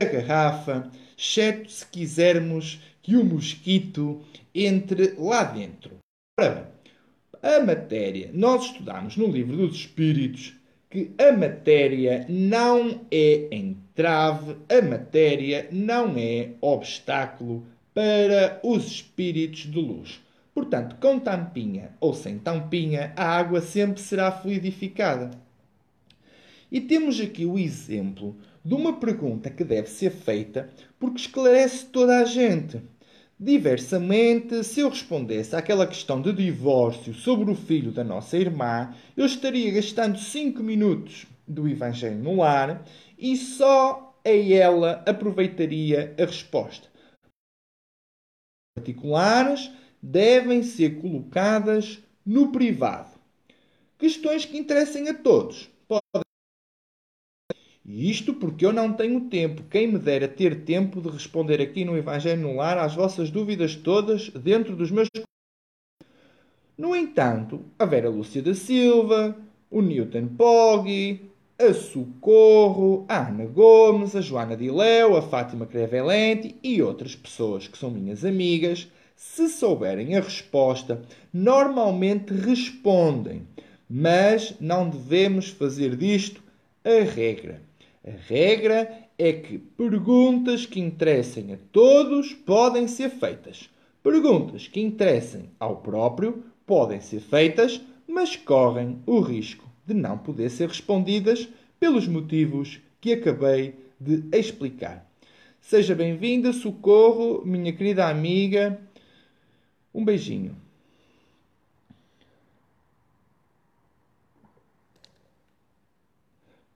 a 0.00 0.04
garrafa, 0.04 0.88
exceto 1.18 1.68
se 1.68 1.84
quisermos 1.86 2.80
que 3.02 3.16
o 3.16 3.24
mosquito 3.24 4.24
entre 4.54 5.16
lá 5.18 5.42
dentro. 5.42 5.98
Ora 6.38 6.50
bem, 6.50 6.66
a 7.42 7.60
matéria, 7.60 8.30
nós 8.32 8.66
estudamos 8.66 9.16
no 9.16 9.26
livro 9.26 9.56
dos 9.56 9.74
Espíritos 9.74 10.54
que 10.88 11.12
a 11.18 11.32
matéria 11.32 12.24
não 12.28 13.04
é 13.10 13.48
entrave, 13.50 14.56
a 14.68 14.80
matéria 14.80 15.68
não 15.72 16.16
é 16.16 16.50
obstáculo 16.60 17.66
para 17.92 18.60
os 18.62 18.86
espíritos 18.86 19.62
de 19.62 19.80
luz. 19.80 20.20
Portanto, 20.54 20.96
com 21.00 21.18
tampinha 21.18 21.96
ou 21.98 22.14
sem 22.14 22.38
tampinha, 22.38 23.12
a 23.16 23.24
água 23.24 23.60
sempre 23.60 24.00
será 24.00 24.30
fluidificada. 24.30 25.42
E 26.70 26.80
temos 26.80 27.20
aqui 27.20 27.44
o 27.44 27.58
exemplo 27.58 28.36
de 28.64 28.74
uma 28.74 28.94
pergunta 28.94 29.50
que 29.50 29.62
deve 29.62 29.88
ser 29.88 30.10
feita 30.10 30.70
porque 30.98 31.20
esclarece 31.20 31.86
toda 31.86 32.18
a 32.18 32.24
gente. 32.24 32.82
Diversamente, 33.38 34.62
se 34.62 34.80
eu 34.80 34.88
respondesse 34.88 35.56
àquela 35.56 35.86
questão 35.86 36.22
de 36.22 36.32
divórcio 36.32 37.12
sobre 37.12 37.50
o 37.50 37.54
filho 37.54 37.90
da 37.90 38.04
nossa 38.04 38.38
irmã, 38.38 38.94
eu 39.16 39.26
estaria 39.26 39.72
gastando 39.72 40.18
5 40.18 40.62
minutos 40.62 41.26
do 41.46 41.68
Evangelho 41.68 42.16
no 42.16 42.36
lar 42.36 42.86
e 43.18 43.36
só 43.36 44.18
a 44.24 44.30
ela 44.30 45.02
aproveitaria 45.06 46.14
a 46.18 46.24
resposta. 46.24 46.88
Particulares 48.76 49.70
devem 50.02 50.62
ser 50.62 51.00
colocadas 51.00 51.98
no 52.24 52.50
privado. 52.50 53.18
Questões 53.98 54.44
que 54.44 54.56
interessem 54.56 55.08
a 55.08 55.14
todos. 55.14 55.70
E 57.86 58.10
isto 58.10 58.32
porque 58.32 58.64
eu 58.64 58.72
não 58.72 58.92
tenho 58.94 59.20
tempo. 59.22 59.62
Quem 59.70 59.86
me 59.86 59.98
dera 59.98 60.26
ter 60.26 60.64
tempo 60.64 61.02
de 61.02 61.08
responder 61.10 61.60
aqui 61.60 61.84
no 61.84 61.96
Evangelho 61.96 62.40
no 62.40 62.56
Lar 62.56 62.78
às 62.78 62.94
vossas 62.94 63.30
dúvidas 63.30 63.76
todas 63.76 64.30
dentro 64.30 64.74
dos 64.74 64.90
meus. 64.90 65.08
No 66.78 66.96
entanto, 66.96 67.60
a 67.78 67.84
Vera 67.84 68.08
Lúcia 68.08 68.42
da 68.42 68.54
Silva, 68.54 69.36
o 69.70 69.82
Newton 69.82 70.28
Poggi, 70.28 71.30
a 71.58 71.74
Socorro, 71.74 73.04
a 73.06 73.28
Ana 73.28 73.44
Gomes, 73.44 74.16
a 74.16 74.20
Joana 74.20 74.56
Diléu, 74.56 75.14
a 75.14 75.22
Fátima 75.22 75.66
Crevelente 75.66 76.56
e 76.62 76.82
outras 76.82 77.14
pessoas 77.14 77.68
que 77.68 77.76
são 77.76 77.90
minhas 77.90 78.24
amigas, 78.24 78.88
se 79.14 79.48
souberem 79.48 80.16
a 80.16 80.20
resposta, 80.20 81.02
normalmente 81.32 82.32
respondem. 82.32 83.46
Mas 83.88 84.54
não 84.58 84.88
devemos 84.88 85.50
fazer 85.50 85.94
disto 85.96 86.42
a 86.82 87.04
regra. 87.04 87.60
A 88.06 88.10
regra 88.28 89.08
é 89.16 89.32
que 89.32 89.56
perguntas 89.56 90.66
que 90.66 90.78
interessem 90.78 91.54
a 91.54 91.58
todos 91.72 92.34
podem 92.34 92.86
ser 92.86 93.08
feitas. 93.08 93.70
Perguntas 94.02 94.68
que 94.68 94.78
interessem 94.78 95.50
ao 95.58 95.76
próprio 95.76 96.44
podem 96.66 97.00
ser 97.00 97.20
feitas, 97.20 97.80
mas 98.06 98.36
correm 98.36 99.02
o 99.06 99.20
risco 99.20 99.66
de 99.86 99.94
não 99.94 100.18
poder 100.18 100.50
ser 100.50 100.68
respondidas 100.68 101.48
pelos 101.80 102.06
motivos 102.06 102.78
que 103.00 103.14
acabei 103.14 103.74
de 103.98 104.22
explicar. 104.36 105.10
Seja 105.58 105.94
bem-vinda, 105.94 106.52
socorro, 106.52 107.42
minha 107.46 107.72
querida 107.72 108.06
amiga. 108.06 108.78
Um 109.94 110.04
beijinho. 110.04 110.54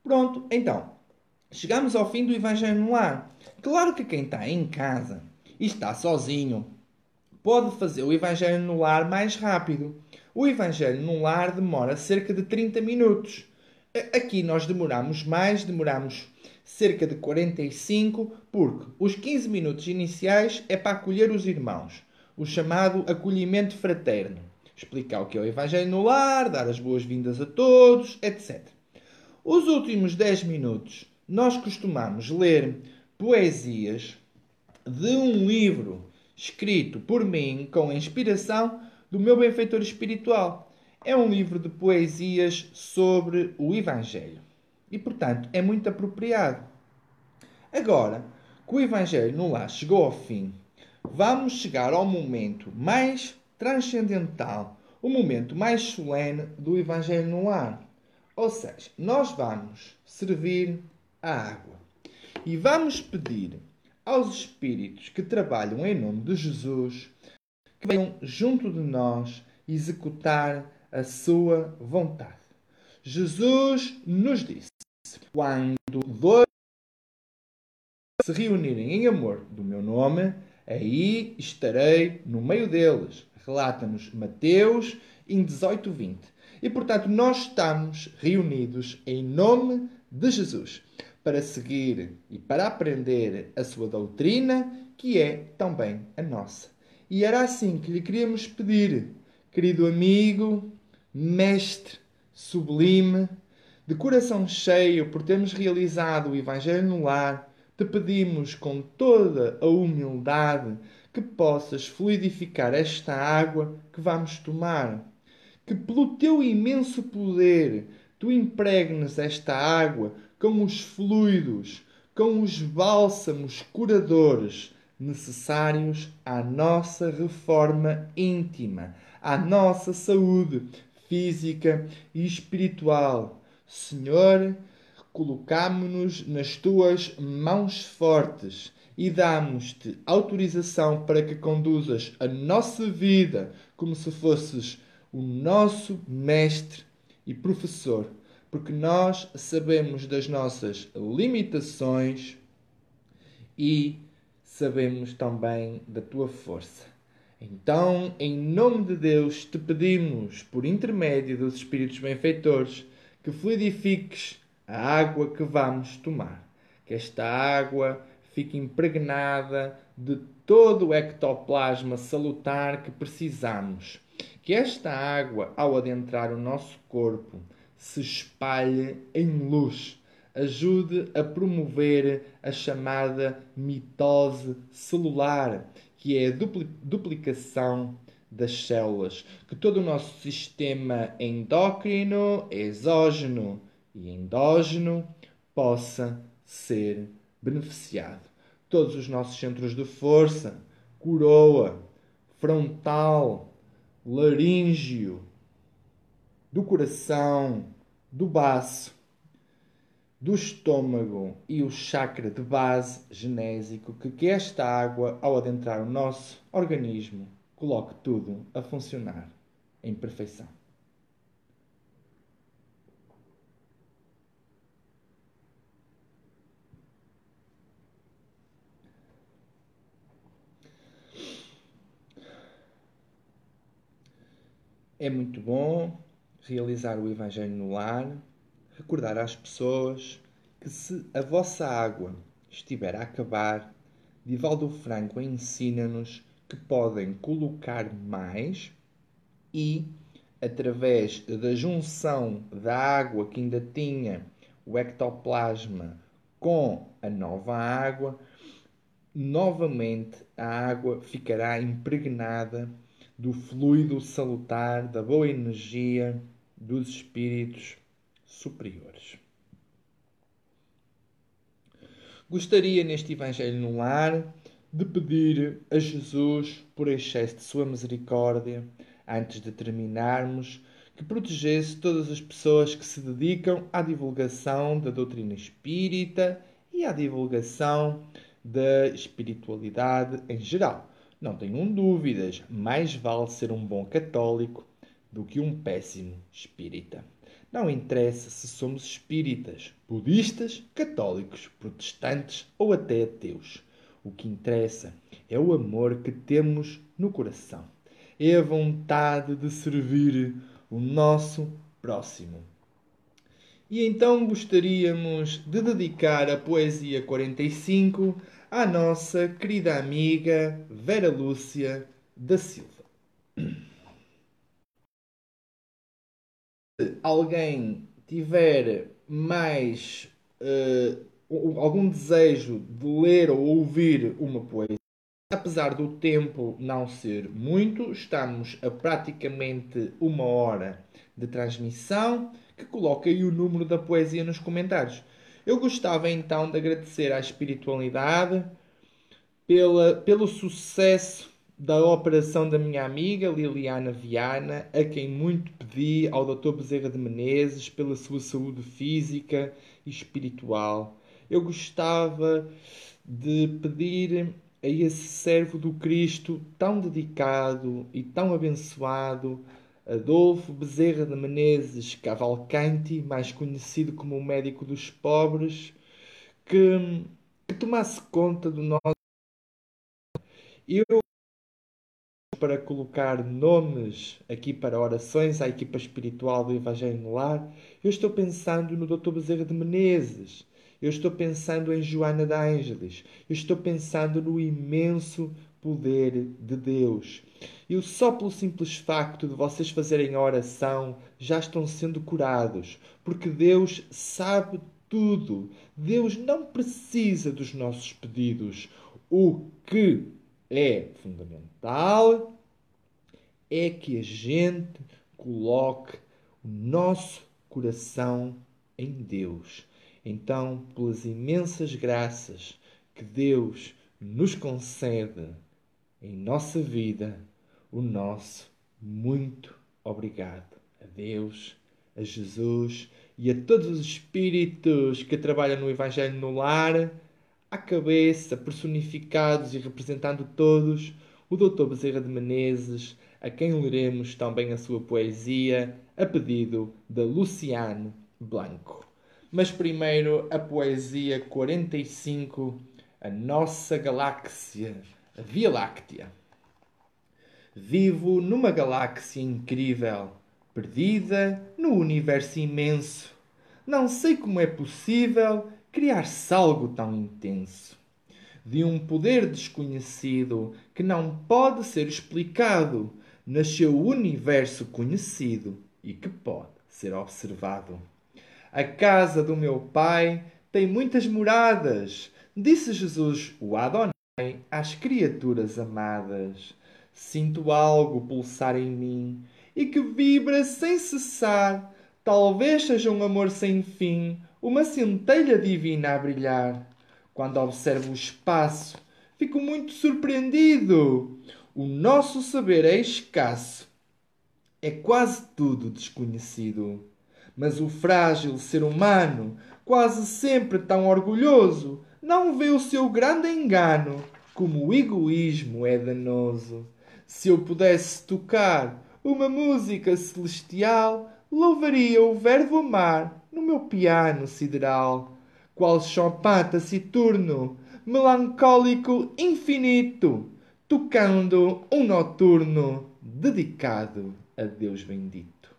Pronto, 0.02 0.46
então, 0.50 0.97
Chegamos 1.50 1.96
ao 1.96 2.10
fim 2.10 2.26
do 2.26 2.34
Evangelho 2.34 2.78
no 2.78 2.92
Lar. 2.92 3.34
Claro 3.62 3.94
que 3.94 4.04
quem 4.04 4.24
está 4.24 4.46
em 4.46 4.66
casa 4.66 5.22
e 5.58 5.64
está 5.64 5.94
sozinho 5.94 6.66
pode 7.42 7.74
fazer 7.78 8.02
o 8.02 8.12
Evangelho 8.12 8.62
no 8.62 8.80
Lar 8.80 9.08
mais 9.08 9.36
rápido. 9.36 9.96
O 10.34 10.46
Evangelho 10.46 11.00
no 11.00 11.22
Lar 11.22 11.52
demora 11.52 11.96
cerca 11.96 12.34
de 12.34 12.42
30 12.42 12.82
minutos. 12.82 13.46
Aqui 14.14 14.42
nós 14.42 14.66
demoramos 14.66 15.24
mais, 15.24 15.64
demoramos 15.64 16.28
cerca 16.62 17.06
de 17.06 17.14
45, 17.14 18.30
porque 18.52 18.86
os 18.98 19.14
15 19.14 19.48
minutos 19.48 19.88
iniciais 19.88 20.62
é 20.68 20.76
para 20.76 20.98
acolher 20.98 21.30
os 21.30 21.46
irmãos, 21.46 22.02
o 22.36 22.44
chamado 22.44 23.10
acolhimento 23.10 23.74
fraterno. 23.74 24.40
Explicar 24.76 25.22
o 25.22 25.26
que 25.26 25.38
é 25.38 25.40
o 25.40 25.46
Evangelho 25.46 25.90
no 25.90 26.02
Lar, 26.02 26.50
dar 26.50 26.68
as 26.68 26.78
boas-vindas 26.78 27.40
a 27.40 27.46
todos, 27.46 28.18
etc. 28.20 28.60
Os 29.42 29.66
últimos 29.66 30.14
10 30.14 30.44
minutos 30.44 31.06
nós 31.28 31.58
costumamos 31.58 32.30
ler 32.30 32.80
poesias 33.18 34.16
de 34.86 35.14
um 35.14 35.46
livro 35.46 36.10
escrito 36.34 36.98
por 37.00 37.22
mim 37.22 37.68
com 37.70 37.90
a 37.90 37.94
inspiração 37.94 38.80
do 39.10 39.20
meu 39.20 39.36
benfeitor 39.36 39.82
espiritual. 39.82 40.72
É 41.04 41.14
um 41.14 41.28
livro 41.28 41.58
de 41.58 41.68
poesias 41.68 42.70
sobre 42.72 43.54
o 43.58 43.74
Evangelho 43.74 44.40
e, 44.90 44.98
portanto, 44.98 45.50
é 45.52 45.60
muito 45.60 45.88
apropriado. 45.88 46.64
Agora 47.70 48.24
que 48.66 48.74
o 48.74 48.80
Evangelho 48.80 49.36
no 49.36 49.52
lar 49.52 49.68
chegou 49.68 50.04
ao 50.04 50.12
fim, 50.12 50.54
vamos 51.04 51.54
chegar 51.54 51.92
ao 51.92 52.06
momento 52.06 52.72
mais 52.74 53.38
transcendental, 53.58 54.78
o 55.02 55.10
momento 55.10 55.54
mais 55.54 55.82
solene 55.82 56.46
do 56.58 56.78
Evangelho 56.78 57.28
no 57.28 57.44
lar. 57.44 57.82
Ou 58.34 58.48
seja, 58.48 58.90
nós 58.96 59.32
vamos 59.32 59.96
servir 60.06 60.82
a 61.22 61.32
água. 61.32 61.78
E 62.44 62.56
vamos 62.56 63.00
pedir 63.00 63.60
aos 64.04 64.34
espíritos 64.36 65.08
que 65.08 65.22
trabalham 65.22 65.86
em 65.86 65.94
nome 65.94 66.22
de 66.22 66.34
Jesus 66.34 67.10
que 67.80 67.86
venham 67.86 68.16
junto 68.22 68.72
de 68.72 68.80
nós 68.80 69.42
executar 69.66 70.70
a 70.90 71.04
sua 71.04 71.76
vontade. 71.80 72.36
Jesus 73.02 74.00
nos 74.06 74.44
disse: 74.44 74.70
quando 75.32 76.00
dois 76.06 76.46
se 78.24 78.32
reunirem 78.32 78.92
em 78.92 79.06
amor 79.06 79.44
do 79.50 79.62
meu 79.62 79.82
nome, 79.82 80.34
aí 80.66 81.34
estarei 81.38 82.22
no 82.26 82.40
meio 82.40 82.68
deles. 82.68 83.26
Relata-nos 83.46 84.12
Mateus 84.12 84.96
em 85.28 85.44
18:20. 85.44 86.16
E 86.60 86.68
portanto, 86.68 87.08
nós 87.08 87.42
estamos 87.42 88.08
reunidos 88.18 89.00
em 89.06 89.22
nome 89.22 89.88
de 90.10 90.30
Jesus 90.30 90.82
para 91.28 91.42
seguir 91.42 92.12
e 92.30 92.38
para 92.38 92.66
aprender 92.66 93.52
a 93.54 93.62
sua 93.62 93.86
doutrina, 93.86 94.88
que 94.96 95.20
é 95.20 95.52
também 95.58 96.00
a 96.16 96.22
nossa. 96.22 96.68
E 97.10 97.22
era 97.22 97.42
assim 97.42 97.76
que 97.76 97.92
lhe 97.92 98.00
queríamos 98.00 98.46
pedir 98.46 99.08
querido 99.52 99.86
amigo, 99.86 100.72
mestre 101.12 101.98
sublime, 102.32 103.28
de 103.86 103.94
coração 103.94 104.48
cheio 104.48 105.10
por 105.10 105.22
termos 105.22 105.52
realizado 105.52 106.30
o 106.30 106.34
Evangelho 106.34 106.88
no 106.88 107.02
lar, 107.02 107.52
te 107.76 107.84
pedimos 107.84 108.54
com 108.54 108.80
toda 108.80 109.58
a 109.60 109.66
humildade 109.66 110.78
que 111.12 111.20
possas 111.20 111.86
fluidificar 111.86 112.72
esta 112.72 113.14
água 113.14 113.78
que 113.92 114.00
vamos 114.00 114.38
tomar. 114.38 115.06
Que 115.66 115.74
pelo 115.74 116.16
teu 116.16 116.42
imenso 116.42 117.02
poder 117.02 117.86
tu 118.18 118.32
impregnes 118.32 119.18
esta 119.18 119.54
água 119.54 120.14
com 120.38 120.62
os 120.62 120.80
fluidos, 120.80 121.82
com 122.14 122.42
os 122.42 122.60
bálsamos 122.60 123.64
curadores 123.72 124.74
necessários 124.98 126.08
à 126.24 126.42
nossa 126.42 127.10
reforma 127.10 128.08
íntima, 128.16 128.94
à 129.22 129.36
nossa 129.36 129.92
saúde 129.92 130.62
física 131.08 131.86
e 132.14 132.26
espiritual. 132.26 133.40
Senhor, 133.66 134.56
colocamo-nos 135.12 136.26
nas 136.26 136.56
tuas 136.56 137.16
mãos 137.18 137.84
fortes 137.84 138.72
e 138.96 139.10
damos-te 139.10 139.96
autorização 140.04 141.04
para 141.04 141.22
que 141.22 141.36
conduzas 141.36 142.12
a 142.18 142.26
nossa 142.26 142.90
vida 142.90 143.52
como 143.76 143.94
se 143.94 144.10
fosses 144.10 144.78
o 145.12 145.22
nosso 145.22 146.00
mestre 146.06 146.82
e 147.26 147.32
professor, 147.32 148.10
porque 148.50 148.72
nós 148.72 149.28
sabemos 149.34 150.06
das 150.06 150.28
nossas 150.28 150.88
limitações 150.94 152.36
e 153.56 153.98
sabemos 154.42 155.12
também 155.12 155.82
da 155.86 156.00
tua 156.00 156.28
força. 156.28 156.86
Então, 157.40 158.14
em 158.18 158.36
nome 158.36 158.84
de 158.84 158.96
Deus, 158.96 159.44
te 159.44 159.58
pedimos, 159.58 160.42
por 160.42 160.64
intermédio 160.64 161.36
dos 161.36 161.54
Espíritos 161.54 161.98
benfeitores, 161.98 162.84
que 163.22 163.30
fluidifiques 163.30 164.40
a 164.66 164.98
água 164.98 165.30
que 165.30 165.44
vamos 165.44 165.96
tomar. 165.98 166.48
Que 166.84 166.94
esta 166.94 167.24
água 167.24 168.04
fique 168.32 168.56
impregnada 168.56 169.78
de 169.96 170.16
todo 170.44 170.88
o 170.88 170.94
ectoplasma 170.94 171.96
salutar 171.96 172.82
que 172.82 172.90
precisamos. 172.90 174.00
Que 174.42 174.54
esta 174.54 174.90
água, 174.90 175.52
ao 175.56 175.76
adentrar 175.76 176.32
o 176.32 176.38
nosso 176.38 176.78
corpo, 176.88 177.40
se 177.78 178.00
espalhe 178.00 178.98
em 179.14 179.48
luz, 179.48 179.98
ajude 180.34 181.10
a 181.14 181.22
promover 181.22 182.24
a 182.42 182.50
chamada 182.50 183.42
mitose 183.56 184.56
celular, 184.72 185.72
que 185.96 186.18
é 186.18 186.26
a 186.26 186.36
duplicação 186.82 187.96
das 188.30 188.66
células, 188.66 189.24
que 189.48 189.56
todo 189.56 189.78
o 189.78 189.82
nosso 189.82 190.20
sistema 190.20 191.14
endócrino, 191.18 192.46
exógeno 192.50 193.62
e 193.94 194.10
endógeno 194.10 195.06
possa 195.54 196.20
ser 196.44 197.08
beneficiado. 197.40 198.28
Todos 198.68 198.94
os 198.96 199.08
nossos 199.08 199.38
centros 199.38 199.74
de 199.74 199.84
força, 199.84 200.60
coroa, 200.98 201.80
frontal, 202.38 203.54
laríngeo, 204.04 205.27
do 206.58 206.64
coração, 206.64 207.72
do 208.10 208.26
baço, 208.26 208.92
do 210.20 210.34
estômago 210.34 211.36
e 211.48 211.62
o 211.62 211.70
chakra 211.70 212.28
de 212.28 212.42
base 212.42 213.04
genésico 213.12 213.92
que, 213.92 214.10
que 214.10 214.28
esta 214.28 214.64
água, 214.64 215.20
ao 215.22 215.36
adentrar 215.36 215.80
o 215.80 215.88
nosso 215.88 216.44
organismo, 216.50 217.28
coloque 217.54 217.94
tudo 218.02 218.44
a 218.52 218.60
funcionar 218.60 219.30
em 219.84 219.94
perfeição. 219.94 220.48
É 234.98 235.08
muito 235.08 235.40
bom 235.40 236.07
realizar 236.48 236.98
o 236.98 237.10
Evangelho 237.10 237.54
no 237.54 237.72
lar, 237.72 238.10
recordar 238.76 239.18
às 239.18 239.36
pessoas 239.36 240.20
que 240.60 240.70
se 240.70 241.04
a 241.12 241.20
vossa 241.20 241.66
água 241.66 242.14
estiver 242.50 242.96
a 242.96 243.02
acabar, 243.02 243.74
Divaldo 244.24 244.70
Franco 244.70 245.20
ensina-nos 245.20 246.24
que 246.48 246.56
podem 246.56 247.12
colocar 247.14 247.92
mais 247.94 248.72
e, 249.52 249.84
através 250.40 251.20
da 251.20 251.54
junção 251.54 252.42
da 252.50 252.76
água 252.76 253.28
que 253.28 253.40
ainda 253.40 253.60
tinha 253.60 254.24
o 254.64 254.78
ectoplasma 254.78 255.98
com 256.40 256.88
a 257.02 257.10
nova 257.10 257.56
água, 257.56 258.18
novamente 259.14 260.18
a 260.36 260.46
água 260.46 261.00
ficará 261.02 261.60
impregnada 261.60 262.70
do 263.18 263.32
fluido 263.32 264.00
salutar, 264.00 264.86
da 264.86 265.02
boa 265.02 265.28
energia 265.28 266.22
dos 266.60 266.88
espíritos 266.88 267.76
superiores. 268.24 269.18
Gostaria 272.28 272.84
neste 272.84 273.12
Evangelho 273.12 273.58
no 273.58 273.76
Lar 273.78 274.34
de 274.72 274.84
pedir 274.84 275.60
a 275.70 275.78
Jesus, 275.78 276.62
por 276.76 276.88
excesso 276.88 277.36
de 277.36 277.42
sua 277.42 277.64
misericórdia, 277.64 278.68
antes 279.06 279.40
de 279.40 279.50
terminarmos, 279.50 280.60
que 280.94 281.04
protegesse 281.04 281.76
todas 281.76 282.10
as 282.10 282.20
pessoas 282.20 282.74
que 282.74 282.84
se 282.84 283.00
dedicam 283.00 283.66
à 283.72 283.80
divulgação 283.80 284.78
da 284.78 284.90
doutrina 284.90 285.32
espírita 285.32 286.44
e 286.72 286.84
à 286.84 286.92
divulgação 286.92 288.02
da 288.44 288.88
espiritualidade 288.88 290.22
em 290.28 290.40
geral 290.40 290.88
não 291.20 291.36
tenham 291.36 291.66
dúvidas, 291.66 292.42
mais 292.48 292.94
vale 292.94 293.28
ser 293.28 293.50
um 293.50 293.64
bom 293.64 293.84
católico 293.84 294.64
do 295.10 295.24
que 295.24 295.40
um 295.40 295.60
péssimo 295.60 296.16
espírita. 296.32 297.04
Não 297.50 297.70
interessa 297.70 298.28
se 298.28 298.46
somos 298.46 298.84
espíritas, 298.84 299.72
budistas, 299.88 300.62
católicos, 300.74 301.48
protestantes 301.58 302.46
ou 302.58 302.72
até 302.72 303.04
ateus. 303.04 303.62
O 304.04 304.10
que 304.10 304.28
interessa 304.28 304.94
é 305.28 305.38
o 305.38 305.52
amor 305.52 306.02
que 306.02 306.12
temos 306.12 306.80
no 306.96 307.10
coração. 307.10 307.64
É 308.20 308.36
a 308.36 308.42
vontade 308.42 309.34
de 309.34 309.50
servir 309.50 310.34
o 310.70 310.78
nosso 310.78 311.50
próximo. 311.80 312.42
E 313.70 313.86
então 313.86 314.26
gostaríamos 314.26 315.42
de 315.46 315.62
dedicar 315.62 316.30
a 316.30 316.36
poesia 316.36 317.02
45 317.02 318.20
à 318.50 318.66
nossa 318.66 319.28
querida 319.28 319.78
amiga 319.78 320.66
Vera 320.70 321.10
Lúcia 321.10 321.86
da 322.16 322.38
Silva. 322.38 322.68
Alguém 327.02 327.88
tiver 328.06 328.86
mais 329.08 330.08
uh, 330.40 331.58
algum 331.58 331.88
desejo 331.88 332.60
de 332.60 332.86
ler 332.86 333.30
ou 333.30 333.40
ouvir 333.40 334.14
uma 334.20 334.40
poesia, 334.40 334.76
apesar 335.32 335.74
do 335.74 335.96
tempo 335.96 336.56
não 336.60 336.86
ser 336.86 337.28
muito, 337.28 337.90
estamos 337.90 338.58
a 338.62 338.70
praticamente 338.70 339.92
uma 340.00 340.22
hora 340.22 340.84
de 341.16 341.26
transmissão, 341.26 342.32
que 342.56 342.64
coloca 342.64 343.10
aí 343.10 343.24
o 343.24 343.32
número 343.32 343.64
da 343.64 343.76
poesia 343.78 344.22
nos 344.22 344.38
comentários. 344.38 345.02
Eu 345.44 345.58
gostava 345.58 346.08
então 346.08 346.48
de 346.48 346.58
agradecer 346.58 347.12
à 347.12 347.18
espiritualidade 347.18 348.44
pela, 349.48 349.94
pelo 349.94 350.28
sucesso 350.28 351.27
da 351.58 351.84
operação 351.84 352.48
da 352.48 352.58
minha 352.58 352.84
amiga 352.84 353.28
Liliana 353.30 353.90
Viana, 353.90 354.68
a 354.72 354.84
quem 354.84 355.08
muito 355.08 355.50
pedi 355.54 356.08
ao 356.12 356.24
Dr. 356.24 356.52
Bezerra 356.52 356.88
de 356.88 356.96
Menezes 356.98 357.68
pela 357.68 357.96
sua 357.96 358.20
saúde 358.20 358.62
física 358.62 359.52
e 359.84 359.90
espiritual. 359.90 360.96
Eu 361.28 361.42
gostava 361.42 362.48
de 363.04 363.48
pedir 363.60 364.34
a 364.62 364.68
esse 364.68 365.08
servo 365.08 365.58
do 365.58 365.72
Cristo 365.74 366.40
tão 366.58 366.80
dedicado 366.80 367.86
e 367.92 368.02
tão 368.02 368.32
abençoado 368.32 369.44
Adolfo 369.86 370.52
Bezerra 370.52 371.06
de 371.06 371.16
Menezes 371.16 371.94
Cavalcanti, 371.96 373.02
mais 373.02 373.32
conhecido 373.32 373.92
como 373.92 374.16
o 374.16 374.24
médico 374.24 374.64
dos 374.64 374.90
pobres, 374.90 375.72
que, 376.44 377.04
que 377.48 377.54
tomasse 377.54 378.00
conta 378.02 378.50
do 378.50 378.62
nosso. 378.62 378.94
Eu, 380.68 381.00
para 382.38 382.56
colocar 382.58 383.24
nomes 383.24 384.18
aqui 384.28 384.52
para 384.52 384.80
orações 384.80 385.40
à 385.42 385.48
equipa 385.48 385.76
espiritual 385.76 386.44
do 386.44 386.54
Evangelho 386.54 386.98
no 386.98 387.14
Lar, 387.14 387.52
eu 387.82 387.90
estou 387.90 388.10
pensando 388.10 388.76
no 388.76 388.86
Dr. 388.86 389.10
Bezerra 389.10 389.44
de 389.44 389.54
Menezes, 389.54 390.46
eu 390.80 390.90
estou 390.90 391.10
pensando 391.10 391.72
em 391.72 391.82
Joana 391.82 392.24
de 392.24 392.34
Ângeles, 392.34 393.04
eu 393.28 393.34
estou 393.34 393.56
pensando 393.56 394.22
no 394.22 394.38
imenso 394.38 395.34
poder 395.60 396.12
de 396.40 396.56
Deus. 396.56 397.22
E 397.68 397.80
só 397.82 398.12
pelo 398.12 398.30
simples 398.30 398.76
facto 398.76 399.26
de 399.26 399.34
vocês 399.34 399.70
fazerem 399.70 400.14
a 400.14 400.20
oração 400.20 400.96
já 401.18 401.38
estão 401.38 401.66
sendo 401.66 402.00
curados, 402.00 402.78
porque 403.04 403.28
Deus 403.28 403.82
sabe 403.90 404.60
tudo. 404.88 405.50
Deus 405.76 406.16
não 406.16 406.46
precisa 406.46 407.30
dos 407.30 407.52
nossos 407.52 407.92
pedidos. 407.92 408.68
O 409.10 409.46
que 409.66 410.17
é 410.50 410.88
fundamental 411.02 412.38
é 413.50 413.70
que 413.70 413.98
a 413.98 414.02
gente 414.02 414.80
coloque 415.16 415.96
o 416.44 416.48
nosso 416.48 417.22
coração 417.48 418.36
em 418.76 418.92
Deus. 418.92 419.66
Então, 420.04 420.66
pelas 420.74 421.04
imensas 421.04 421.74
graças 421.74 422.58
que 422.94 423.04
Deus 423.04 423.74
nos 424.00 424.34
concede 424.34 425.34
em 426.00 426.16
nossa 426.16 426.60
vida, 426.60 427.20
o 427.70 427.82
nosso 427.82 428.50
muito 428.80 429.54
obrigado 429.82 430.56
a 430.80 430.86
Deus, 430.86 431.56
a 431.96 432.02
Jesus 432.02 432.88
e 433.16 433.30
a 433.30 433.34
todos 433.34 433.66
os 433.66 433.80
espíritos 433.80 435.02
que 435.02 435.18
trabalham 435.18 435.60
no 435.60 435.70
Evangelho 435.70 436.18
no 436.18 436.30
lar, 436.30 436.92
à 437.50 437.56
cabeça, 437.56 438.36
personificados 438.36 439.54
e 439.54 439.58
representando 439.58 440.28
todos, 440.36 440.92
o 441.30 441.36
Dr. 441.36 441.64
Bezerra 441.66 442.00
de 442.00 442.08
Menezes, 442.08 442.96
a 443.20 443.30
quem 443.30 443.52
leremos 443.52 444.14
também 444.14 444.52
a 444.52 444.56
sua 444.56 444.80
poesia, 444.80 445.74
a 445.96 446.06
pedido 446.06 446.72
de 446.88 447.02
Luciano 447.02 447.92
Blanco. 448.20 448.86
Mas 449.30 449.50
primeiro 449.50 450.26
a 450.30 450.38
poesia 450.38 451.20
45, 451.20 452.60
a 453.00 453.10
nossa 453.10 453.76
galáxia, 453.76 454.76
a 455.16 455.22
Via 455.22 455.50
Láctea. 455.50 456.10
Vivo 457.54 458.20
numa 458.20 458.50
galáxia 458.50 459.20
incrível 459.20 460.12
perdida 460.54 461.40
no 461.56 461.72
universo 461.74 462.40
imenso. 462.40 463.14
Não 463.64 463.86
sei 463.86 464.16
como 464.16 464.40
é 464.40 464.46
possível 464.46 465.52
criar-se 465.78 466.34
algo 466.34 466.66
tão 466.66 466.92
intenso. 466.92 467.78
De 468.44 468.64
um 468.64 468.80
poder 468.80 469.30
desconhecido 469.30 470.52
que 470.74 470.82
não 470.82 471.20
pode 471.28 471.64
ser 471.64 471.86
explicado, 471.86 472.92
nasceu 473.24 473.72
o 473.76 473.86
universo 473.86 474.64
conhecido 474.66 475.56
e 475.84 475.92
que 475.92 476.08
pode 476.08 476.48
ser 476.68 476.92
observado. 476.92 477.80
A 478.50 478.64
casa 478.64 479.22
do 479.22 479.36
meu 479.36 479.60
pai 479.72 480.24
tem 480.50 480.66
muitas 480.66 481.06
moradas, 481.06 482.10
disse 482.36 482.72
Jesus, 482.72 483.36
o 483.38 483.56
Adonai, 483.56 483.92
às 484.50 484.74
criaturas 484.74 485.60
amadas. 485.60 486.54
Sinto 486.92 487.52
algo 487.52 488.00
pulsar 488.00 488.56
em 488.56 488.68
mim 488.68 489.24
e 489.54 489.66
que 489.66 489.80
vibra 489.80 490.42
sem 490.42 490.76
cessar. 490.76 491.72
Talvez 492.02 492.66
seja 492.66 492.90
um 492.90 493.04
amor 493.04 493.30
sem 493.30 493.62
fim, 493.62 494.20
uma 494.40 494.64
centelha 494.64 495.38
divina 495.38 495.94
a 495.94 495.98
brilhar. 495.98 496.66
Quando 497.12 497.38
observo 497.38 497.90
o 497.90 497.94
espaço, 497.94 498.76
fico 499.16 499.40
muito 499.40 499.72
surpreendido. 499.72 501.18
O 501.54 501.66
nosso 501.66 502.22
saber 502.22 502.64
é 502.64 502.78
escasso, 502.78 503.68
é 504.62 504.70
quase 504.70 505.26
tudo 505.34 505.70
desconhecido. 505.70 506.84
Mas 507.36 507.60
o 507.60 507.68
frágil 507.68 508.38
ser 508.38 508.62
humano, 508.62 509.36
quase 509.64 510.06
sempre 510.06 510.58
tão 510.58 510.86
orgulhoso, 510.86 511.84
não 512.00 512.38
vê 512.38 512.50
o 512.50 512.60
seu 512.60 512.88
grande 512.88 513.28
engano, 513.28 514.02
como 514.34 514.66
o 514.66 514.72
egoísmo 514.72 515.66
é 515.66 515.76
danoso. 515.76 516.66
Se 517.06 517.28
eu 517.28 517.38
pudesse 517.38 518.04
tocar 518.04 518.84
uma 519.02 519.28
música 519.28 519.96
celestial, 519.96 521.10
louvaria 521.30 522.02
o 522.02 522.14
verbo 522.14 522.58
amar 522.58 523.18
no 523.38 523.46
meu 523.46 523.60
piano 523.60 524.26
sideral. 524.26 525.16
Qual 525.54 525.80
Chopin 525.80 526.50
taciturno, 526.50 527.56
melancólico 527.86 529.12
infinito, 529.16 530.30
tocando 530.68 531.64
um 531.72 531.84
noturno 531.84 532.90
dedicado 533.00 534.14
a 534.36 534.42
Deus 534.42 534.82
bendito. 534.82 535.54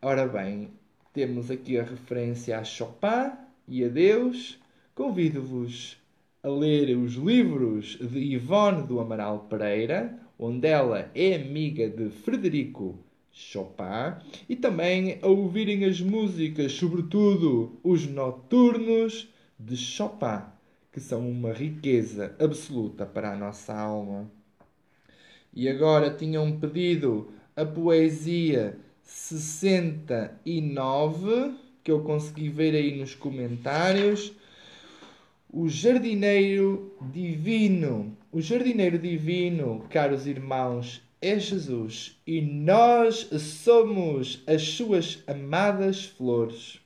Ora 0.00 0.26
bem, 0.26 0.70
temos 1.12 1.50
aqui 1.50 1.78
a 1.78 1.82
referência 1.82 2.58
a 2.58 2.64
Chopin 2.64 3.32
e 3.68 3.84
a 3.84 3.88
Deus. 3.88 4.58
Convido-vos 4.94 5.96
a 6.42 6.48
ler 6.48 6.96
os 6.96 7.14
livros 7.14 7.98
de 8.00 8.18
Ivone 8.18 8.86
do 8.86 9.00
Amaral 9.00 9.40
Pereira, 9.50 10.18
onde 10.38 10.68
ela 10.68 11.10
é 11.14 11.34
amiga 11.34 11.88
de 11.88 12.10
Frederico 12.10 12.98
Chopin, 13.32 14.16
e 14.48 14.56
também 14.56 15.18
a 15.22 15.28
ouvirem 15.28 15.84
as 15.84 16.00
músicas, 16.00 16.72
sobretudo 16.72 17.78
os 17.82 18.06
noturnos 18.06 19.28
de 19.58 19.76
Chopin, 19.76 20.42
que 20.92 21.00
são 21.00 21.28
uma 21.28 21.52
riqueza 21.52 22.36
absoluta 22.38 23.04
para 23.06 23.32
a 23.32 23.36
nossa 23.36 23.74
alma. 23.74 24.30
E 25.52 25.68
agora 25.68 26.10
tinham 26.10 26.58
pedido 26.58 27.32
a 27.56 27.64
poesia 27.64 28.78
69, 29.02 31.54
que 31.82 31.90
eu 31.90 32.02
consegui 32.02 32.48
ver 32.48 32.74
aí 32.74 32.98
nos 32.98 33.14
comentários. 33.14 34.32
O 35.52 35.68
jardineiro 35.68 36.94
divino 37.12 38.16
o 38.32 38.40
jardineiro 38.40 38.96
divino, 38.96 39.84
caros 39.90 40.24
irmãos, 40.24 41.02
é 41.20 41.38
Jesus 41.38 42.18
e 42.26 42.40
nós 42.40 43.28
somos 43.62 44.42
as 44.46 44.62
suas 44.62 45.22
amadas 45.26 46.06
flores. 46.06 46.80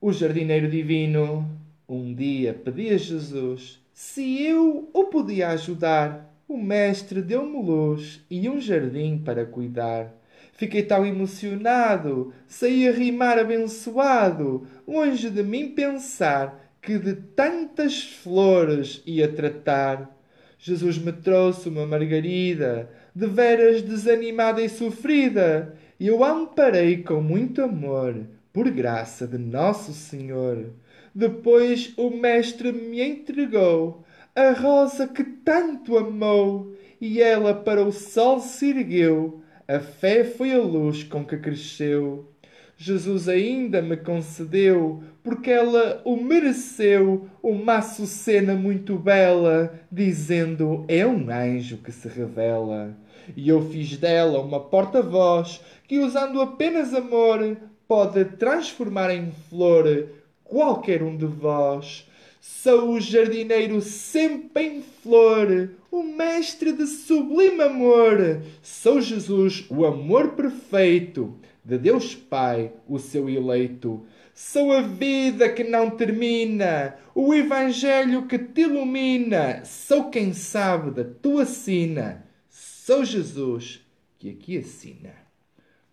O 0.00 0.12
jardineiro 0.12 0.68
divino 0.68 1.48
um 1.88 2.12
dia 2.12 2.52
pedia 2.52 2.94
a 2.94 2.98
Jesus 2.98 3.80
se 3.92 4.42
eu 4.42 4.90
o 4.92 5.04
podia 5.04 5.50
ajudar. 5.50 6.34
O 6.48 6.56
mestre 6.56 7.22
deu-me 7.22 7.60
luz 7.60 8.20
e 8.30 8.48
um 8.48 8.60
jardim 8.60 9.18
para 9.18 9.44
cuidar. 9.44 10.14
Fiquei 10.52 10.82
tão 10.82 11.04
emocionado, 11.04 12.32
saí 12.46 12.88
a 12.88 12.92
rimar 12.92 13.38
abençoado, 13.38 14.66
longe 14.86 15.28
de 15.28 15.42
mim 15.42 15.70
pensar 15.70 16.72
que 16.80 16.98
de 16.98 17.14
tantas 17.14 18.02
flores 18.02 19.02
ia 19.04 19.28
tratar. 19.28 20.15
Jesus 20.58 20.98
me 20.98 21.12
trouxe 21.12 21.68
uma 21.68 21.86
margarida, 21.86 22.90
de 23.14 23.26
veras 23.26 23.82
desanimada 23.82 24.62
e 24.62 24.68
sofrida, 24.68 25.76
e 25.98 26.06
eu 26.06 26.24
amparei 26.24 27.02
com 27.02 27.20
muito 27.20 27.62
amor, 27.62 28.26
por 28.52 28.70
graça 28.70 29.26
de 29.26 29.38
Nosso 29.38 29.92
Senhor. 29.92 30.70
Depois 31.14 31.92
o 31.96 32.10
Mestre 32.10 32.72
me 32.72 33.00
entregou 33.00 34.04
a 34.34 34.52
rosa 34.52 35.08
que 35.08 35.24
tanto 35.24 35.96
amou, 35.96 36.74
e 37.00 37.20
ela 37.20 37.54
para 37.54 37.82
o 37.82 37.92
sol 37.92 38.40
se 38.40 38.70
ergueu. 38.70 39.40
A 39.66 39.80
fé 39.80 40.24
foi 40.24 40.52
a 40.52 40.58
luz 40.58 41.02
com 41.02 41.24
que 41.24 41.36
cresceu. 41.36 42.30
Jesus 42.76 43.28
ainda 43.28 43.80
me 43.80 43.96
concedeu, 43.96 45.02
porque 45.26 45.50
ela 45.50 46.00
o 46.04 46.16
mereceu, 46.16 47.28
uma 47.42 47.78
açucena 47.78 48.54
muito 48.54 48.94
bela, 48.94 49.74
dizendo: 49.90 50.84
É 50.86 51.04
um 51.04 51.28
anjo 51.28 51.78
que 51.78 51.90
se 51.90 52.06
revela. 52.06 52.96
E 53.36 53.48
eu 53.48 53.60
fiz 53.68 53.96
dela 53.96 54.38
uma 54.38 54.60
porta-voz 54.60 55.60
que, 55.88 55.98
usando 55.98 56.40
apenas 56.40 56.94
amor, 56.94 57.56
pode 57.88 58.24
transformar 58.24 59.12
em 59.12 59.32
flor 59.50 60.06
qualquer 60.44 61.02
um 61.02 61.16
de 61.16 61.26
vós. 61.26 62.08
Sou 62.40 62.92
o 62.92 63.00
jardineiro 63.00 63.80
sempre 63.80 64.62
em 64.62 64.82
flor, 65.02 65.70
o 65.90 66.04
mestre 66.04 66.70
de 66.70 66.86
sublime 66.86 67.62
amor. 67.62 68.42
Sou 68.62 69.00
Jesus, 69.00 69.66
o 69.68 69.84
amor 69.84 70.34
perfeito 70.34 71.34
de 71.64 71.78
Deus 71.78 72.14
Pai, 72.14 72.70
o 72.88 72.96
seu 73.00 73.28
eleito. 73.28 74.06
Sou 74.38 74.70
a 74.70 74.82
vida 74.82 75.48
que 75.48 75.64
não 75.64 75.88
termina, 75.88 76.98
o 77.14 77.32
Evangelho 77.32 78.26
que 78.26 78.38
te 78.38 78.60
ilumina. 78.60 79.64
Sou 79.64 80.10
quem 80.10 80.34
sabe 80.34 80.90
da 80.90 81.04
tua 81.04 81.46
sina. 81.46 82.22
Sou 82.50 83.02
Jesus 83.02 83.80
que 84.18 84.28
aqui 84.28 84.58
assina. 84.58 85.14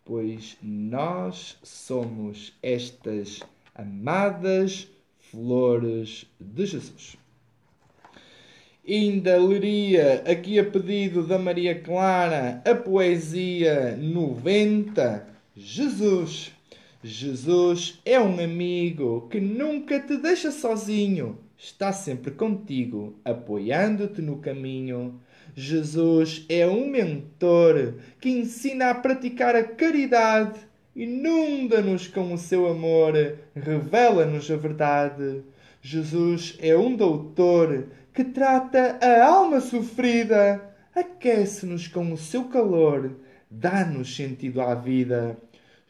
Pois 0.03 0.57
nós 0.61 1.57
somos 1.63 2.53
estas 2.61 3.39
amadas 3.73 4.89
flores 5.31 6.25
de 6.37 6.65
Jesus. 6.65 7.15
Ainda 8.85 9.37
leria 9.37 10.21
aqui 10.29 10.59
a 10.59 10.65
pedido 10.65 11.25
da 11.25 11.39
Maria 11.39 11.79
Clara 11.79 12.61
a 12.65 12.75
poesia 12.75 13.95
90 13.95 15.29
Jesus. 15.55 16.52
Jesus 17.05 17.99
é 18.05 18.17
um 18.17 18.39
amigo 18.39 19.27
que 19.29 19.37
nunca 19.41 19.99
te 19.99 20.15
deixa 20.15 20.51
sozinho. 20.51 21.37
está 21.57 21.91
sempre 21.91 22.31
contigo, 22.31 23.19
apoiando-te 23.25 24.21
no 24.21 24.37
caminho. 24.37 25.19
Jesus 25.53 26.45
é 26.47 26.65
um 26.65 26.87
mentor 26.87 27.95
que 28.21 28.29
ensina 28.29 28.89
a 28.89 28.95
praticar 28.95 29.53
a 29.53 29.63
caridade, 29.63 30.61
inunda-nos 30.95 32.07
com 32.07 32.33
o 32.33 32.37
seu 32.37 32.67
amor, 32.67 33.13
revela-nos 33.53 34.49
a 34.49 34.55
verdade. 34.55 35.41
Jesus 35.81 36.57
é 36.61 36.77
um 36.77 36.95
doutor 36.95 37.89
que 38.13 38.23
trata 38.23 38.97
a 39.01 39.25
alma 39.25 39.59
sofrida, 39.59 40.73
aquece-nos 40.95 41.85
com 41.85 42.13
o 42.13 42.17
seu 42.17 42.45
calor, 42.45 43.17
dá-nos 43.51 44.15
sentido 44.15 44.61
à 44.61 44.73
vida. 44.73 45.37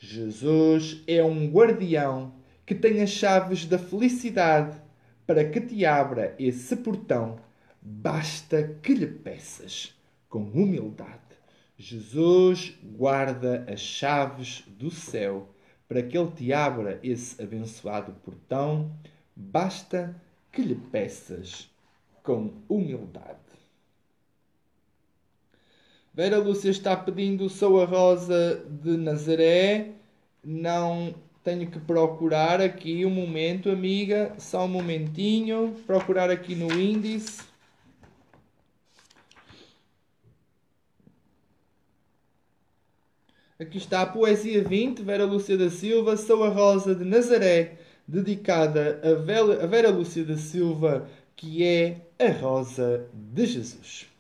Jesus 0.06 1.02
é 1.08 1.24
um 1.24 1.50
guardião 1.50 2.34
que 2.66 2.76
tem 2.76 3.02
as 3.02 3.10
chaves 3.10 3.66
da 3.66 3.80
felicidade 3.80 4.78
para 5.26 5.50
que 5.50 5.62
te 5.62 5.86
abra 5.86 6.36
esse 6.38 6.76
portão. 6.76 7.38
Basta 7.82 8.78
que 8.84 8.94
lhe 8.94 9.08
peças 9.08 9.98
com 10.28 10.44
humildade. 10.44 11.22
Jesus 11.78 12.78
guarda 12.84 13.66
as 13.66 13.80
chaves 13.80 14.66
do 14.78 14.92
céu 14.92 15.48
para 15.88 16.04
que 16.04 16.18
ele 16.18 16.32
te 16.32 16.52
abra 16.52 17.00
esse 17.02 17.42
abençoado 17.42 18.12
portão. 18.26 18.92
Basta 19.34 20.22
que 20.52 20.62
lhe 20.62 20.76
peças 20.76 21.72
com 22.22 22.52
humildade. 22.68 23.43
Vera 26.16 26.38
Lúcia 26.38 26.70
está 26.70 26.96
pedindo 26.96 27.50
Sou 27.50 27.82
a 27.82 27.86
Rosa 27.86 28.64
de 28.70 28.96
Nazaré. 28.98 29.94
Não 30.44 31.16
tenho 31.44 31.72
que 31.72 31.80
procurar 31.80 32.62
aqui 32.62 33.04
um 33.04 33.10
momento, 33.10 33.72
amiga. 33.72 34.32
Só 34.38 34.66
um 34.66 34.68
momentinho. 34.68 35.76
Procurar 35.88 36.30
aqui 36.30 36.54
no 36.54 36.72
índice. 36.72 37.42
Aqui 43.60 43.80
está 43.80 44.04
a 44.04 44.06
Poesia 44.06 44.64
20, 44.64 45.02
Vera 45.02 45.26
Lúcia 45.26 45.58
da 45.58 45.72
Silva. 45.72 46.16
Sou 46.16 46.44
a 46.44 46.50
Rosa 46.50 46.94
de 46.94 47.06
Nazaré, 47.06 47.80
dedicada 48.08 49.02
a 49.04 49.16
Vera, 49.66 49.90
Lúcia 49.90 50.24
da 50.24 50.38
Silva, 50.38 51.10
que 51.36 51.64
é 51.64 52.02
a 52.20 52.30
Rosa 52.30 53.08
de 53.14 53.48
Jesus. 53.48 54.13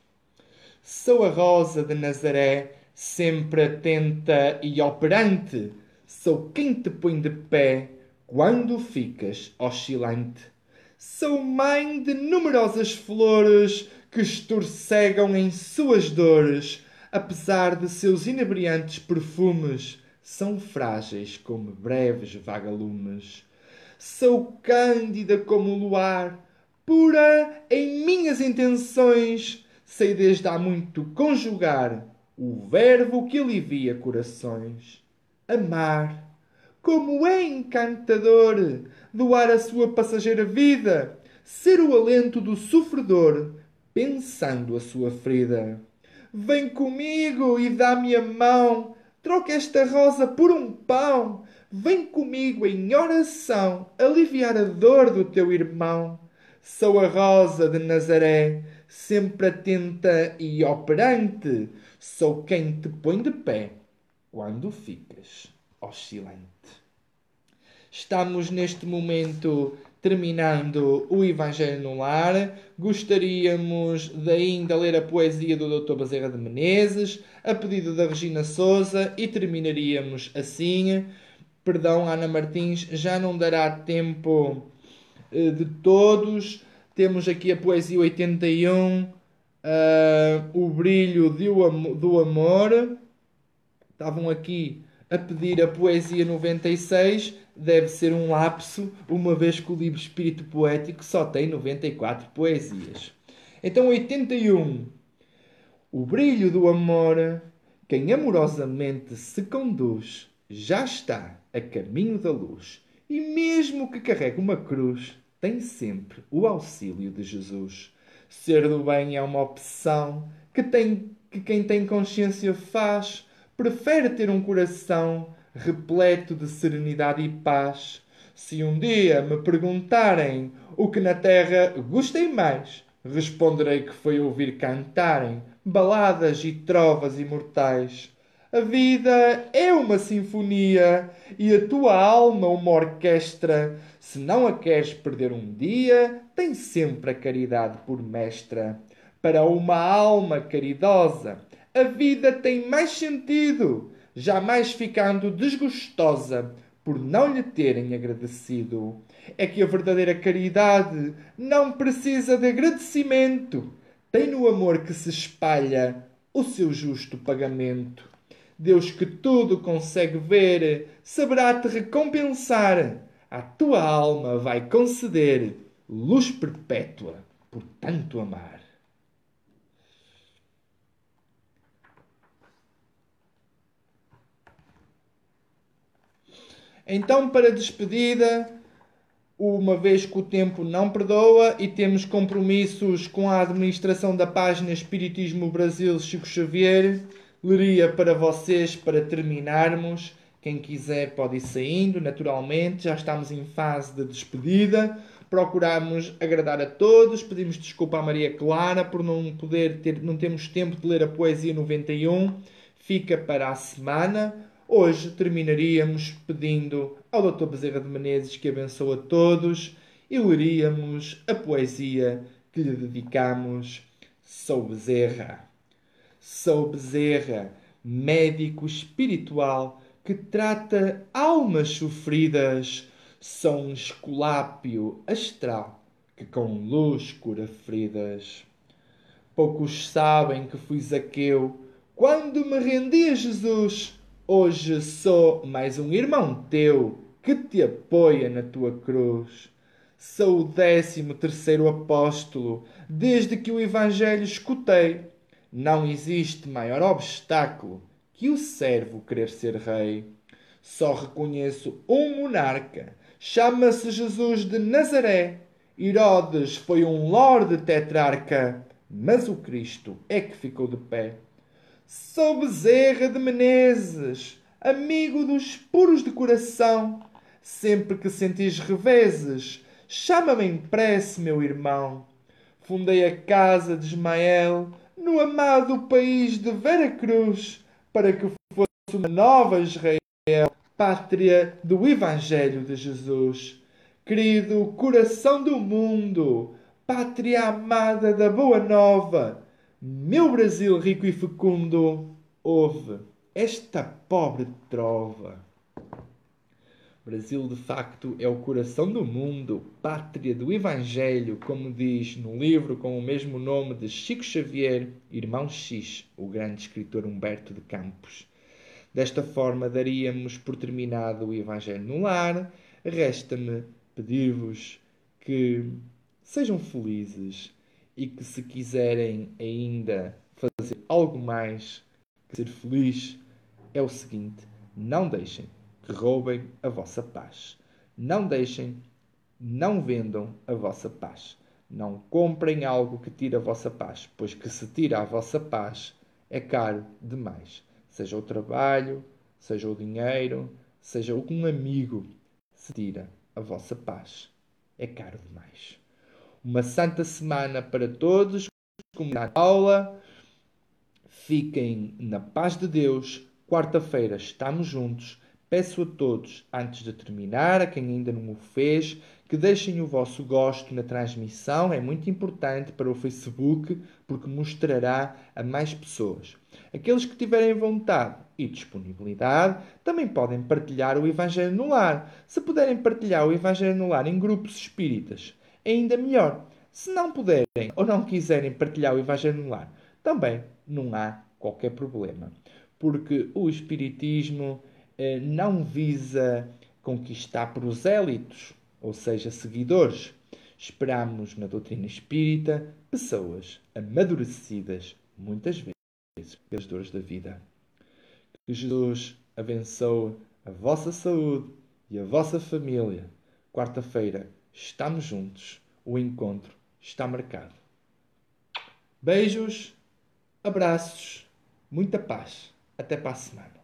Sou 0.85 1.23
a 1.23 1.29
Rosa 1.29 1.81
de 1.81 1.95
Nazaré, 1.95 2.73
sempre 2.93 3.63
atenta 3.63 4.59
e 4.61 4.81
operante 4.81 5.71
Sou 6.05 6.51
quem 6.53 6.73
te 6.73 6.89
põe 6.89 7.21
de 7.21 7.29
pé 7.29 7.89
quando 8.27 8.77
ficas 8.77 9.53
oscilante. 9.57 10.41
Sou 10.97 11.41
mãe 11.41 12.03
de 12.03 12.13
numerosas 12.13 12.91
flores 12.91 13.89
que 14.11 14.19
estorcegam 14.19 15.35
em 15.37 15.49
suas 15.51 16.09
dores, 16.09 16.85
apesar 17.11 17.77
de 17.77 17.87
seus 17.87 18.27
inebriantes 18.27 18.99
perfumes, 18.99 19.99
são 20.21 20.59
frágeis 20.59 21.37
como 21.37 21.71
breves 21.71 22.35
vagalumes. 22.35 23.45
Sou 23.97 24.59
cândida 24.61 25.37
como 25.37 25.71
o 25.71 25.77
luar, 25.77 26.37
pura 26.85 27.63
em 27.69 28.05
minhas 28.05 28.41
intenções, 28.41 29.65
sei 29.85 30.13
desde 30.13 30.47
há 30.47 30.57
muito 30.57 31.05
conjugar 31.13 32.05
o 32.37 32.67
verbo 32.69 33.27
que 33.27 33.37
alivia 33.37 33.95
corações 33.95 35.03
amar. 35.47 36.23
Como 36.81 37.25
é 37.25 37.43
encantador 37.43 38.81
doar 39.13 39.49
a 39.49 39.59
sua 39.59 39.93
passageira 39.93 40.43
vida, 40.43 41.17
ser 41.43 41.79
o 41.79 41.95
alento 41.95 42.41
do 42.41 42.55
sofredor, 42.55 43.53
pensando 43.93 44.75
a 44.75 44.79
sua 44.79 45.09
ferida. 45.09 45.79
Vem 46.33 46.67
comigo 46.67 47.59
e 47.59 47.69
dá-me 47.69 48.15
a 48.15 48.21
mão, 48.21 48.95
troca 49.21 49.53
esta 49.53 49.85
rosa 49.85 50.27
por 50.27 50.51
um 50.51 50.71
pão. 50.71 51.43
Vem 51.71 52.05
comigo 52.05 52.65
em 52.65 52.93
oração 52.93 53.89
aliviar 53.97 54.57
a 54.57 54.63
dor 54.63 55.09
do 55.09 55.23
teu 55.23 55.53
irmão. 55.53 56.19
Sou 56.61 56.99
a 56.99 57.07
rosa 57.07 57.69
de 57.69 57.79
Nazaré, 57.79 58.63
sempre 58.93 59.47
atenta 59.47 60.35
e 60.39 60.63
operante. 60.63 61.67
Sou 61.99 62.43
quem 62.43 62.79
te 62.79 62.89
põe 62.89 63.23
de 63.23 63.31
pé 63.31 63.71
quando 64.31 64.69
ficas 64.71 65.47
oscilante. 65.81 66.37
Estamos 67.91 68.51
neste 68.51 68.85
momento 68.85 69.75
terminando 69.99 71.07
o 71.09 71.23
Evangelho 71.25 71.81
no 71.81 71.97
Lar. 71.97 72.55
Gostaríamos 72.77 74.09
de 74.09 74.31
ainda 74.31 74.75
ler 74.75 74.95
a 74.95 75.01
poesia 75.01 75.57
do 75.57 75.81
Dr. 75.81 75.95
Bezerra 75.95 76.29
de 76.29 76.37
Menezes, 76.37 77.19
a 77.43 77.55
pedido 77.55 77.95
da 77.95 78.07
Regina 78.07 78.43
Souza, 78.43 79.11
e 79.17 79.27
terminaríamos 79.27 80.31
assim. 80.35 81.05
Perdão, 81.63 82.07
Ana 82.07 82.27
Martins, 82.27 82.81
já 82.91 83.17
não 83.17 83.37
dará 83.37 83.71
tempo 83.71 84.67
eh, 85.31 85.49
de 85.49 85.65
todos. 85.65 86.63
Temos 86.95 87.27
aqui 87.27 87.51
a 87.51 87.57
poesia 87.57 87.99
81, 87.99 89.03
uh, 89.03 89.09
eh, 89.63 90.43
O 90.53 90.69
Brilho 90.69 91.29
do 91.29 92.19
Amor 92.19 92.97
estavam 93.91 94.29
aqui 94.29 94.83
a 95.09 95.17
pedir 95.17 95.61
a 95.61 95.67
poesia 95.67 96.23
96, 96.23 97.33
deve 97.55 97.87
ser 97.87 98.13
um 98.13 98.29
lapso, 98.29 98.91
uma 99.09 99.33
vez 99.33 99.59
que 99.59 99.71
o 99.71 99.75
livro 99.75 99.99
Espírito 99.99 100.43
Poético 100.43 101.03
só 101.03 101.25
tem 101.25 101.47
94 101.47 102.29
poesias. 102.29 103.11
Então, 103.63 103.87
81. 103.87 104.85
O 105.91 106.05
brilho 106.05 106.51
do 106.51 106.67
amor, 106.67 107.41
quem 107.87 108.11
amorosamente 108.11 109.15
se 109.15 109.43
conduz, 109.43 110.27
já 110.49 110.83
está 110.83 111.39
a 111.53 111.61
caminho 111.61 112.17
da 112.17 112.31
luz. 112.31 112.83
E 113.09 113.19
mesmo 113.19 113.91
que 113.91 113.99
carregue 113.99 114.39
uma 114.39 114.57
cruz, 114.57 115.15
tem 115.43 115.59
sempre 115.59 116.23
o 116.31 116.47
auxílio 116.47 117.11
de 117.11 117.21
Jesus. 117.21 117.93
Ser 118.29 118.65
do 118.69 118.81
bem 118.81 119.17
é 119.17 119.21
uma 119.21 119.41
opção 119.41 120.29
que, 120.53 120.63
tem, 120.63 121.11
que 121.29 121.41
quem 121.41 121.61
tem 121.61 121.85
consciência 121.85 122.53
faz 122.53 123.27
prefere 123.57 124.09
ter 124.11 124.29
um 124.29 124.41
coração 124.41 125.35
repleto 125.53 126.33
de 126.33 126.47
serenidade 126.47 127.21
e 127.21 127.27
paz. 127.27 128.01
Se 128.33 128.63
um 128.63 128.79
dia 128.79 129.21
me 129.21 129.35
perguntarem 129.35 130.53
o 130.77 130.89
que 130.89 131.01
na 131.01 131.13
terra 131.13 131.73
gostei 131.89 132.31
mais, 132.31 132.85
responderei 133.03 133.81
que 133.81 133.93
foi 133.93 134.21
ouvir 134.21 134.57
cantarem 134.57 135.43
baladas 135.65 136.41
e 136.45 136.53
trovas 136.53 137.19
imortais. 137.19 138.13
A 138.53 138.59
vida 138.59 139.49
é 139.51 139.73
uma 139.73 139.97
sinfonia 139.97 141.09
e 141.39 141.55
a 141.55 141.67
tua 141.67 141.99
alma 141.99 142.47
uma 142.47 142.69
orquestra. 142.69 143.79
Se 144.05 144.19
não 144.19 144.45
a 144.45 144.51
queres 144.59 144.93
perder 144.93 145.31
um 145.31 145.53
dia, 145.53 146.21
tem 146.35 146.53
sempre 146.53 147.11
a 147.11 147.15
caridade 147.15 147.77
por 147.87 148.03
mestra. 148.03 148.77
Para 149.21 149.45
uma 149.45 149.77
alma 149.77 150.41
caridosa, 150.41 151.39
a 151.73 151.83
vida 151.83 152.31
tem 152.33 152.67
mais 152.67 152.91
sentido, 152.91 153.91
jamais 154.13 154.73
ficando 154.73 155.31
desgostosa 155.31 156.53
por 156.83 156.99
não 156.99 157.33
lhe 157.33 157.41
terem 157.41 157.95
agradecido. 157.95 159.01
É 159.37 159.47
que 159.47 159.63
a 159.63 159.65
verdadeira 159.65 160.13
caridade 160.13 161.13
não 161.37 161.71
precisa 161.71 162.37
de 162.37 162.47
agradecimento, 162.47 163.73
tem 164.11 164.27
no 164.27 164.49
amor 164.49 164.79
que 164.79 164.93
se 164.93 165.09
espalha 165.09 166.05
o 166.33 166.43
seu 166.43 166.73
justo 166.73 167.17
pagamento. 167.17 168.07
Deus 168.59 168.91
que 168.91 169.05
tudo 169.05 169.59
consegue 169.59 170.17
ver, 170.17 170.89
saberá 171.03 171.57
te 171.59 171.69
recompensar. 171.69 173.01
A 173.33 173.41
tua 173.41 173.81
alma 173.81 174.37
vai 174.37 174.69
conceder 174.69 175.55
luz 175.89 176.29
perpétua 176.29 177.15
por 177.49 177.63
tanto 177.81 178.19
amar. 178.19 178.61
Então, 186.85 187.27
para 187.31 187.51
despedida, 187.51 188.51
uma 189.35 189.75
vez 189.77 190.05
que 190.05 190.19
o 190.19 190.21
tempo 190.21 190.63
não 190.63 190.91
perdoa 190.91 191.55
e 191.57 191.67
temos 191.67 192.05
compromissos 192.05 193.07
com 193.07 193.31
a 193.31 193.41
administração 193.41 194.15
da 194.15 194.27
página 194.27 194.71
Espiritismo 194.71 195.49
Brasil 195.49 195.99
Chico 195.99 196.27
Xavier, 196.27 197.01
leria 197.43 197.91
para 197.91 198.13
vocês 198.13 198.75
para 198.75 199.03
terminarmos. 199.03 200.13
Quem 200.43 200.57
quiser 200.57 201.15
pode 201.15 201.37
ir 201.37 201.39
saindo, 201.39 202.01
naturalmente. 202.01 202.83
Já 202.83 202.95
estamos 202.95 203.31
em 203.31 203.45
fase 203.45 203.95
de 203.95 204.03
despedida. 204.03 204.99
Procuramos 205.29 206.13
agradar 206.19 206.59
a 206.59 206.65
todos. 206.65 207.23
Pedimos 207.23 207.55
desculpa 207.55 207.97
à 207.97 208.01
Maria 208.01 208.35
Clara 208.35 208.83
por 208.83 209.01
não 209.01 209.33
poder 209.37 209.79
ter, 209.79 210.03
não 210.03 210.17
temos 210.17 210.49
tempo 210.49 210.75
de 210.75 210.85
ler 210.85 211.01
a 211.01 211.07
poesia 211.07 211.53
91. 211.53 212.33
Fica 212.75 213.17
para 213.17 213.51
a 213.51 213.55
semana. 213.55 214.35
Hoje 214.67 215.11
terminaríamos 215.11 216.13
pedindo 216.27 216.97
ao 217.09 217.31
Dr. 217.31 217.45
Bezerra 217.45 217.79
de 217.79 217.87
Menezes 217.87 218.35
que 218.35 218.49
abençoe 218.49 218.95
a 218.95 218.97
todos 218.97 219.77
e 220.11 220.19
leríamos 220.19 221.23
a 221.25 221.33
poesia 221.33 222.21
que 222.51 222.61
lhe 222.61 222.75
dedicamos. 222.75 223.81
Sou 224.21 224.61
Bezerra. 224.61 225.47
Sou 226.19 226.69
Bezerra, 226.69 227.53
médico 227.81 228.65
espiritual 228.65 229.81
que 230.03 230.13
trata 230.13 231.05
almas 231.13 231.69
sofridas. 231.69 232.89
Sou 233.21 233.67
um 233.67 233.71
esculápio 233.71 235.01
astral 235.07 235.81
que 236.17 236.25
com 236.25 236.57
luz 236.57 237.13
cura 237.13 237.47
feridas. 237.47 238.43
Poucos 239.33 239.87
sabem 239.87 240.45
que 240.45 240.57
fui 240.57 240.81
Zaqueu 240.81 241.57
quando 241.95 242.45
me 242.45 242.59
rendi 242.59 243.09
a 243.09 243.15
Jesus. 243.15 243.97
Hoje 244.27 244.81
sou 244.81 245.45
mais 245.45 245.79
um 245.79 245.93
irmão 245.93 246.45
teu 246.49 246.99
que 247.21 247.33
te 247.35 247.63
apoia 247.63 248.29
na 248.29 248.43
tua 248.43 248.77
cruz. 248.79 249.49
Sou 249.97 250.41
o 250.41 250.43
décimo 250.43 251.13
terceiro 251.13 251.65
apóstolo 251.69 252.65
desde 252.89 253.37
que 253.37 253.51
o 253.51 253.59
Evangelho 253.59 254.23
escutei. 254.23 255.05
Não 255.49 255.89
existe 255.89 256.49
maior 256.49 256.81
obstáculo 256.81 257.81
que 258.13 258.29
o 258.29 258.37
servo 258.37 259.01
querer 259.01 259.29
ser 259.29 259.55
rei. 259.55 260.05
Só 260.61 260.93
reconheço 260.93 261.83
um 261.89 262.21
monarca, 262.21 262.95
chama-se 263.19 263.91
Jesus 263.91 264.45
de 264.45 264.59
Nazaré. 264.59 265.41
Herodes 265.77 266.55
foi 266.55 266.85
um 266.85 267.09
lorde 267.09 267.57
tetrarca, 267.57 268.65
mas 268.89 269.27
o 269.27 269.35
Cristo 269.35 269.97
é 270.07 270.21
que 270.21 270.37
ficou 270.37 270.67
de 270.67 270.77
pé. 270.77 271.15
Sou 271.85 272.39
Bezerra 272.39 273.09
de 273.09 273.19
Menezes, 273.19 274.41
amigo 274.61 275.25
dos 275.25 275.57
puros 275.57 276.03
de 276.03 276.11
coração. 276.11 277.01
Sempre 277.41 277.97
que 277.97 278.09
sentis 278.09 278.59
reveses, 278.59 279.65
chama-me 279.87 280.45
em 280.45 280.57
prece, 280.57 281.19
meu 281.19 281.43
irmão. 281.43 282.05
Fundei 282.61 283.05
a 283.05 283.17
casa 283.17 283.75
de 283.75 283.87
Ismael, 283.87 284.71
no 284.95 285.19
amado 285.19 285.87
país 285.89 286.37
de 286.37 286.51
Vera 286.51 286.89
Cruz, 286.89 287.62
para 287.93 288.11
que 288.11 288.25
fosse 288.53 288.97
uma 288.97 289.07
nova 289.07 289.59
Israel, 289.59 290.51
pátria 290.75 291.59
do 291.63 291.87
Evangelho 291.87 292.65
de 292.65 292.75
Jesus. 292.75 293.61
Querido 294.03 294.73
coração 294.75 295.43
do 295.43 295.59
mundo, 295.59 296.55
pátria 296.87 297.43
amada 297.43 298.11
da 298.11 298.29
Boa 298.29 298.59
Nova, 298.59 299.43
meu 299.79 300.31
Brasil 300.31 300.77
rico 300.79 301.05
e 301.05 301.11
fecundo, 301.11 302.17
ouve 302.43 302.99
esta 303.35 303.83
pobre 303.83 304.47
trova. 304.69 305.52
Brasil, 307.05 307.45
de 307.49 307.57
facto, 307.57 308.15
é 308.17 308.29
o 308.29 308.37
coração 308.37 308.89
do 308.89 309.03
mundo, 309.03 309.61
pátria 309.81 310.33
do 310.33 310.53
Evangelho, 310.53 311.35
como 311.35 311.69
diz 311.69 312.15
no 312.15 312.37
livro 312.37 312.77
com 312.77 312.97
o 312.97 313.01
mesmo 313.01 313.37
nome 313.37 313.73
de 313.75 313.89
Chico 313.89 314.23
Xavier, 314.23 314.87
irmão 315.11 315.49
X, 315.49 316.09
o 316.15 316.29
grande 316.29 316.61
escritor 316.61 317.05
Humberto 317.05 317.53
de 317.53 317.59
Campos. 317.59 318.25
Desta 318.93 319.21
forma, 319.21 319.69
daríamos 319.69 320.37
por 320.37 320.55
terminado 320.55 321.25
o 321.25 321.33
Evangelho 321.33 321.83
no 321.83 322.03
lar. 322.03 322.53
Resta-me 322.85 323.65
pedir-vos 323.93 324.79
que 325.19 325.73
sejam 326.23 326.57
felizes 326.57 327.53
e 327.97 328.07
que, 328.07 328.23
se 328.23 328.41
quiserem 328.41 329.29
ainda 329.37 330.17
fazer 330.37 330.77
algo 330.87 331.19
mais 331.19 331.83
que 332.29 332.37
ser 332.37 332.47
feliz, 332.47 333.19
é 333.73 333.81
o 333.81 333.89
seguinte: 333.89 334.47
não 334.73 335.09
deixem 335.09 335.49
que 335.83 335.91
roubem 335.91 336.49
a 336.61 336.69
vossa 336.69 337.03
paz. 337.03 337.57
Não 337.97 338.27
deixem, 338.27 338.81
não 339.39 339.81
vendam 339.81 340.35
a 340.47 340.53
vossa 340.53 340.89
paz. 340.89 341.37
Não 341.69 342.03
comprem 342.09 342.65
algo 342.65 342.99
que 342.99 343.09
tire 343.09 343.35
a 343.35 343.39
vossa 343.39 343.69
paz, 343.69 344.09
pois 344.15 344.33
que 344.33 344.49
se 344.49 344.67
tira 344.67 344.99
a 344.99 345.05
vossa 345.05 345.39
paz 345.39 345.93
é 346.29 346.39
caro 346.39 346.85
demais. 347.01 347.63
Seja 347.89 348.17
o 348.17 348.21
trabalho, 348.21 349.03
seja 349.37 349.69
o 349.69 349.75
dinheiro, 349.75 350.49
seja 350.81 351.13
um 351.13 351.45
amigo, 351.45 352.05
se 352.55 352.73
tira 352.73 353.09
a 353.35 353.39
vossa 353.39 353.75
paz. 353.75 354.29
É 354.77 354.87
caro 354.87 355.19
demais. 355.19 355.77
Uma 356.43 356.63
santa 356.63 357.03
semana 357.03 357.61
para 357.61 357.87
todos. 357.87 358.47
Comunidade 358.95 359.31
aula. 359.35 360.01
Fiquem 361.07 361.95
na 361.99 362.19
paz 362.19 362.57
de 362.57 362.67
Deus. 362.67 363.27
Quarta-feira 363.47 364.15
estamos 364.15 364.65
juntos. 364.65 365.21
Peço 365.53 365.83
a 365.83 365.85
todos, 365.85 366.43
antes 366.51 366.83
de 366.83 366.91
terminar, 366.91 367.61
a 367.61 367.67
quem 367.67 367.85
ainda 367.85 368.11
não 368.11 368.31
o 368.31 368.35
fez, 368.35 368.97
que 369.29 369.37
deixem 369.37 369.81
o 369.81 369.85
vosso 369.85 370.23
gosto 370.23 370.73
na 370.73 370.81
transmissão, 370.81 371.71
é 371.71 371.79
muito 371.79 372.09
importante 372.09 372.71
para 372.71 372.89
o 372.89 372.95
Facebook, 372.95 373.79
porque 374.07 374.27
mostrará 374.27 375.15
a 375.35 375.43
mais 375.43 375.71
pessoas. 375.71 376.35
Aqueles 376.73 377.05
que 377.05 377.15
tiverem 377.15 377.53
vontade 377.53 378.15
e 378.35 378.47
disponibilidade 378.47 379.63
também 379.83 380.07
podem 380.07 380.41
partilhar 380.41 380.97
o 380.97 381.05
Evangelho 381.05 381.55
no 381.55 381.67
lar. 381.67 382.11
Se 382.25 382.41
puderem 382.41 382.77
partilhar 382.77 383.27
o 383.27 383.31
Evangelho 383.31 383.75
no 383.75 383.89
lar 383.89 384.07
em 384.07 384.17
grupos 384.17 384.57
espíritas, 384.57 385.35
é 385.63 385.69
ainda 385.69 385.95
melhor. 385.95 386.47
Se 386.71 386.91
não 386.91 387.11
puderem 387.11 387.45
ou 387.75 387.85
não 387.85 388.03
quiserem 388.05 388.51
partilhar 388.51 388.95
o 388.95 388.99
Evangelho 388.99 389.43
no 389.43 389.49
lar, 389.49 389.71
também 390.01 390.43
não 390.67 390.95
há 390.95 391.21
qualquer 391.37 391.69
problema. 391.69 392.33
Porque 392.79 393.29
o 393.35 393.47
Espiritismo 393.47 394.63
não 395.21 395.63
visa 395.63 396.49
conquistar 396.81 397.53
prosélitos, 397.53 398.53
ou 398.81 398.93
seja, 398.93 399.31
seguidores. 399.31 400.13
Esperamos 400.57 401.35
na 401.35 401.47
doutrina 401.47 401.85
espírita 401.85 402.73
pessoas 402.91 403.59
amadurecidas, 403.73 404.95
muitas 405.17 405.57
vezes, 405.57 406.35
pelas 406.49 406.65
dores 406.65 406.91
da 406.91 406.99
vida. 406.99 407.41
Que 408.45 408.53
Jesus 408.53 409.17
abençoe 409.35 410.15
a 410.45 410.51
vossa 410.51 410.91
saúde 410.91 411.49
e 411.89 411.97
a 411.97 412.03
vossa 412.03 412.39
família. 412.39 413.09
Quarta-feira 413.51 414.29
estamos 414.53 415.03
juntos. 415.03 415.61
O 415.85 415.97
encontro 415.97 416.55
está 416.79 417.07
marcado. 417.07 417.53
Beijos, 419.01 419.73
abraços, 420.43 421.27
muita 421.69 421.99
paz. 421.99 422.53
Até 422.77 422.95
para 422.95 423.11
a 423.11 423.15
semana. 423.15 423.62